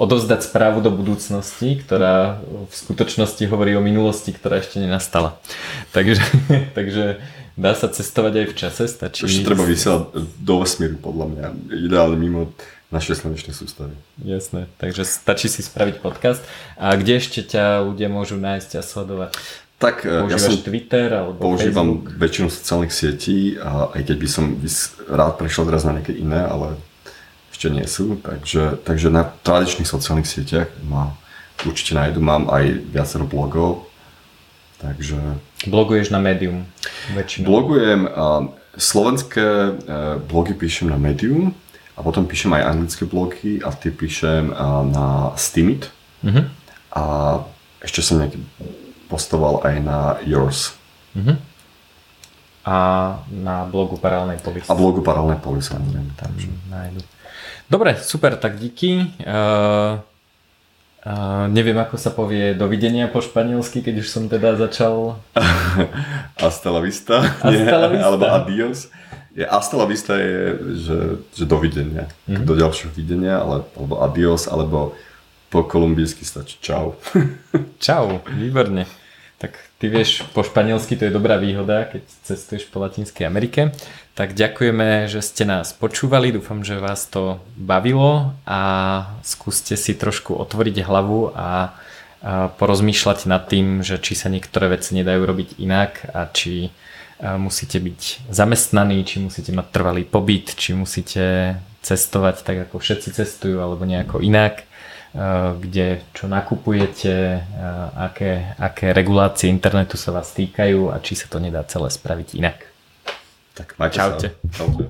[0.00, 5.36] odovzdať správu do budúcnosti, ktorá v skutočnosti hovorí o minulosti, ktorá ešte nenastala.
[5.94, 6.24] Takže,
[6.72, 7.20] takže
[7.58, 9.28] dá sa cestovať aj v čase, stačí...
[9.28, 11.46] Ešte treba vysielať do vesmíru, podľa mňa.
[11.84, 12.54] Ideálne mimo
[12.90, 13.94] našej slnečnej sústavy.
[14.18, 16.42] Jasné, takže stačí si spraviť podcast.
[16.74, 19.30] A kde ešte ťa ľudia môžu nájsť a sledovať?
[19.80, 22.20] Tak e, Používaš ja som Twitter alebo používam Facebook?
[22.20, 24.44] väčšinu sociálnych sietí a aj keď by som
[25.08, 26.76] rád prešiel teraz na nejaké iné, ale
[27.54, 31.16] ešte nie sú, takže, takže na tradičných sociálnych sieťach ma
[31.64, 33.88] určite nájdu, mám aj viacero blogov,
[34.84, 35.16] takže...
[35.64, 36.68] Bloguješ na Medium
[37.16, 37.48] väčšinou?
[37.48, 38.04] Blogujem,
[38.76, 39.70] slovenské e,
[40.24, 41.56] blogy píšem na Medium
[41.96, 44.50] a potom píšem aj anglické blogy a tie píšem
[44.90, 45.90] na Steamit
[46.24, 46.44] uh-huh.
[46.94, 47.02] a
[47.80, 48.40] ešte som nejaký
[49.10, 50.78] postoval aj na Yours.
[51.16, 51.34] Uh-huh.
[52.62, 52.76] A
[53.32, 54.68] na blogu Paralelnej polis.
[54.70, 56.12] A blogu Paralelnej polis, samozrejme.
[56.14, 56.30] Tam
[56.70, 57.02] nájdu.
[57.66, 59.10] Dobre, super, tak díky.
[59.22, 59.98] Uh,
[61.06, 65.18] uh, neviem, ako sa povie dovidenia po španielsky, keď už som teda začal...
[66.42, 67.22] Hasta la vista.
[67.42, 68.06] Hasta la vista.
[68.06, 68.90] Alebo adios.
[69.36, 70.98] Je, hasta la vista je, že,
[71.34, 72.10] že dovidenia.
[72.26, 72.44] Mm-hmm.
[72.46, 74.98] Do ďalšieho videnia, ale, alebo adios, alebo
[75.50, 76.98] po kolumbijsky stačí čau.
[77.84, 78.86] čau, výborne.
[79.40, 83.72] Tak ty vieš, po španielsky to je dobrá výhoda, keď cestuješ po Latinskej Amerike.
[84.12, 88.60] Tak ďakujeme, že ste nás počúvali, dúfam, že vás to bavilo a
[89.24, 91.72] skúste si trošku otvoriť hlavu a
[92.60, 96.68] porozmýšľať nad tým, že či sa niektoré veci nedajú robiť inak a či
[97.36, 103.60] musíte byť zamestnaní, či musíte mať trvalý pobyt, či musíte cestovať tak, ako všetci cestujú,
[103.60, 104.64] alebo nejako inak
[105.10, 105.18] Eh,
[105.58, 107.42] kde čo nakupujete, eh,
[107.98, 112.62] aké, aké regulácie internetu sa vás týkajú a či sa to nedá celé spraviť inak.
[113.58, 114.28] Tak majte Čaute.
[114.30, 114.62] Sa.
[114.62, 114.86] Čaute.